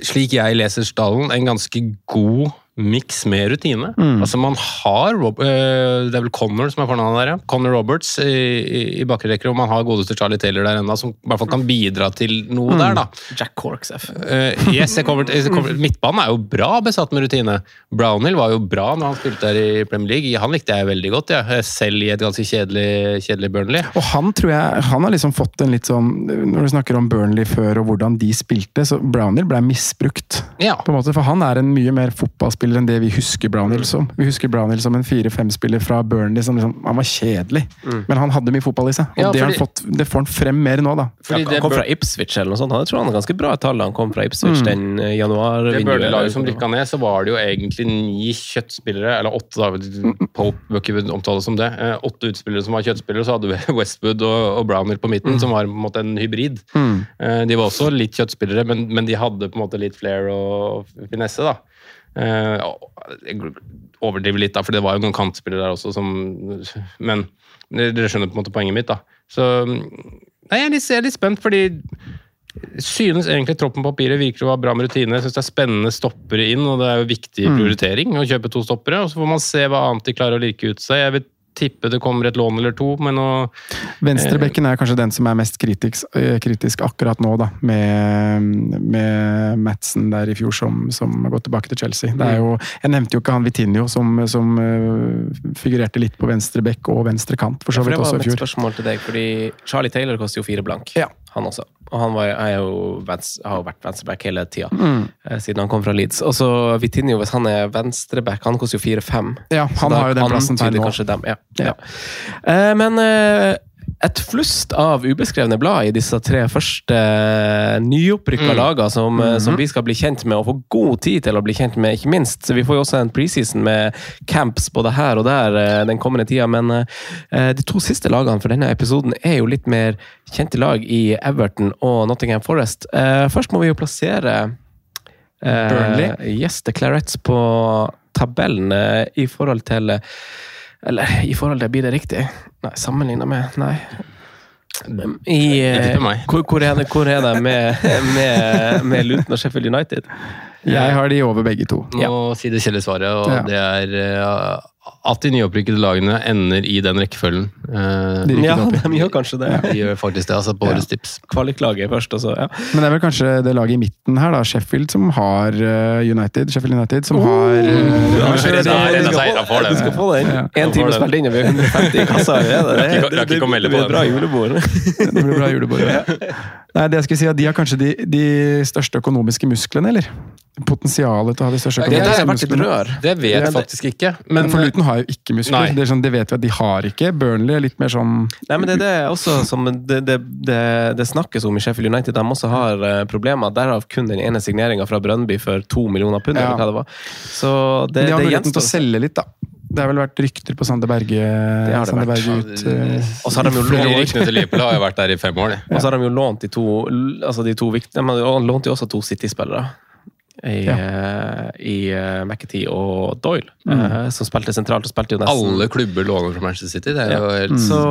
[0.01, 2.51] slik jeg leser stallen, en ganske god
[2.83, 3.91] miks med rutine.
[3.97, 4.21] Mm.
[4.25, 7.37] Altså Man har Rob, eh, Det er vel Connor som er fornavnet der, ja.
[7.51, 11.11] Connor Roberts i, i, i bakkerekker, og man har godeste Charlie Taylor der ennå, som
[11.13, 12.79] i hvert fall kan bidra til noe Mm.
[12.79, 13.05] der, da.
[13.37, 14.09] Jack Corks F.
[14.23, 17.57] Eh, yes, jeg kommer, jeg kommer, Midtbanen er jo bra besatt med rutine.
[17.91, 20.39] Brownhill var jo bra når han spilte der i Premier League.
[20.39, 21.61] Han likte jeg veldig godt, ja.
[21.65, 23.83] selv i et ganske kjedelig, kjedelig Burnley.
[23.99, 27.09] Og han tror jeg han har liksom fått en litt sånn Når du snakker om
[27.11, 30.43] Burnley før og hvordan de spilte, så Brownhill ble misbrukt.
[30.63, 30.77] Ja.
[30.79, 33.83] På en måte, For han er en mye mer fotballspiller enn det vi husker Brownhill
[33.85, 34.09] som.
[34.17, 37.63] Vi husker Brownhill som en fire-fem-spiller fra Burnley som liksom, han var kjedelig.
[38.07, 40.19] Men han hadde mye fotball i seg, og Ja, det, fordi- han fått, det får
[40.21, 41.09] han frem mer nå, da.
[41.31, 42.71] Han kom fra Ipswich eller noe sånt.
[42.71, 44.65] Jeg tror han har ganske bra tall da han kom fra Ipswich Mm.
[44.65, 49.19] den eh, januar Det Burnley-laget som rykka ned, så var det jo egentlig ni kjøttspillere,
[49.19, 49.71] eller åtte, da,
[50.33, 51.71] Pope ikke omtales som det.
[51.79, 55.31] eh, Åtte utspillere som var kjøttspillere, så hadde vi Westwood og, og Brownhill på midten,
[55.33, 55.39] Mm.
[55.39, 56.59] som var på en måte en hybrid.
[56.75, 57.05] Mm.
[57.19, 60.27] Eh, De var også litt kjøttspillere, men, men de hadde på en måte litt flair
[60.31, 61.55] og finesse, da.
[62.15, 62.57] Eh,
[63.27, 63.53] Jeg
[64.01, 66.07] overdriver litt, da, for det var jo noen kantspillere der også som
[66.99, 67.27] Men
[67.71, 68.99] dere skjønner på en måte poenget mitt, da.
[69.31, 71.61] Så Nei, jeg er litt, jeg er litt spent, fordi
[72.83, 75.15] synes egentlig troppen på papiret virker å ha bra med rutine.
[75.15, 77.55] Jeg synes det er spennende stoppere inn, og det er jo viktig Mm.
[77.57, 79.03] prioritering å kjøpe to stoppere.
[79.03, 80.97] og Så får man se hva annet de klarer å lirke ut seg.
[80.99, 81.25] Jeg vil
[81.57, 83.29] tippe det kommer et lån eller to, men å
[84.05, 87.49] Venstrebekken er kanskje den som er mest kritisk, eh, kritisk akkurat nå, da.
[87.65, 92.15] Med, med Madsen der i fjor som, som har gått tilbake til Chelsea.
[92.17, 96.29] Det er jo, jeg nevnte jo ikke han Vitinho som, som eh, figurerte litt på
[96.29, 98.43] venstre bekk og venstre kant, for så vidt også i vidt det var mitt fjor.
[98.43, 99.25] spørsmål til deg, fordi
[99.65, 100.95] Charlie Taylor koster jo fire blank.
[101.35, 101.63] Han også.
[101.91, 102.67] Og han var, jo
[103.07, 105.09] venstre, har jo vært venstreback hele tida, Mm.
[105.29, 106.21] eh, siden han kom fra Leeds.
[106.27, 106.47] Og så
[106.79, 109.33] Vitinho, hvis han er venstreback, han koster jo fire-fem.
[109.51, 110.91] Ja, han har jo den plassen til nå.
[111.07, 111.35] Dem, ja.
[111.59, 111.73] ja.
[112.47, 113.55] Uh, men eh,
[114.03, 118.57] et flust av ubeskrevne blad i disse tre første eh, nyopprykka Mm.
[118.57, 119.57] lagene som, eh, som Mhm.
[119.57, 122.09] vi skal bli kjent med, og få god tid til å bli kjent med, ikke
[122.09, 122.41] minst.
[122.41, 123.93] Så vi får jo også en preseason med
[124.25, 126.47] camps både her og der eh, den kommende tida.
[126.49, 126.85] Men
[127.31, 129.95] de to siste lagene for denne episoden er jo litt mer
[130.31, 132.85] kjente lag i Everton og Nottingham Forest.
[132.93, 134.57] Først må vi jo plassere
[135.41, 136.15] Burnley.
[136.39, 138.71] Yes, The Clarets på tabellen
[139.15, 139.99] i forhold til
[140.87, 142.23] Eller i forhold til, blir det riktig?
[142.65, 143.75] Nei, sammenligna med Nei.
[145.29, 147.83] I, eh, hvor, hvor, er det, hvor er det med,
[148.15, 150.07] med, med Luton og Sheffield United?
[150.65, 151.83] Jeg har de over begge to.
[151.97, 153.41] Nå sier det kjedelige svaret, og Ja.
[153.45, 154.65] det er eh,
[155.05, 157.49] at de nyopprykkede lagene ender i den rekkefølgen.
[157.69, 158.55] Eh, De Ja,
[158.89, 159.49] de gjør kanskje det.
[159.67, 161.19] de gjør faktisk det, altså på årets tips.
[161.29, 162.33] Kvaliklaget først, altså.
[162.37, 162.47] ja.
[162.73, 166.01] Men det er vel kanskje det laget i midten her, da, Sheffield, som har eh,
[166.09, 166.49] United.
[166.53, 167.29] Sheffield United, som har
[167.61, 167.73] Ja, det det-
[169.69, 170.27] Du skal få- den.
[170.33, 170.47] Ja.
[170.63, 172.75] En time spilt inn, og vi har 150 i kassa allerede.
[172.77, 172.85] Det,
[173.21, 174.51] rakk det, å melde på blir bra julebord.
[174.97, 175.81] Det blir bra julebord.
[175.91, 176.01] Ja.
[176.75, 178.25] Nei, det jeg skulle si at De har kanskje de, de
[178.67, 180.07] største økonomiske musklene, eller?
[180.67, 182.65] Potensialet til å ha de største Det økonomiske har vært et musklene.
[182.67, 182.89] rør.
[183.01, 184.09] Det vet jeg det- faktisk ikke.
[184.27, 185.57] Men Men for Luton har jo ikke muskler.
[185.59, 185.71] Nei.
[185.73, 187.11] Det, er sånn, det vet vi at de har ikke.
[187.17, 190.61] Burnley er litt mer sånn Nei, men det er også som det, det, det,
[190.99, 192.13] det snakkes om i Sheffield United.
[192.13, 193.49] De også har uh, problemer.
[193.55, 196.37] Derav kun den ene signeringa fra Brøndby for to millioner pund.
[196.37, 196.51] Ja.
[196.53, 196.85] eller hva det var.
[197.31, 199.23] Så det, de har det muligheten til å selge litt, da.
[199.71, 202.09] Det har vel vært rykter på Sander Berge, har det Sander.
[202.09, 204.99] Berge ut uh, Og så har de jo lånt ryktene til Liverpool har jo vært
[204.99, 205.55] der i fem år.
[205.55, 205.61] Ja.
[205.69, 208.67] Og så har de jo lånt de to altså de to viktige De lånte lånt
[208.67, 209.69] jo også to City-spillere.
[210.41, 210.63] I,
[211.69, 214.87] i eh, McAtee og Doyle, eh, som spilte sentralt.
[214.87, 216.95] og spilte jo nesten Alle klubber låner fra Manchester City.
[216.97, 217.81] Det er jo helt Så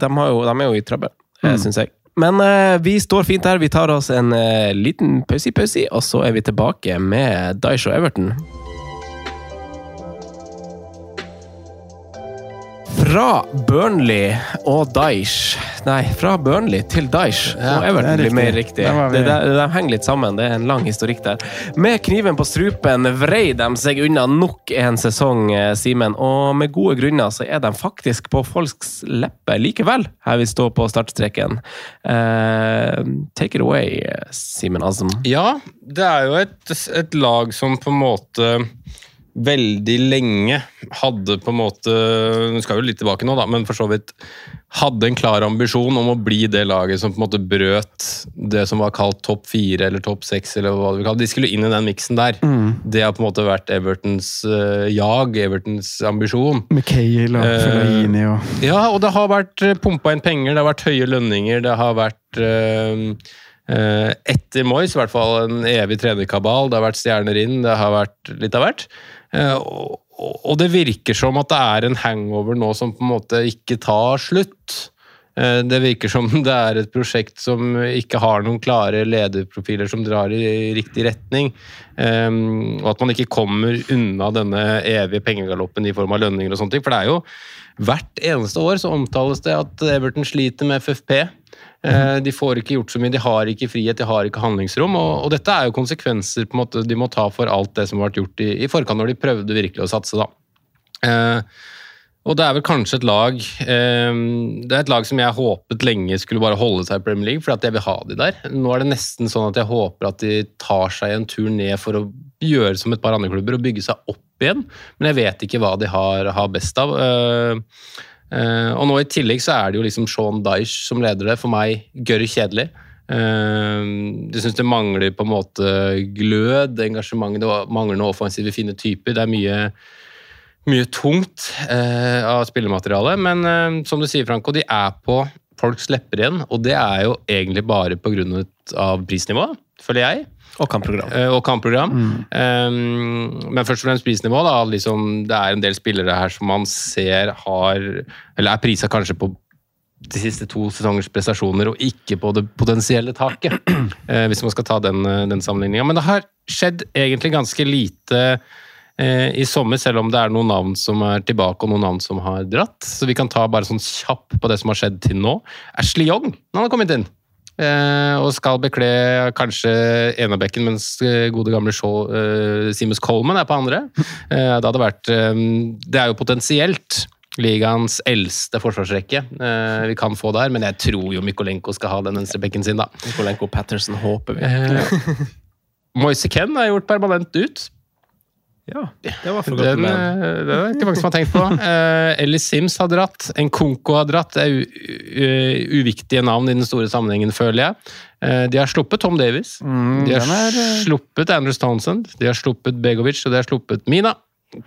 [0.00, 1.14] de, har jo, de er jo i trøbbel,
[1.44, 1.54] mm.
[1.62, 1.92] syns jeg.
[2.18, 3.62] Men uh, vi står fint her.
[3.62, 4.34] Vi tar oss en
[4.74, 8.32] liten pause-pause, og så er vi tilbake med Daish og Everton.
[13.14, 14.32] Fra Burnley
[14.66, 18.88] og Dyche Nei, fra Burnley til Dyche Ja, og Everton det er blir mer riktig.
[19.12, 20.34] Det, de, de henger litt sammen.
[20.34, 21.44] Det er en lang historikk der.
[21.78, 26.16] Med kniven på strupen vrei de seg unna nok en sesong, eh, Simen.
[26.18, 30.74] Og med gode grunner så er de faktisk på folks lepper likevel, her vi står
[30.74, 31.60] på startstreken.
[32.02, 32.98] Uh,
[33.38, 34.02] take it away,
[34.34, 35.12] Simen Asm.
[35.28, 36.58] Ja, det er jo et,
[36.98, 38.54] et lag som på en måte
[39.34, 40.60] veldig lenge
[41.00, 41.94] hadde på en måte
[42.54, 44.12] Nå skal jo litt tilbake nå, da, men for så vidt
[44.78, 48.64] hadde en klar ambisjon om å bli det laget som på en måte brøt det
[48.70, 50.56] som var kalt topp fire eller topp seks.
[50.58, 51.22] eller hva det vi kaller.
[51.22, 52.40] De skulle inn i den miksen der.
[52.82, 56.64] Det har på en måte vært Evertons uh, jag, Evertons ambisjon.
[56.74, 60.70] McHale og Fellaini uh, og Ja, og det har vært pumpa inn penger, det har
[60.72, 63.02] vært høye lønninger, det har vært eh,
[63.70, 67.76] eh, etter Moyes i hvert fall en evig trenerkabal, det har vært stjerner inn, det
[67.78, 68.86] har vært litt av hvert.
[69.34, 73.40] Eh, og, det virker som at det er en hangover nå som på en måte
[73.50, 74.76] ikke tar slutt.
[75.34, 80.04] Eh, Det virker som det er et prosjekt som ikke har noen klare lederprofiler som
[80.06, 81.52] drar i riktig retning.
[81.94, 86.58] Um, og at man ikke kommer unna denne evige pengegaloppen i form av lønninger og
[86.58, 86.82] sånne ting.
[86.86, 87.20] For det er jo
[87.84, 91.24] hvert eneste år så omtales det at Everton sliter med FFP.
[91.84, 94.96] Eh, De får ikke gjort så mye, de har ikke frihet, de har ikke handlingsrom.
[94.96, 98.10] Og, og dette er jo konsekvenser måte de må ta for alt det som har
[98.10, 100.16] vært gjort i, i forkant, når de prøvde virkelig å satse.
[100.20, 100.28] da.
[101.04, 101.62] Eh,
[102.24, 104.14] og det er vel kanskje et lag eh,
[104.64, 107.44] Det er et lag som jeg håpet lenge skulle bare holde seg i Premier League,
[107.44, 108.38] for at jeg vil ha de der.
[108.54, 111.76] Nå er det nesten sånn at jeg håper at de tar seg en tur ned
[111.82, 112.06] for å
[112.44, 114.64] gjøre som et par andre klubber og bygge seg opp igjen.
[114.98, 116.96] Men jeg vet ikke hva de har, har best av.
[116.96, 117.60] Eh,
[118.34, 121.38] eh, og nå i tillegg så er det jo liksom Sean Dyche som leder det.
[121.40, 122.70] For meg gørr kjedelig.
[123.04, 123.84] Uh,
[124.32, 125.72] jeg syns det mangler på en måte
[126.16, 129.12] glød, engasjement, det mangler noe offensive, fine typer.
[129.12, 129.58] Det er mye
[130.70, 135.18] mye tungt uh, av spillemateriale, men uh, som du sier, Franco, de er på
[135.60, 138.24] folks lepper igjen, og det er jo egentlig bare pga.
[139.06, 140.24] prisnivået, føler jeg.
[140.62, 141.10] Og kampprogram.
[141.10, 141.94] Eh, og kampprogram.
[142.30, 142.74] Um,
[143.50, 144.42] men først og fremst prisnivå.
[144.46, 148.90] Da, liksom, det er en del spillere her som man ser har Eller er prisa
[148.90, 149.32] kanskje på
[150.04, 153.56] de siste to sesongers prestasjoner, og ikke på det potensielle taket.
[153.70, 155.86] Uh, hvis man skal ta den, eh, den sammenligninga.
[155.88, 160.52] Men det har skjedd egentlig ganske lite uh, i sommer, selv om det er noen
[160.52, 162.78] navn som er tilbake og noen navn som har dratt.
[162.84, 165.38] Så vi kan ta bare sånn kjapp på det som har skjedd til nå.
[165.80, 167.08] Ashley Young han har kommet inn.
[167.54, 168.88] Eh, og skal bekle
[169.38, 169.70] kanskje
[170.24, 172.08] enebekken, mens eh, gode gamle Shaw,
[172.74, 173.84] Simus Coleman er på andre.
[174.00, 175.44] Eh, det hadde vært eh,
[175.86, 177.04] Det er jo potensielt
[177.40, 182.02] ligaens eldste forsvarsrekke eh, vi kan få der, men jeg tror jo Mykolenko skal ha
[182.06, 182.86] den venstrebekken sin, da.
[183.06, 184.46] Mykolenko Patterson håper vi.
[184.46, 185.24] Eh,
[186.02, 187.68] Moise Ken er gjort permanent ut.
[188.64, 189.92] Ja, det var for godt Den, med.
[189.92, 191.42] eh, det er det ikke mange som har tenkt på.
[191.64, 193.28] Uh, Ellis Sims har dratt.
[193.36, 194.36] Nkonko har dratt.
[194.36, 197.94] Det er uviktige navn i den store sammenhengen, føler jeg.
[198.24, 199.58] Uh, de har sluppet Tom Davies.
[199.60, 202.14] Mm, de har er, sluppet Andrew Townsend.
[202.20, 204.14] De har sluppet Begovic, og de har sluppet Mina.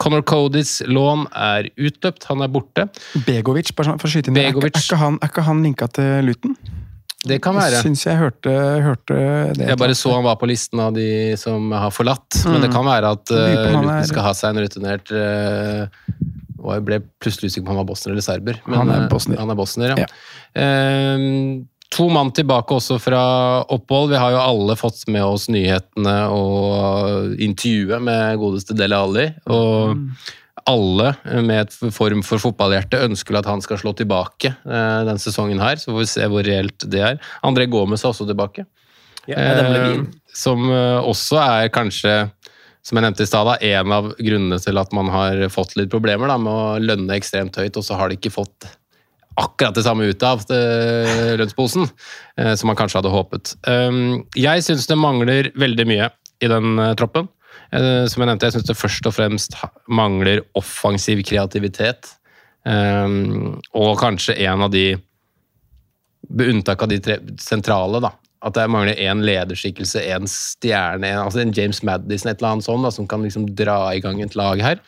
[0.02, 2.90] Conor Codys lån er utløpt, han er borte.
[3.26, 4.42] Begovic, bare sånn, for å skyte inn.
[4.42, 6.58] Er, er, ikke han, er ikke han linka til Luton?
[7.28, 7.82] Det kan være.
[7.86, 8.54] Syns jeg hørte,
[8.86, 9.18] hørte
[9.58, 9.68] det.
[9.70, 12.66] Jeg bare så han var på listen av de som har forlatt, men Mm.
[12.66, 15.88] det kan være at uh, Luton skal ha seg en rutinert uh,
[16.58, 18.58] og Jeg ble plutselig usikker på om han var bosner eller serber.
[18.66, 19.38] Men, Han er eh, bosner.
[19.40, 20.06] Han er bosner, ja.
[20.08, 20.08] Ja.
[20.58, 21.26] Eh,
[21.94, 23.22] to mann tilbake også fra
[23.72, 24.10] opphold.
[24.12, 29.28] Vi har jo alle fått med oss nyhetene og intervjuet med godeste Dele Alli.
[29.48, 29.94] Og
[30.68, 31.14] alle
[31.46, 35.80] med et form for fotballhjerte ønsker at han skal slå tilbake eh, denne sesongen her,
[35.80, 37.22] så får vi se hvor reelt det er.
[37.48, 38.68] André Gomez er også tilbake.
[39.28, 39.40] Ja.
[39.40, 40.02] Eh,
[40.38, 42.16] som eh, også er kanskje,
[42.86, 46.32] som jeg nevnte i stad, en av grunnene til at man har fått litt problemer
[46.32, 48.70] da, med å lønne ekstremt høyt, og så har de ikke fått
[49.38, 53.54] akkurat det samme ut av eh, lønnsposen eh, som man kanskje hadde håpet.
[53.70, 56.10] Um, jeg syns det mangler veldig mye
[56.42, 57.30] i den troppen.
[57.76, 59.58] Eh, som jeg nevnte, jeg syns det først og fremst
[59.92, 62.14] mangler offensiv kreativitet.
[62.68, 64.98] Um, og kanskje en av de
[66.28, 68.10] Med unntak av de tre sentrale, da.
[68.44, 72.66] At det mangler én lederskikkelse, én stjerne, en, altså en James Madison, et eller annet
[72.66, 74.82] sånt, da, som kan liksom dra i gang et lag her.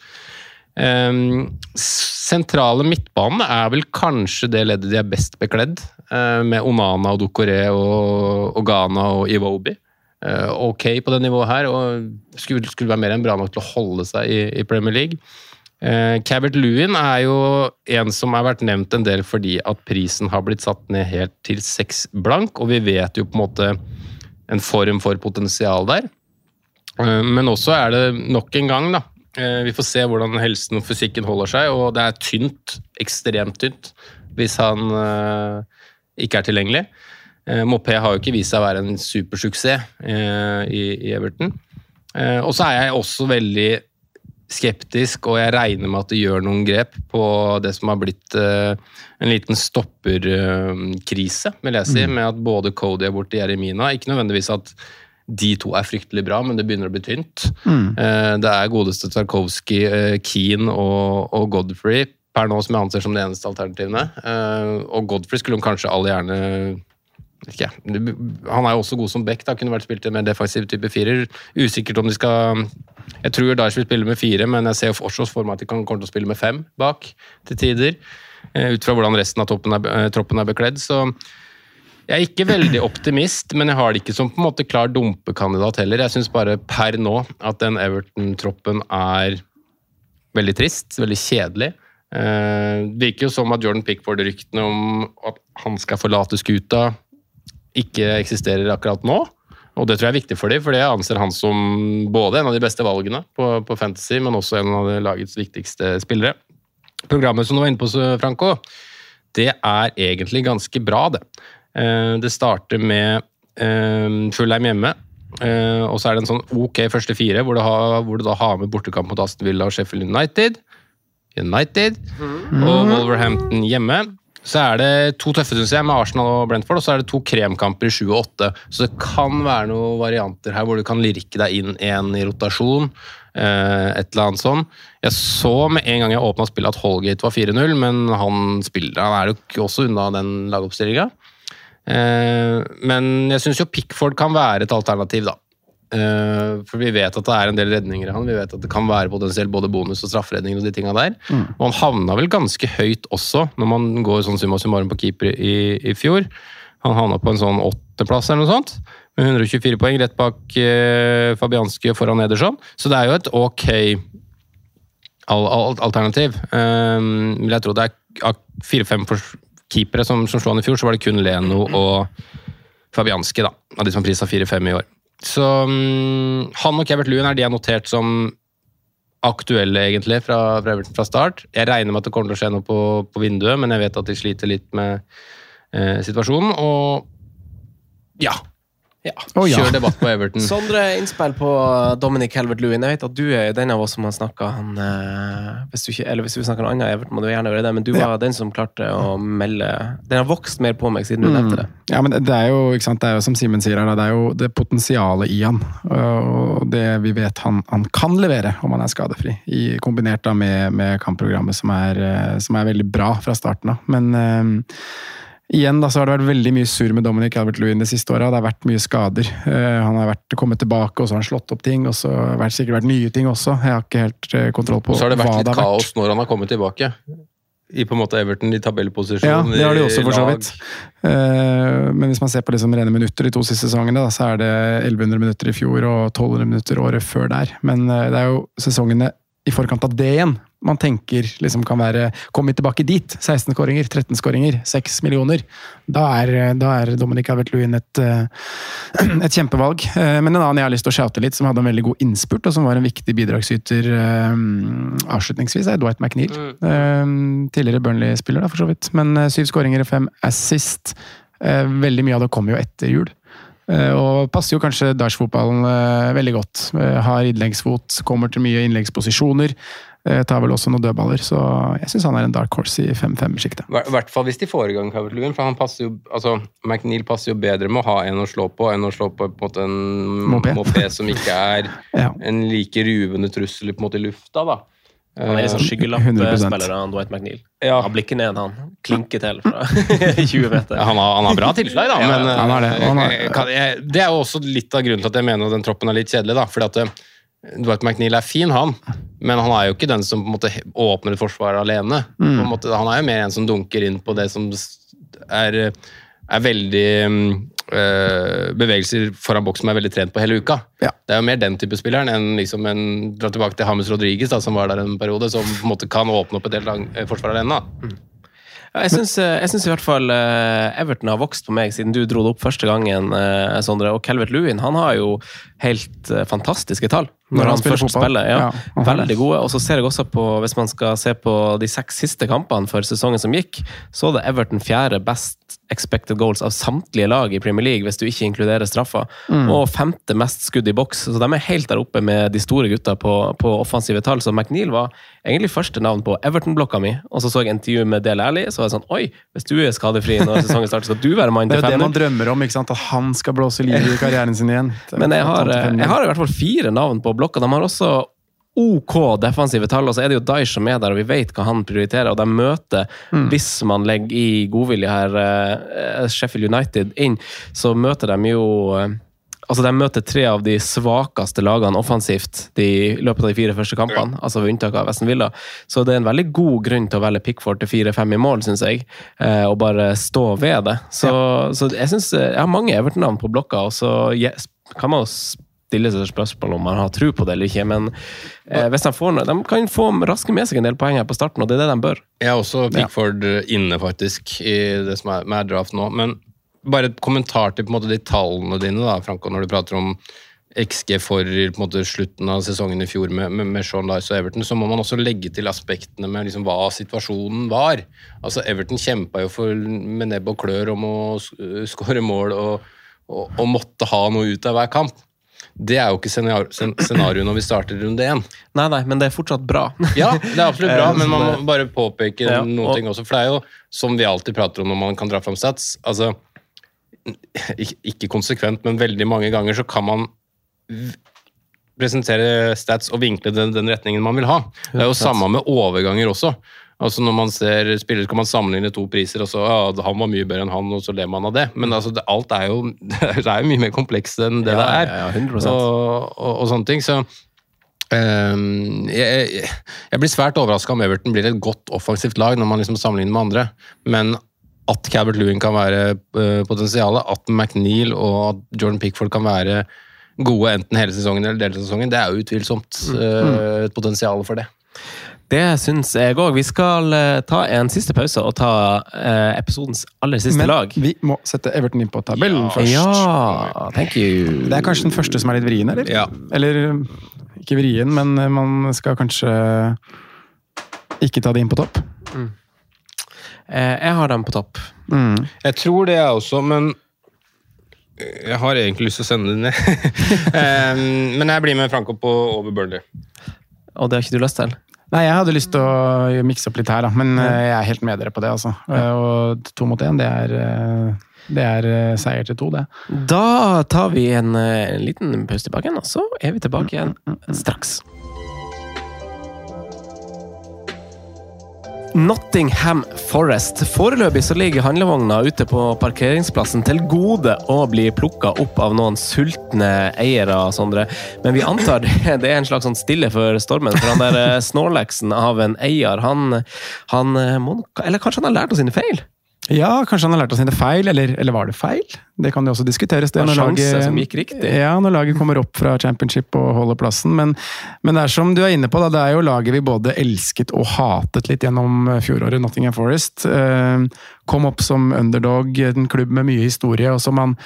[0.76, 5.80] Um, sentrale midtbanen er vel kanskje det leddet de er best bekledd,
[6.11, 9.77] uh, med Onana og Dokoré og, og Ghana og Iwobi.
[10.20, 13.62] Eh, ok på det nivået her, og skulle, skulle være mer enn bra nok til
[13.62, 15.20] å holde seg i, i Premier League.
[15.80, 17.38] Eh, Cabert Lewin er jo
[17.88, 21.32] en som har vært nevnt en del fordi at prisen har blitt satt ned helt
[21.48, 23.70] til seks blank, og vi vet jo på en måte
[24.52, 26.10] en form for potensial der.
[27.00, 29.06] Eh, Men også er det nok en gang, da.
[29.40, 33.56] eh, Vi får se hvordan helsen og fysikken holder seg, og det er tynt, ekstremt
[33.64, 33.94] tynt,
[34.36, 34.84] hvis han
[36.20, 36.84] ikke er tilgjengelig.
[37.49, 41.51] Eh, Mopé har jo ikke vist seg å være en supersuksess eh, i, i Everton.
[42.15, 43.69] Eh, Og så er jeg også veldig
[44.49, 47.21] skeptisk, og jeg regner med at det gjør noen grep på
[47.61, 49.53] det som har blitt en liten
[50.34, 53.91] stopperkrise, vil jeg si, med at både Cody er borte, Jeremina.
[53.93, 54.73] Ikke nødvendigvis at
[55.30, 57.45] de to er fryktelig bra, men det begynner å bli tynt.
[57.69, 63.21] Eh, Det er godeste Tarkovskij, Keane og, Godfrey per nå som jeg anser som de
[63.21, 64.07] eneste alternativene.
[64.23, 66.39] Eh, Og Godfrey skulle hun kanskje alle gjerne
[67.48, 67.70] ikke.
[68.49, 69.56] Han er jo også god som back, da.
[69.56, 71.26] kunne vært spilt i en mer defensiv type firer.
[71.56, 72.66] Usikkert om de skal
[73.24, 75.66] Jeg tror Daesh vil spille med fire, men jeg ser fortsatt for meg at de
[75.72, 77.07] kan komme til å spille med fem bak
[77.48, 77.95] til tider.
[78.53, 80.78] eh, Ut fra hvordan resten av er, eh, troppen er bekledd.
[80.78, 81.14] Så
[82.10, 84.88] jeg er ikke veldig optimist, men jeg har det ikke som på en måte klar
[84.90, 85.98] dumpekandidat heller.
[85.98, 89.41] Jeg syns bare per nå at den Everton-troppen er
[90.36, 91.74] veldig trist, veldig kjedelig.
[92.14, 96.95] Eh, Det virker jo som at Jordan Pickford-ryktene om at han skal forlate skuta,
[97.78, 99.20] ikke eksisterer akkurat nå.
[99.80, 101.56] Og det tror jeg er viktig for dem, for det anser han som
[102.12, 105.94] både en av de beste valgene på, på Fantasy, men også en av lagets viktigste
[106.04, 106.36] spillere.
[107.08, 107.88] Programmet som du var inne på,
[108.20, 108.58] Franco,
[109.38, 111.22] det er egentlig ganske bra, det.
[111.78, 113.22] Eh, Det starter med
[113.62, 114.91] eh, Fullheim hjemme,
[115.40, 118.26] eh, og så er det en sånn ok første fire, hvor du, har, hvor du
[118.28, 120.60] da har med bortekamp mot Aston Villa og Sheffield United.
[121.40, 121.96] United
[122.66, 124.02] og Wolverhampton hjemme.
[124.49, 127.09] Så er det to tøffe, synes jeg, med Arsenal og Brentford, og så er det
[127.11, 128.47] to kremkamper i 7 og 8.
[128.73, 132.23] Så det kan være noen varianter her hvor du kan lirke deg inn en i
[132.26, 132.89] rotasjon.
[133.35, 134.63] eh, Et eller annet sånn.
[135.05, 138.97] Jeg så med en gang jeg åpna spillet at Holgate var 4-0, men han spiller
[139.05, 141.09] Han er jo også unna den lagoppstillinga.
[141.89, 145.35] Eh, Men jeg syns jo Pickford kan være et alternativ, da.
[145.90, 148.28] Eh, For vi vet at det er en del redninger i han.
[148.28, 151.18] Vi vet at det kan være potensielt både bonus og strafferedninger og de tinga der.
[151.57, 155.34] Og han havna vel ganske høyt også, når man går sånn summa summarum på keeper
[155.34, 156.28] i, i fjor.
[156.86, 158.76] Han havna på en sånn åttendeplass eller noe sånt,
[159.18, 162.56] med 124 poeng, rett bak eh, Fabianski og foran Ederson.
[162.80, 163.66] Så det er jo et ok
[165.30, 166.38] al al alternativ.
[166.52, 169.03] Um, men jeg tror det er fire-fem
[169.70, 172.07] keepere som, som slo han i fjor, så var det kun Leno og
[172.95, 174.88] Fabianski, da, av de som prisa 4-5 i år.
[175.26, 178.30] Så um, han og Kevert Lewin er de jeg har notert som
[179.26, 181.44] aktuelle, egentlig, fra, fra fra start.
[181.56, 182.80] Jeg regner med at det kommer til å skje noe på,
[183.12, 185.02] på vinduet, men jeg vet at de sliter litt med
[185.76, 186.54] eh, situasjonen.
[186.56, 188.38] Og ja.
[189.07, 189.13] Ja.
[189.39, 189.61] oh, ja.
[189.61, 190.43] Kjør debatt på Everton.
[190.51, 191.49] Sondre, innspill på
[192.03, 192.84] Dominic Helvert-Lewin.
[192.84, 195.91] Jeg vet at du er den av oss som har snakka han eh, hvis du
[195.93, 197.93] ikke, Eller hvis vi snakker om annet, Everton, må du gjerne gjøre det, men du
[197.95, 199.69] var den som klarte å melde
[200.09, 201.67] Den har vokst mer på meg siden du nevnte det.
[201.93, 204.07] Ja, men det er jo, ikke sant, det er jo som Simen sier her, det
[204.09, 205.61] er jo det potensialet i han.
[205.95, 209.38] Og det vi vet han, han kan levere om han er skadefri.
[209.47, 213.73] I, kombinert da med, med kampprogrammet som er, eh, som er veldig bra fra starten
[213.73, 213.88] av.
[213.89, 214.51] Men eh,
[215.49, 218.30] igjen da, så har det vært veldig mye surr med Dominic Albert-Lewin de siste åra.
[218.30, 219.30] Det har vært mye skader.
[219.49, 221.88] Eh, han har vært, kommet tilbake, og så har han slått opp ting.
[221.89, 223.55] Og så har det sikkert vært nye ting også.
[223.57, 225.55] Jeg har ikke helt eh, kontroll på Og så har det vært hva litt det
[225.55, 225.81] har vært.
[225.81, 226.91] kaos når han har kommet tilbake.
[227.69, 229.30] I på en måte Everton i tabellposisjon.
[229.30, 230.51] Ja, det har de også, for så vidt.
[231.05, 234.31] Eh, Men hvis man ser på liksom rene minutter de to siste sesongene, da, så
[234.34, 234.51] er det
[234.89, 237.57] 1100 minutter i fjor og 1200 minutter året før der.
[237.61, 239.11] Men det er jo sesongene
[239.45, 243.14] i forkant av det igjen man tenker liksom kan være Kommer tilbake dit?
[243.19, 245.44] 16 skåringer, 13 skåringer, 6 millioner.
[245.88, 248.26] Da er, da er Dominic Calvert-Lewin et, eh,
[249.26, 249.86] et kjempevalg.
[249.95, 251.86] Eh, Men en annen jeg har lyst til å shoute litt, som hadde en veldig
[251.88, 254.44] god innspurt, og som var en viktig bidragsyter eh,
[255.15, 256.36] avslutningsvis, er Dwight McNeil.
[256.60, 257.15] Eh,
[257.56, 258.91] Tidligere Burnley-spiller, da, for så vidt.
[258.98, 260.95] Men syv skåringer og fem assist.
[261.40, 263.07] Veldig mye av det kommer jo etter jul.
[263.70, 266.64] Eh, Og passer jo kanskje Dash-fotballen eh, veldig godt.
[266.74, 269.54] Eh, Har innleggsfot, kommer til mye innleggsposisjoner.
[270.26, 271.38] Tar vel også noen dødballer, så
[271.84, 273.68] jeg syns han er en dark horse i 5-5-sjiktet.
[273.68, 277.04] I hvert fall hvis de får i gang Calvert-Lewin, for han passer jo altså, McNeil
[277.06, 279.50] passer jo bedre med å ha en å slå på enn å slå på, på
[279.60, 279.76] en,
[280.40, 280.88] en moped.
[280.96, 282.08] som ikke er Ja.
[282.26, 284.46] en like ruvende trussel på en måte i lufta.
[284.48, 284.58] da.
[285.20, 286.70] Han er litt sånn 100%.
[286.72, 287.40] han Dwight McNeil.
[287.66, 287.82] Ja.
[287.84, 288.54] Han blir ikke ned, han.
[288.88, 289.66] Klinker til fra
[290.16, 290.78] 20 meter.
[290.80, 292.00] Ja, han, har, han har bra tilslag, da.
[292.04, 292.72] Ja, men han har det.
[292.86, 295.28] Han har- eh, kan jeg, det er jo også litt av grunnen til at jeg
[295.28, 296.36] mener at den troppen er litt kjedelig.
[296.40, 296.94] da, fordi at eh,
[297.64, 298.74] Dwight McNeil er fin, han,
[299.24, 302.02] men han er jo ikke den som på en måte åpner et forsvar alene.
[302.20, 304.50] På en måte, han er jo mer en som dunker inn på det som
[305.32, 305.60] er,
[306.30, 310.60] er veldig mm, eh, Bevegelser foran boks som er veldig trent på hele uka.
[310.84, 310.91] Ja.
[311.08, 312.84] Det er jo mer den type spilleren enn liksom en
[313.20, 315.90] Dra tilbake til James Rodriguez, da, som var der en periode, som på en måte
[315.91, 317.60] kan åpne opp et helt lang- eh, forsvar alene.
[317.60, 317.90] da.
[318.70, 322.22] Ja, jeg syns, i hvert fall eh, Everton har vokst på meg siden du dro
[322.22, 323.94] det opp første gangen, eh, Sondre.
[323.96, 325.16] Og Calvert Lewin han har jo
[325.64, 328.03] helt eh, fantastiske tall når, han, spiller først fotball.
[328.03, 328.30] spiller.
[328.30, 329.39] Ja, Ja, han veldig gode.
[329.43, 332.69] Og så ser jeg også på, hvis man skal se på de seks siste kampene
[332.72, 333.61] for sesongen som gikk,
[333.91, 335.39] så er det Everton fjerde best
[335.69, 339.06] expected goals av samtlige lag i Premier League, hvis du ikke inkluderer straffer.
[339.30, 339.49] Mm.
[339.53, 341.06] Og femte mest skudd i boks.
[341.10, 344.22] Så de er helt der oppe med de store gutta på, på offensive tall.
[344.26, 344.93] Så McNeil var
[345.26, 346.95] egentlig første navn på Everton-blokka mi.
[347.11, 349.03] Og så så jeg intervju med Del Alli, så var det sånn Oi,
[349.35, 351.81] hvis du er skadefri når sesongen starter, skal du være mann Det er jo det
[351.84, 352.73] man drømmer om, ikke sant?
[352.73, 354.73] at han skal blåse liv i karrieren sin igjen.
[355.01, 357.44] Men jeg har, jeg har i hvert fall fire navn på blokka.
[357.44, 357.91] De har også
[358.60, 361.32] OK defensive tall, og så er det jo Dyche som er der, og vi vet
[361.36, 362.12] hva han prioriterer.
[362.12, 362.90] Og de møter,
[363.32, 367.20] hvis man legger i godvilje her, eh, Sheffield United inn,
[367.54, 368.48] så møter de jo
[368.80, 368.98] eh,
[369.50, 373.80] Altså, De møter tre av de svakeste lagene offensivt i løpet av de fire første
[373.80, 374.20] kampene.
[374.22, 375.32] altså ved unntak av Vesten Villa.
[375.66, 378.44] Så det er en veldig god grunn til å velge Pickford til 4-5 i mål,
[378.46, 378.86] syns jeg.
[379.18, 380.78] Eh, og bare stå ved det.
[380.94, 381.10] Så,
[381.58, 384.46] så jeg synes, jeg har mange Everton-navn på blokka, og så yes,
[384.78, 385.10] kan man jo
[385.70, 387.66] stille seg spørsmål om man har tro på det eller ikke.
[387.70, 387.90] Men
[388.50, 391.06] eh, hvis de får noe, de kan få raske med seg en del poeng her
[391.10, 392.02] på starten, og det er det de bør.
[392.24, 393.24] Jeg har også Pickford
[393.54, 394.58] inne, faktisk, i
[394.90, 395.88] det som er, med draft nå.
[395.94, 396.18] Men
[396.70, 399.94] bare et kommentar til måte, de tallene dine, da, Franco, når du prater om
[400.60, 401.28] XG for
[401.62, 404.66] måte, slutten av sesongen i fjor med, med, med Sean Dice og Everton, så må
[404.68, 407.84] man også legge til aspektene med liksom, hva situasjonen var.
[408.26, 412.66] Altså, Everton kjempa jo for, med nebb og klør om å sk- skåre mål og,
[413.14, 415.06] og, og måtte ha noe ut av hver kamp.
[415.60, 418.22] Det er jo ikke scenarioet når vi starter runde én.
[418.56, 419.65] Nei, nei, men det er fortsatt bra.
[419.99, 422.88] Ja, det er absolutt bra, Eh, men man må bare påpeke Ja, noen og- ting
[422.88, 423.03] også.
[423.06, 425.73] For det er jo, som vi alltid prater om når man kan dra fram stats
[425.84, 426.14] altså,
[427.84, 430.07] ikke konsekvent, men veldig mange ganger så kan man
[431.80, 434.41] presentere stats og vinkle den, den retningen man vil ha.
[434.73, 436.34] Det er jo samme med overganger også.
[436.80, 440.07] Altså Når man ser spillere, kan man sammenligne to priser, og så ja, han var
[440.07, 441.49] mye bedre enn han, og så ler man av det.
[441.60, 442.61] Men altså, det, alt er jo,
[443.19, 444.93] det er jo mye mer komplekst enn det Ja, det er.
[444.93, 445.49] ja, ja, 100%.
[445.51, 446.85] Og, og, og sånne ting.
[446.85, 447.01] Så
[447.89, 449.47] Um, jeg, jeg,
[449.89, 453.15] jeg blir svært overraska om Everton blir et godt offensivt lag når man liksom sammenligner
[453.15, 453.45] med andre.
[453.89, 454.11] Men
[454.69, 459.64] at Cabert Lewin kan være uh, potensialet, at McNeil og at Jordan Pickford kan være
[460.22, 464.22] gode enten hele sesongen eller deler av sesongen, det er jo utvilsomt uh, et potensial
[464.27, 464.45] for det.
[465.30, 466.31] Det syns jeg òg.
[466.34, 468.51] Vi skal eh, ta en siste pause og ta
[468.97, 470.73] eh, episodens aller siste Men lag.
[470.73, 472.72] vi må sette Everton inn på tabellen først.
[472.73, 474.47] Ja, thank you.
[474.49, 475.89] Det er kanskje den første som er litt vrien, eller?
[475.89, 476.07] Ja.
[476.34, 476.80] Eller
[477.43, 479.30] ikke vrien, men man skal kanskje
[481.06, 481.77] ikke ta det inn på topp.
[482.10, 482.30] Mm.
[483.53, 484.57] jeg har dem på topp.
[484.89, 485.27] Mm.
[485.45, 486.72] Jeg tror det, jeg også, men
[487.99, 489.53] jeg har egentlig lyst til å sende dem ned.
[491.22, 492.81] men jeg blir med Franco på over Burnley.
[493.77, 494.57] Og det har ikke du lyst til?
[494.90, 496.90] Nei, jeg hadde lyst til å mikse opp litt her, da.
[496.95, 497.28] men ja.
[497.30, 498.32] jeg er helt med dere på det.
[498.38, 498.56] altså.
[498.72, 498.88] Ja.
[498.98, 502.66] Og to mot én, det er, eh, det er eh, seier til to, det.
[503.11, 506.78] Da tar vi en, eh, en liten pause tilbake igjen, og så er vi tilbake
[506.78, 506.95] igjen
[507.38, 507.80] straks.
[511.99, 513.63] Nottingham Forest.
[513.73, 518.97] Foreløpig så ligger handlevogna ute på parkeringsplassen til gode å bli plukka opp av noen
[518.99, 520.85] sultne eiere, Sondre.
[521.26, 521.91] Men vi antar det,
[522.23, 523.76] er en slags sånn stille for stormen.
[523.76, 526.43] For han der Snorlaxen snorleksen av en eier, han,
[526.91, 529.01] han eh, må Eller kanskje han har lært av sine feil?
[529.49, 531.81] Ja, kanskje han har lært av sine feil, eller, eller var det feil?
[532.21, 533.09] Det kan jo også diskuteres.
[533.09, 534.35] Det, det når laget.
[534.45, 537.15] Ja, når laget kommer opp fra championship og holder plassen.
[537.17, 537.34] Men,
[537.81, 539.95] men, det er som du er inne på, da, det er jo laget vi både
[539.97, 543.26] elsket og hatet litt gjennom fjoråret, Nottingham Forest.
[543.26, 543.89] Eh,
[544.30, 547.38] kom opp som underdog, en klubb med mye historie, og som man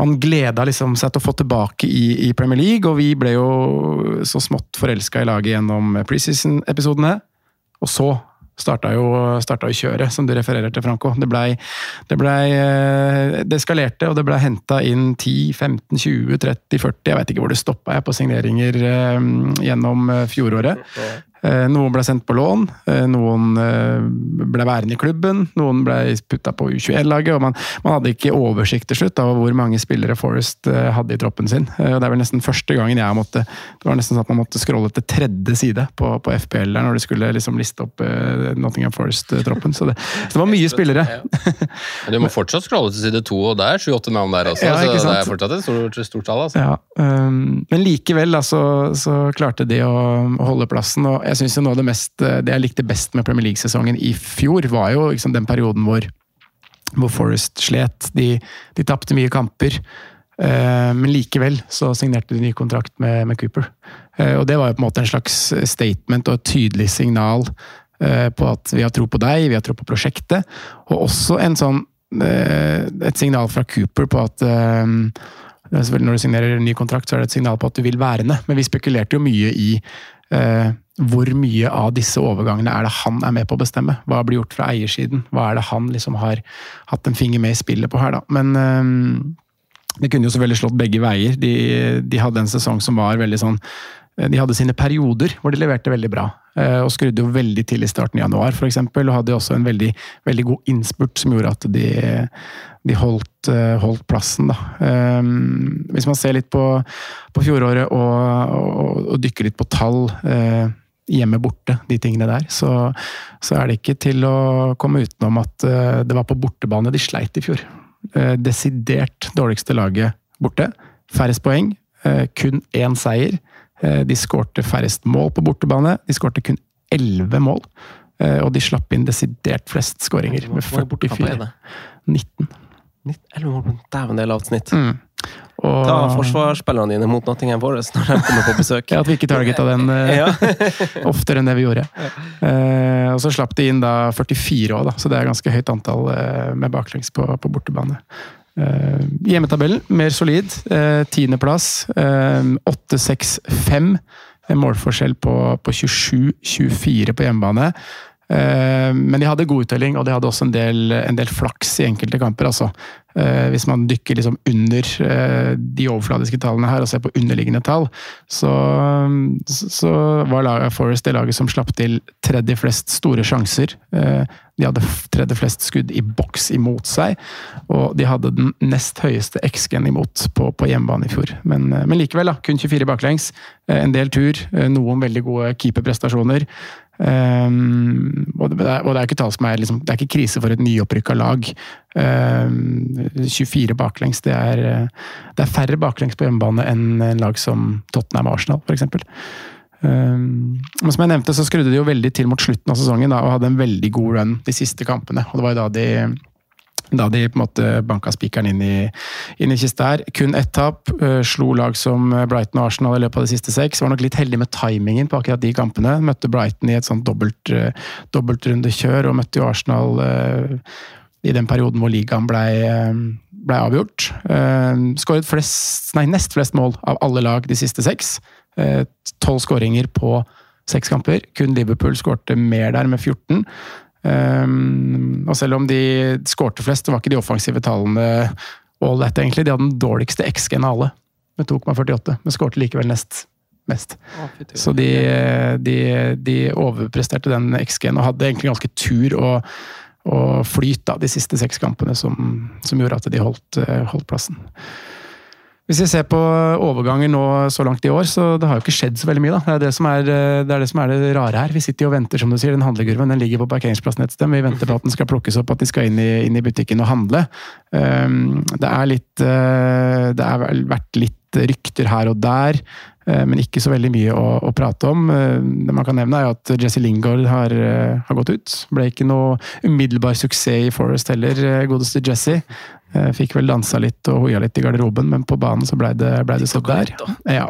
[0.00, 3.34] man gleda liksom seg til å få tilbake i, i, Premier League, og vi ble
[3.34, 3.48] jo
[4.24, 7.18] så smått forelska i laget gjennom preseason-episodene.
[7.84, 8.06] Og så
[8.62, 9.06] starta jo,
[9.42, 11.12] starta jo kjøret, som du refererer til, Franco.
[11.18, 11.56] Det blei
[12.08, 17.12] Det, ble, eh, det eskalerte, og det blei henta inn 10, 15, 20, 30, 40
[17.12, 19.18] Jeg vet ikke hvor det stoppa på signeringer eh,
[19.66, 20.84] gjennom eh, fjoråret.
[21.42, 24.02] Eh, noen ble sendt på lån, eh, noen eh,
[24.52, 25.98] ble værende i klubben, noen ble
[26.28, 27.32] putta på U21-laget.
[27.34, 31.20] og man, man, hadde ikke oversikt til slutt over hvor mange spillere Forest hadde i
[31.20, 31.66] troppen sin.
[31.78, 34.40] Og Det er vel nesten første gangen jeg måtte Det var nesten sånn at man
[34.42, 38.02] måtte scrolle til tredje side på, på FPL der når de skulle liksom liste opp
[38.60, 39.74] Nottingham Forest-troppen.
[39.76, 41.06] Så, så, det var mye spillere.
[42.04, 44.68] Men du må fortsatt scrolle til side to, og det er sju-åtte navn der også.
[44.68, 46.44] Ja, så det er fortsatt et stort, stort tall.
[46.46, 46.62] Altså.
[46.62, 48.62] Ja, um, men likevel da, så,
[48.98, 49.94] så, klarte de å
[50.44, 51.06] holde plassen.
[51.08, 53.98] og jeg synes noe av det, mest, eh, det jeg likte best med Premier League-sesongen
[53.98, 56.06] i fjor, var jo liksom den perioden hvor,
[56.96, 58.10] hvor Forest slet.
[58.16, 58.32] De,
[58.76, 59.78] de tapte mye kamper.
[60.40, 63.66] Uh, men likevel så signerte de ny kontrakt med, med Cooper.
[64.16, 65.34] Uh, og det var jo på en måte en slags
[65.68, 67.44] statement og et tydelig signal
[68.00, 70.46] på at vi har tro på deg, vi har tro på prosjektet.
[70.88, 71.82] Og også en sånn,
[72.24, 77.34] et signal fra Cooper på at når du signerer ny kontrakt, så er det et
[77.36, 78.40] signal på at du vil være med.
[78.48, 79.68] Men vi spekulerte jo mye i
[80.34, 80.72] eh,
[81.10, 83.98] hvor mye av disse overgangene er det han er med på å bestemme?
[84.10, 85.24] Hva blir gjort fra eiersiden?
[85.32, 86.42] Hva er det han liksom har
[86.92, 88.24] hatt en finger med i spillet på her, da?
[88.32, 88.90] Men eh,
[90.00, 91.34] det kunne jo selvfølgelig slått begge veier.
[91.40, 91.52] De,
[92.06, 93.58] de, hadde en sesong som var veldig sånn
[94.28, 96.26] De hadde sine perioder hvor de leverte veldig bra.
[96.58, 98.80] Eh, og skrudde jo veldig til i starten i januar, f.eks.
[98.82, 99.90] Og hadde også en veldig,
[100.26, 101.86] veldig god innspurt som gjorde at de,
[102.88, 104.56] de holdt, eh, holdt, plassen, da.
[105.94, 106.64] Hvis man ser litt på,
[107.34, 108.12] på fjoråret og,
[108.58, 110.08] og, og, dykker litt på tall
[111.10, 112.90] hjemme borte, de tingene der, så,
[113.42, 114.36] så, er det ikke til å
[114.80, 115.66] komme utenom at
[116.06, 117.62] det var på bortebane de sleit i fjor.
[118.38, 120.70] Desidert dårligste laget borte.
[121.10, 121.72] Færrest poeng,
[122.38, 123.40] kun én seier.
[123.80, 125.94] De skårte færrest mål på bortebane.
[126.04, 126.58] De skårte kun
[126.92, 127.62] elleve mål.
[128.44, 131.46] og de slapp inn desidert flest skåringer, med 44.
[132.04, 132.50] 19.
[133.08, 134.72] 11 mål på Dæven, del lavt snitt.
[134.76, 134.98] Mm.
[135.60, 135.84] Og...
[135.84, 138.86] Ta forsvarsspillerne dine mot Nottingham Forest når de kommer på besøk.
[138.92, 140.44] ja, At vi ikke targeta den uh,
[141.10, 141.84] oftere enn det vi gjorde.
[142.40, 146.08] Uh, og så slapp de inn da 44 òg, så det er ganske høyt antall
[146.08, 148.00] uh, med baklengs på, på bortebane.
[149.26, 150.50] Hjemmetabellen mer solid.
[151.10, 151.86] Tiendeplass.
[151.94, 153.96] 8-6-5.
[154.58, 157.70] Målforskjell på, på 27-24 på hjemmebane.
[158.30, 161.80] Eh, men de hadde god uttelling, og de hadde også en del, en del flaks
[161.82, 162.50] i enkelte kamper.
[162.50, 162.70] altså.
[163.18, 167.62] Eh, hvis man dykker liksom under eh, de overfladiske tallene her og ser på underliggende
[167.66, 167.88] tall,
[168.30, 168.52] så,
[169.50, 169.94] så
[170.30, 173.74] var Forest det laget som slapp til tredje flest store sjanser.
[173.90, 174.82] De hadde
[175.12, 177.18] tredje flest skudd i boks imot seg,
[177.72, 181.32] og de hadde den nest høyeste XG-en imot på, på, hjemmebane i fjor.
[181.48, 183.30] Men, men likevel, da, kun 24 baklengs.
[183.70, 186.46] En del tur, noen veldig gode keeperprestasjoner.
[187.00, 190.18] Um, og, det er, og, det er, ikke tall som er liksom, Det er ikke
[190.18, 191.46] krise for et nyopprykka lag.
[191.96, 194.20] Um, ehm, 24 baklengs.
[194.26, 194.90] Det er,
[195.36, 198.84] det er, færre baklengs på hjemmebane enn en lag som Tottenham og Arsenal, f.eks.
[199.80, 203.14] Um, men som jeg nevnte, så skrudde de jo veldig til mot slutten av sesongen
[203.14, 205.24] da, og hadde en veldig god run de siste kampene.
[205.30, 205.86] og Det var jo da de
[206.98, 210.04] da de på en måte banka spikeren inn inn i kista her.
[210.16, 210.90] Kun ett tap.
[211.00, 213.82] Uh, slo lag som Brighton og Arsenal i løpet av de siste seks.
[213.82, 215.98] Var nok litt heldig med timingen på akkurat de kampene.
[216.04, 217.70] Møtte Brighton i et sånt dobbelt, uh,
[218.16, 220.02] dobbeltrundekjør, og møtte jo Arsenal
[221.20, 222.62] i den perioden hvor ligaen blei
[223.44, 224.06] ble avgjort.
[225.00, 228.18] Skåret flest, nei, nest flest mål av alle lag de siste seks.
[229.20, 230.22] Tolv skåringer på
[230.70, 231.24] seks kamper.
[231.36, 233.44] Kun Liverpool skårte mer der, med 14.
[234.02, 238.30] Um, og selv om de skårte flest, var ikke de offensive tallene
[238.80, 239.44] all that, egentlig.
[239.44, 240.90] De hadde den dårligste XG-en av alle,
[241.40, 243.26] med 2,48, men skårte likevel nest
[243.70, 243.98] mest.
[244.54, 244.88] så de,
[245.62, 245.76] de,
[246.16, 249.50] de, overpresterte den XG-en og hadde egentlig ganske tur og,
[250.10, 252.16] og flyt da, de siste seks kampene som,
[252.66, 253.60] som gjorde at de holdt,
[253.92, 254.40] holdt plassen.
[255.70, 257.22] Hvis vi ser på overganger nå
[257.54, 259.36] så langt i år, så det har jo ikke skjedd så veldig mye.
[259.36, 259.38] da.
[259.44, 260.16] Det er det som er det,
[260.50, 261.54] er det, som er det rare her.
[261.54, 262.56] Vi sitter jo og venter, som du sier.
[262.56, 264.26] Den handlekurven den ligger på parkeringsplassen et sted.
[264.34, 266.42] Vi venter på at den skal plukkes opp, at de skal inn i, inn i
[266.42, 267.22] butikken og handle.
[267.70, 270.42] Um, det er litt uh, Det har
[270.74, 272.58] vært litt rykter her og der.
[273.06, 275.06] Eh, men ikke så veldig mye å, å, prate om.
[275.06, 277.54] Det man kan nevne, er at Jesse Lingard har,
[278.02, 278.56] har, gått ut.
[278.74, 281.38] Ble ikke noe umiddelbar suksess i Forest heller,
[281.70, 282.40] godeste Jesse.
[283.14, 286.10] Fikk vel dansa litt og hoia litt i garderoben, men på banen så blei det,
[286.26, 286.90] ble det så der.
[287.30, 287.44] Ja.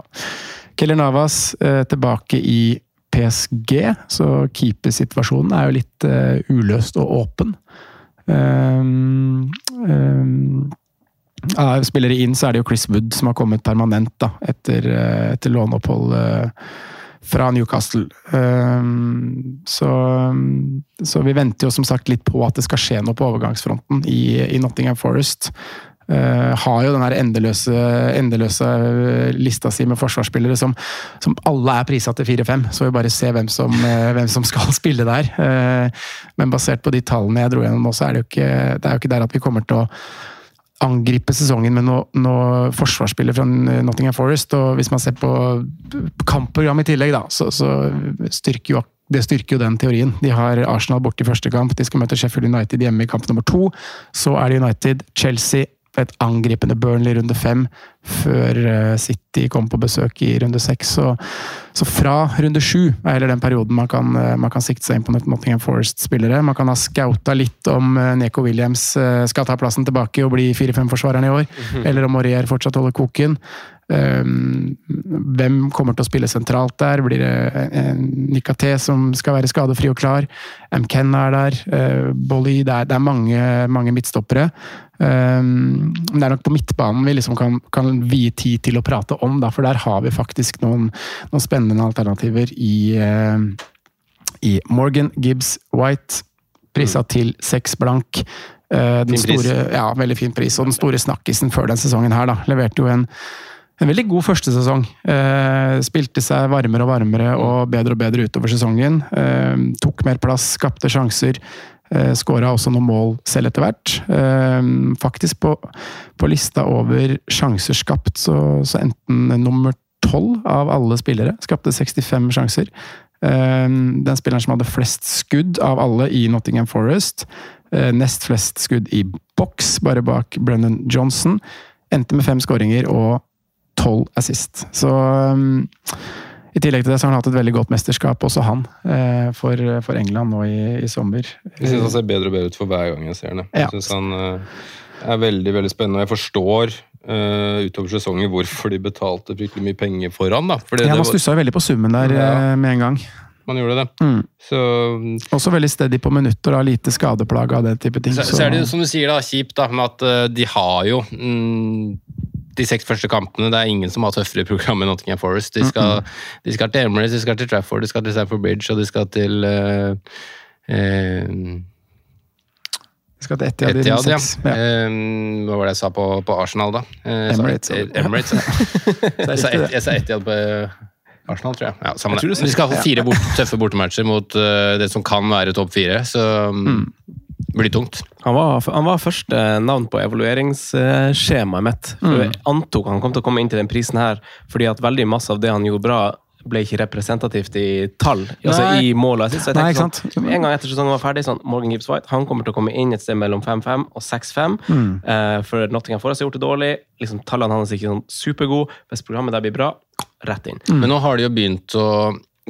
[0.76, 2.76] Keller Navas tilbake i
[3.10, 3.72] PSG,
[4.12, 6.08] så keepersituasjonen er jo litt
[6.52, 7.54] uløst og åpen.
[8.30, 10.70] Um, um,
[11.56, 14.84] av spillere inn, så er det jo Chris Wood som har kommet permanent da, etter,
[14.86, 16.72] eh, etter låneopphold uh,
[17.22, 18.06] fra Newcastle.
[18.32, 19.90] Um, så,
[21.02, 24.02] så, vi venter jo som sagt litt på at det skal skje noe på overgangsfronten
[24.08, 25.50] i, i Nottingham Forest.
[26.10, 27.74] Uh, har jo den her endeløse,
[28.18, 28.66] endeløse
[29.36, 30.72] lista si med forsvarsspillere som,
[31.22, 32.66] som alle er prisa til 4-5.
[32.74, 35.30] Så vi bare se hvem som, uh, hvem som skal spille der.
[36.40, 38.88] Men basert på de tallene jeg dro gjennom nå, så er det jo ikke, det
[38.88, 39.88] er jo ikke der at vi kommer til å
[40.84, 44.54] angripe sesongen med noe, noe forsvarsspiller fra Nottingham Forest.
[44.56, 45.30] Og hvis man ser på
[46.28, 47.90] kampprogram i tillegg, da, så, så
[48.32, 50.12] styrker jo det styrker jo den teorien.
[50.22, 53.26] De har Arsenal borte i første kamp, de skal møte Sheffield United hjemme i kamp
[53.26, 53.72] nummer to.
[54.14, 55.66] Så er det United, Chelsea,
[55.98, 57.64] et angripende Burnley i runde fem,
[58.06, 60.94] før eh, City kom på besøk i runde seks.
[60.96, 61.16] Så,
[61.76, 65.00] så, fra runde sju er heller den perioden man kan, eh, man kan sikte seg
[65.00, 66.42] inn på Nottingham Forest-spillere.
[66.46, 68.86] Man kan ha scouta litt om eh, Neko Williams
[69.30, 71.86] skal ta plassen tilbake og bli 4-5-forsvareren i år, mm -hmm.
[71.86, 73.36] eller om Morier fortsatt holder koken.
[73.90, 74.76] Um,
[75.34, 77.02] hvem kommer til å spille sentralt der?
[77.02, 77.96] Blir det
[78.30, 80.28] Nikaté som skal være skadefri og klar?
[80.70, 81.58] MKen er der.
[81.66, 82.60] Uh, Bolly.
[82.66, 83.42] Det er, det er mange,
[83.72, 84.50] mange midtstoppere.
[85.00, 89.16] Um, det er nok på midtbanen vi liksom kan, kan vie tid til å prate
[89.24, 90.90] om, da, for der har vi faktisk noen,
[91.32, 93.40] noen spennende alternativer i, uh,
[94.44, 96.22] i Morgan Gibbs White,
[96.76, 97.10] prisa mm.
[97.16, 98.22] til seks blank.
[98.70, 100.60] Uh, den store, ja, veldig fin pris.
[100.60, 102.36] Og den store snakkisen før den sesongen her, da.
[102.50, 103.08] Leverte jo en,
[103.80, 104.84] en veldig god første sesong.
[105.08, 109.00] Eh, spilte seg varmere og varmere og bedre og bedre utover sesongen.
[109.16, 111.40] Eh, tok mer plass, skapte sjanser.
[111.90, 113.94] Eh, Skåra også noen mål selv etter hvert.
[114.04, 115.54] Eh, faktisk på,
[116.20, 118.36] på, lista over sjanser skapt, så,
[118.68, 122.68] så enten nummer tolv av alle spillere skapte 65 sjanser.
[123.20, 123.68] Uh,
[124.00, 127.26] den spilleren som hadde flest skudd av alle i Nottingham Forest.
[127.92, 129.02] nest flest skudd i
[129.36, 131.36] boks, bare bak Brennan Johnson.
[131.92, 133.20] Endte med fem skåringer og
[133.80, 134.66] tolv assist.
[134.76, 135.64] Så um,
[136.50, 139.30] i tillegg til det så har han hatt et veldig godt mesterskap, også han, eh,
[139.36, 141.26] for, for England nå i, i sommer.
[141.60, 143.46] Jeg syns han ser bedre og bedre ut for hver gang jeg ser det.
[143.54, 144.60] Jeg synes han eh,
[145.14, 146.00] er veldig veldig spennende.
[146.00, 150.50] og Jeg forstår uh, utover sesongen hvorfor de betalte fryktelig mye penger for han.
[150.50, 150.58] da.
[150.58, 152.30] Fordi ja, Man stussa veldig på summen der ja.
[152.56, 153.00] med en gang.
[153.48, 153.86] Man gjorde det.
[154.04, 154.20] Mm.
[154.48, 154.58] Så,
[155.34, 158.14] Også veldig steady på minutter, da, lite skadeplaga og den type ting.
[158.14, 160.84] Så, så, er det som du sier, da, kjipt da, med at uh, de har
[160.90, 161.86] jo mm,
[162.60, 163.50] de seks første kampene.
[163.52, 165.54] Det er ingen som har tøffere program enn Nottingham Forest.
[165.56, 166.44] De skal, mm -hmm.
[166.44, 168.86] de skal til Emirates, de skal til Trafford, de skal til Stamford Bridge og de
[168.86, 169.90] skal til uh,
[170.68, 171.60] uh,
[173.18, 174.18] de skal til Etiad, Etiad ja.
[174.44, 174.86] ja.
[174.86, 176.78] Um, hva var det jeg sa på, på Arsenal, da?
[177.04, 177.70] Uh, Emirates.
[177.94, 178.32] Emirates
[179.28, 180.32] jeg, sa et, jeg sa Etiad på
[181.28, 181.74] Arsenal, tror jeg.
[181.84, 185.28] Ja, jeg tror de skal ha fire bort, tøffe bortematcher mot uh, det som kan
[185.30, 186.04] være topp fire.
[186.04, 186.92] Så um, mm
[187.60, 188.02] blir tungt.
[188.24, 191.92] Han var, han var første navn på evalueringsskjemaet mitt.
[192.00, 192.24] For mm.
[192.24, 194.20] Jeg antok han kom til å komme inn til den prisen her
[194.50, 196.00] fordi at veldig masse av det han gjorde bra,
[196.48, 197.66] ble ikke representativt i
[198.00, 198.22] tall.
[198.40, 201.40] Altså i mål og Så jeg tenkte sånn, En gang etter sesongen var ferdig, sånn,
[201.44, 204.56] Morgan Gibbs White han kommer til å komme inn et sted mellom 5-5 og 6-5.
[204.70, 204.88] Mm.
[205.04, 206.72] Uh, for Nottingham Forest har gjort det dårlig.
[207.02, 208.80] liksom Tallene hans er ikke sånn supergode.
[208.88, 209.74] Hvis programmet der blir bra,
[210.28, 210.60] rett inn.
[210.68, 210.80] Mm.
[210.80, 211.86] Men nå har de jo begynt å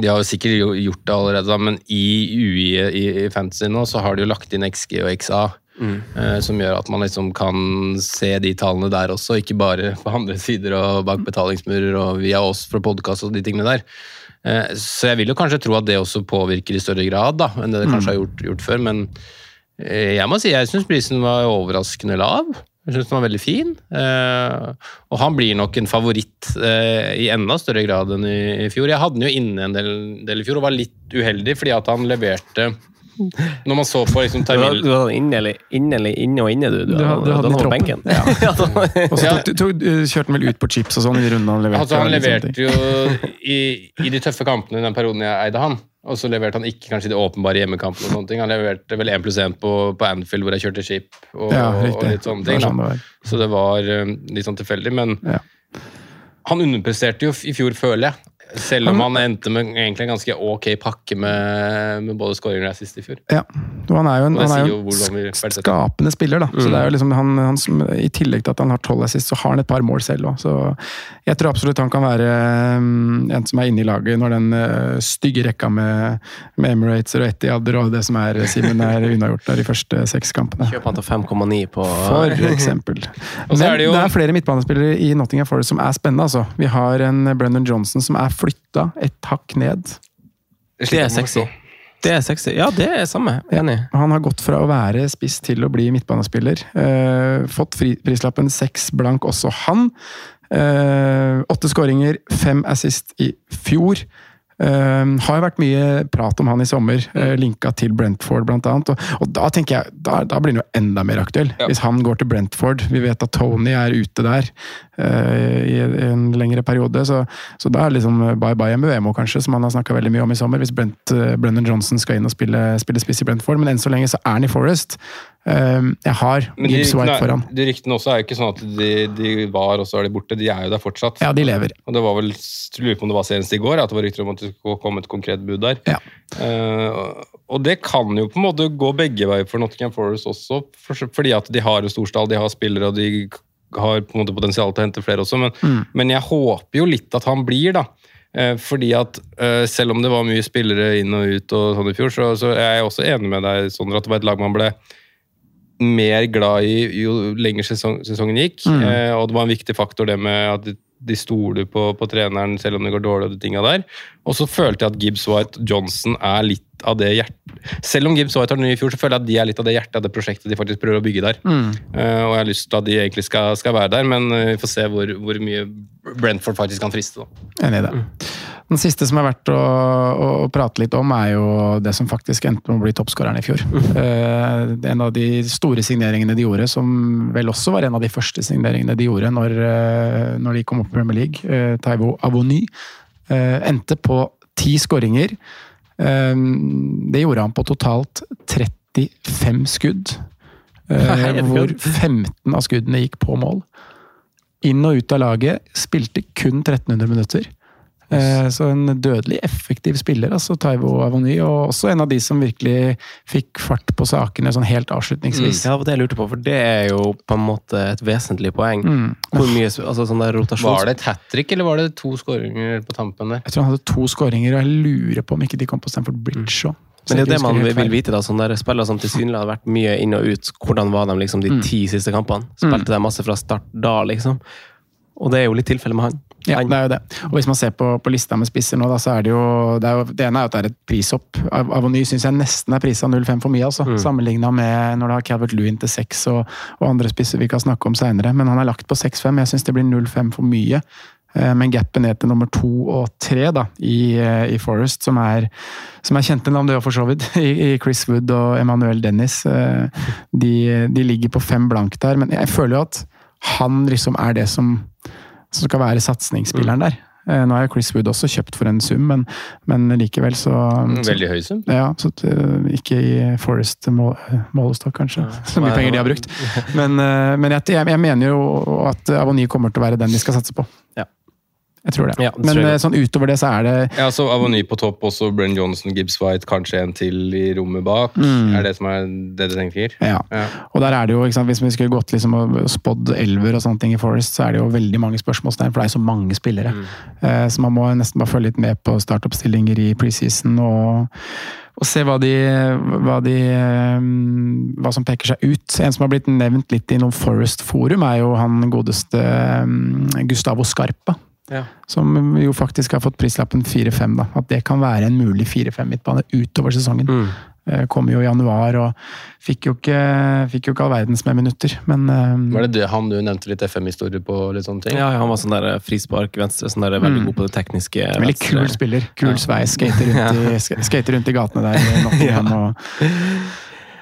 [0.01, 2.05] de har jo sikkert gjort det allerede, men i
[2.36, 5.43] UI i, i Fantasy nå, så har de jo lagt inn XG og XA.
[5.81, 5.97] Mm.
[6.12, 10.12] Eh, som gjør at man liksom kan se de tallene der også, ikke bare på
[10.12, 13.85] andre sider og bak betalingsmurer og via oss fra podkast og de tingene der.
[14.44, 17.51] Eh, så jeg vil jo kanskje tro at det også påvirker i større grad da,
[17.60, 18.12] enn det det kanskje mm.
[18.12, 18.85] har gjort, gjort før.
[18.89, 19.06] Men
[19.81, 22.52] eh, jeg må si jeg syns prisen var overraskende lav.
[22.91, 23.69] Jeg syns den var veldig fin.
[23.95, 28.91] Eh, og han blir nok en favoritt eh, i enda større grad enn i, fjor.
[28.91, 29.91] Jeg hadde den jo inne en del,
[30.27, 32.73] del, i fjor og var litt uheldig fordi at han leverte
[33.69, 36.79] når man så på liksom, Du hadde den inne, inne, inne og inne, du.
[36.89, 38.05] Du, du, hadde, du hadde den på benken.
[38.09, 38.23] Ja.
[39.12, 39.35] og så
[40.09, 41.85] kjørte han vel ut på chips og sånn i runden han leverte.
[41.85, 42.73] Altså, han leverte jo
[43.45, 43.59] i,
[44.01, 45.77] i de tøffe kampene i den perioden jeg eide han.
[46.09, 48.09] Og så leverte han ikke kanskje de åpenbare hjemmekampene.
[48.09, 48.40] og sånne ting.
[48.40, 51.18] Han leverte vel 1 pluss 1 på, på, Anfield, hvor jeg kjørte skip.
[51.35, 52.62] Og, ja, og litt sånne ting.
[52.64, 52.81] Sånn
[53.28, 54.94] så det var um, litt sånn tilfeldig.
[54.97, 55.43] Men ja.
[56.48, 58.30] han underpresterte jo i fjor, føler jeg.
[58.56, 62.72] Selv om han endte med egentlig en ganske ok pakke med, med både skåringer og
[62.74, 63.20] assist i fjor.
[63.31, 63.43] Ja,
[63.89, 66.48] og han er jo en, han er jo en skapende spiller, da.
[66.55, 69.05] Så det er jo liksom han, han som, I tillegg til at han har tolv
[69.06, 70.40] assist, så har han et par mål selv òg.
[70.43, 70.55] Så
[71.28, 72.31] jeg tror absolutt han kan være
[72.81, 76.18] um, en som er inne i laget når den uh, stygge rekka med,
[76.60, 80.32] med Emirates og Etihad og det som er Simen er unnagjort der de første seks
[80.36, 80.66] kampene.
[80.72, 83.02] Kjøp han til 5,9 på For eksempel.
[83.51, 86.24] Men er det jo- det er flere midtbanespillere i Nottingham Forest som er spennende.
[86.27, 86.44] altså.
[86.59, 89.97] Vi har en Brennan Johnson som er flytta et hakk ned.
[90.81, 91.45] Det er sexy.
[92.01, 92.55] Det er sexy.
[92.57, 93.41] Ja, det er samme.
[93.53, 93.77] Enig.
[93.93, 96.62] Han har gått fra å være spiss til å bli midtbanespiller.
[96.73, 99.91] Eh, fått fri, prislappen seks blank, også han.
[100.51, 104.01] Eh, åtte skåringer, fem assist i fjor.
[104.61, 108.91] Eh, har vært mye prat om han i sommer, uh, linka til Brentford blant annet.
[108.93, 111.69] Og, og da tenker jeg, da, da blir han jo enda mer aktuell, Ja.
[111.70, 112.85] hvis han går til Brentford.
[112.93, 114.51] Vi vet at Tony er ute der
[115.01, 115.78] uh, i
[116.11, 117.23] en lengre periode, så,
[117.59, 120.27] så da er det liksom bye bye MVMO, kanskje, som han har snakka veldig mye
[120.27, 123.28] om i sommer, hvis Brent, eh, Brennan Johnson skal inn og spille, spille spiss i
[123.28, 123.61] Brentford.
[123.62, 124.99] Men enn så lenge så er han i Forest.
[125.51, 127.43] Eh, jeg har Men de, Gibbs White foran.
[127.59, 130.12] de ryktene også er jo ikke sånn at de, de var, og så er de
[130.14, 130.39] borte.
[130.39, 131.18] De er jo der fortsatt.
[131.24, 131.74] Ja, de lever.
[131.86, 133.98] Og det var vel, jeg lurer på om det var senest i går, at det
[133.98, 135.81] var rykter om at det skulle komme et konkret bud der.
[135.90, 135.98] Ja.
[136.39, 140.60] Uh, og det kan jo på en måte gå begge veier for Nottingham Forest også,
[140.78, 143.27] for, fordi at de har en storstall, de har spillere, og de
[143.74, 145.81] har på en måte potensial til å hente flere også, men, Mm.
[145.98, 147.85] men jeg håper jo litt at han blir, da.
[148.32, 151.90] Eh, fordi at eh, selv om det var mye spillere inn og ut og sånn
[151.90, 154.28] i fjor, så, så er jeg også enig med deg, Sondre, at det var et
[154.31, 154.68] lag man ble
[155.81, 158.62] mer glad i jo lenger sesong, sesongen gikk.
[158.69, 158.82] Mm.
[158.85, 160.77] Eh, og det var en viktig faktor det med at de,
[161.09, 163.31] de stoler på, på treneren selv om det går dårlig.
[163.31, 163.86] Og de tinga der.
[164.28, 167.36] Og så følte jeg at Gibbs White Johnson er litt av det hjertet
[167.85, 169.61] Selv om Gibbs White har ny i fjor, så føler jeg at de er litt
[169.61, 171.40] av det hjertet av det prosjektet de faktisk prøver å bygge der.
[171.44, 171.73] Mm.
[171.93, 174.52] Uh, og jeg har lyst til at de egentlig skal, skal være der, men eh,
[174.52, 175.66] vi får se hvor, hvor mye
[176.20, 177.20] Brentford faktisk kan friste.
[177.20, 177.51] da.
[177.69, 177.93] Enig i det.
[178.70, 181.47] Den siste som er verdt å, å, å prate litt om, er jo
[181.82, 183.65] det som faktisk endte med å bli toppskåreren i fjor.
[184.01, 186.86] Eh, en av de store signeringene de gjorde, som
[187.35, 190.85] vel også var en av de første signeringene de gjorde når, uh, når de kom
[190.85, 192.62] opp i Premier League, uh, Taivo Avony,
[193.31, 194.24] endte på
[194.59, 195.36] ti skåringer.
[196.01, 196.36] Eh,
[197.12, 200.14] det gjorde han på totalt 35 skudd,
[200.89, 203.62] eh, hvor 15 av skuddene gikk på mål.
[204.66, 207.47] Inn og ut av laget, spilte kun 1300 minutter.
[208.11, 212.41] Eh, Så en dødelig effektiv spiller, altså Taivo Avony, og også en av de som
[212.43, 212.97] virkelig
[213.31, 215.65] fikk fart på sakene sånn helt avslutningsvis.
[215.65, 218.82] Ja, det jeg lurte på, for det er jo på en måte et vesentlig poeng.
[218.82, 219.16] Mm.
[219.31, 220.66] Hvor mye altså, sånn der rotasjons...
[220.81, 223.43] Var det et hat trick, eller var det to skåringer på tampen der?
[223.47, 225.93] Jeg tror han hadde to skåringer, og jeg lurer på om ikke de kom på
[225.93, 226.74] Stamford Bridge òg.
[227.09, 228.19] Men det er det man vil vite, da.
[228.23, 230.51] Sånne der spillere som tilsynelatende har vært mye inn og ut.
[230.62, 231.62] Hvordan var de liksom de Mm.
[231.65, 232.45] ti siste kampene?
[232.61, 234.37] Spilte de masse fra start da, liksom?
[235.16, 236.20] Og det er jo litt tilfelle med han.
[236.49, 236.99] Ja, det er jo det.
[237.29, 239.43] Og hvis man ser på, på lista med spisser nå, da, så er det jo
[239.83, 241.37] Det, er jo, det ene er at det er et prishopp.
[241.53, 243.85] Av- Avony syns jeg nesten er prisa 0,5 for mye, altså.
[243.85, 243.99] Mm.
[244.01, 246.45] Sammenligna med når du har Calvert Lewin til 6 og,
[246.81, 248.33] og andre spisser vi kan snakke om seinere.
[248.33, 249.39] Men han er lagt på 6,5.
[249.45, 250.81] Jeg syns det blir 0,5 for mye.
[251.35, 255.17] Eh, Men gapet ned til nummer to og tre da, i, eh, i Forest, som
[255.23, 255.47] er,
[256.03, 258.99] som er kjente navn, det òg for så vidt, i, i Chris Wood og Emmanuel
[259.05, 259.87] Dennis, eh,
[260.35, 260.55] de,
[260.91, 262.19] de ligger på fem blank der.
[262.19, 263.05] Men jeg føler jo at
[263.61, 264.81] han liksom er det som,
[265.52, 266.98] som skal være satsingsspilleren der.
[267.28, 269.27] Eh, Nå er Chris Wood også kjøpt for en sum, men,
[269.68, 270.51] men likevel så,
[271.05, 271.60] så Veldig høy sum.
[271.68, 274.16] ja, så øh, ikke i Forest må-
[274.56, 275.27] målestokk, kanskje.
[275.47, 276.27] Så mye penger de har brukt.
[276.74, 278.40] Men, men jeg, jeg mener jo
[278.89, 280.64] at Avony kommer til å være den de skal satse på.
[280.98, 281.05] Ja.
[281.81, 282.15] Jeg tror det.
[282.20, 284.59] Ja, det men tror jeg øh, sånn utover det så er det Ja, så Avony
[284.69, 288.19] på topp, også Brenn Johnson, Gibbs White, kanskje en til i rommet bak.
[288.20, 288.51] Mm.
[288.59, 289.07] Er det som er
[289.39, 289.94] det du tenker?
[290.05, 290.19] ja.
[290.31, 290.43] Ja.
[290.74, 293.57] Og der er det jo, ikke sant, Hvis vi skulle gått liksom og spådd elver
[293.57, 295.94] og sånne ting i Forest, så er det jo veldig mange spørsmålstegn, for det er
[295.97, 296.74] så mange spillere.
[297.23, 301.09] Eh, Så man må nesten bare følge litt med på startoppstillinger i preseason og,
[301.81, 302.35] og se hva de,
[303.07, 304.05] hva de eh,
[304.85, 305.81] Hva som peker seg ut.
[305.81, 310.65] En som har blitt nevnt litt i noen Forest-forum, er jo han godeste eh, Gustavo
[310.69, 311.16] Scarpa.
[311.51, 311.64] Ja.
[311.90, 314.16] Som jo faktisk har fått prislappen 4-5.
[314.16, 314.28] da.
[314.39, 317.09] At det kan være en mulig 4-5-midtbane utover sesongen.
[317.10, 317.28] Mm.
[317.70, 318.94] Eh, Kom jo i januar og
[319.44, 319.98] fikk jo ikke,
[320.51, 323.51] fikk jo ikke all verdens med minutter, men eh, Var det det han du nevnte
[323.52, 324.39] litt FM-historie på?
[324.56, 324.97] litt sånne ting?
[324.97, 327.27] Ja, han var sånn der frispark venstre, sånn der veldig Mm.
[327.28, 328.06] god på det tekniske.
[328.16, 329.09] Veldig kul spiller.
[329.14, 329.74] Kul sveis.
[329.77, 332.40] Skater rundt, i, skater rundt i gatene der i ja.
[332.40, 332.77] og,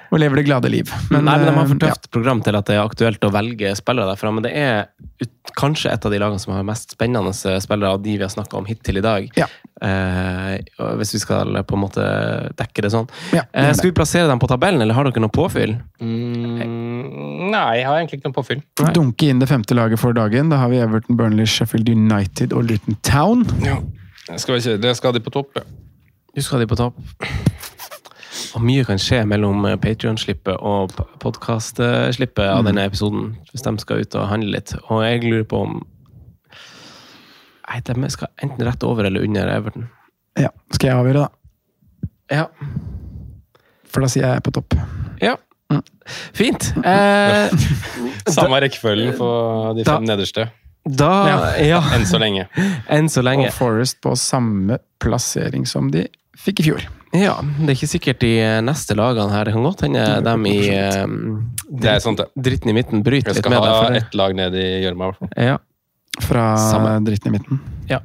[0.09, 0.91] og lever det glade liv.
[1.13, 2.13] Men, Nei, men De har for tøft ja.
[2.15, 4.33] program til at det er aktuelt å velge spillere derfra.
[4.33, 4.87] Men det er
[5.21, 8.33] ut, kanskje et av de lagene som har mest spennende spillere av de vi har
[8.33, 9.29] snakka om hittil i dag.
[9.37, 9.49] Ja.
[9.85, 10.59] Eh,
[10.99, 12.05] hvis vi skal på en måte
[12.59, 13.09] dekke det sånn.
[13.37, 15.77] Ja, det Eh, skal vi plassere dem på tabellen, eller har dere noe påfyll?
[16.01, 18.63] Mm, nei, jeg har egentlig ikke noe påfyll.
[18.97, 20.49] Dunke inn det femte laget for dagen.
[20.53, 23.45] Da har vi Everton, Burnley, Sheffield United og Luton Town.
[24.29, 24.77] Det skal vi.
[24.77, 25.57] Jeg skal de på topp.
[25.57, 25.63] Ja.
[26.37, 26.99] Du skal de på topp.
[28.57, 32.67] Og mye kan skje mellom Patrion-slippet og podkast-slippet av Mm.
[32.71, 33.37] denne episoden.
[33.53, 34.75] Hvis de skal ut og handle litt.
[34.91, 35.87] Og jeg lurer på om
[37.69, 39.89] Nei, de skal enten rett over eller under Everton.
[40.39, 41.29] Ja, skal jeg avgjøre, da?
[42.31, 42.47] Ja.
[43.93, 44.75] For da sier jeg på topp.
[45.21, 45.37] ja.
[46.33, 46.73] Fint.
[46.87, 47.51] Eh,
[48.33, 50.51] Samme rekkefølgen på de Da- fem nederste.
[50.89, 51.81] da Ja.
[51.93, 52.49] Enn så lenge.
[52.89, 53.49] Enn så lenge.
[53.49, 56.07] Og Forest på samme plassering som de
[56.39, 56.81] fikk i fjor.
[57.19, 59.49] Ja, det er ikke sikkert de eh, neste lagene her.
[59.49, 61.07] Det kan godt hende dem i eh,
[61.69, 62.29] Det er sant, det.
[62.49, 64.59] dritten i midten bryter Jeg litt skal med ha Jeg skal ha ett lag ned
[64.59, 65.35] i gjørma, i hvert fall.
[65.51, 65.57] Ja.
[66.19, 66.97] Fra Samme.
[67.07, 67.61] dritten i midten.
[67.89, 68.01] Ja.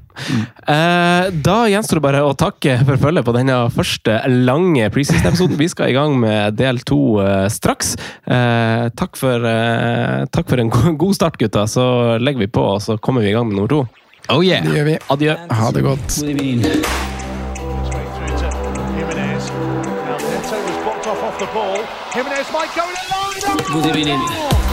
[0.70, 5.58] Eh, da gjenstår det bare å takke for følget på denne første lange preseason-episoden.
[5.60, 7.96] Vi skal i gang med del to eh, straks.
[8.24, 10.70] Eh, takk, for, eh, takk for en
[11.02, 11.66] god start, gutta.
[11.68, 13.82] Så legger vi på, og så kommer vi i gang med nummer to.
[14.30, 14.64] Oh yeah!
[14.64, 15.00] Det gjør vi.
[15.18, 15.40] Adjø.
[15.50, 17.13] Ha det godt.
[22.52, 22.96] Might go in.
[23.84, 24.73] God evening.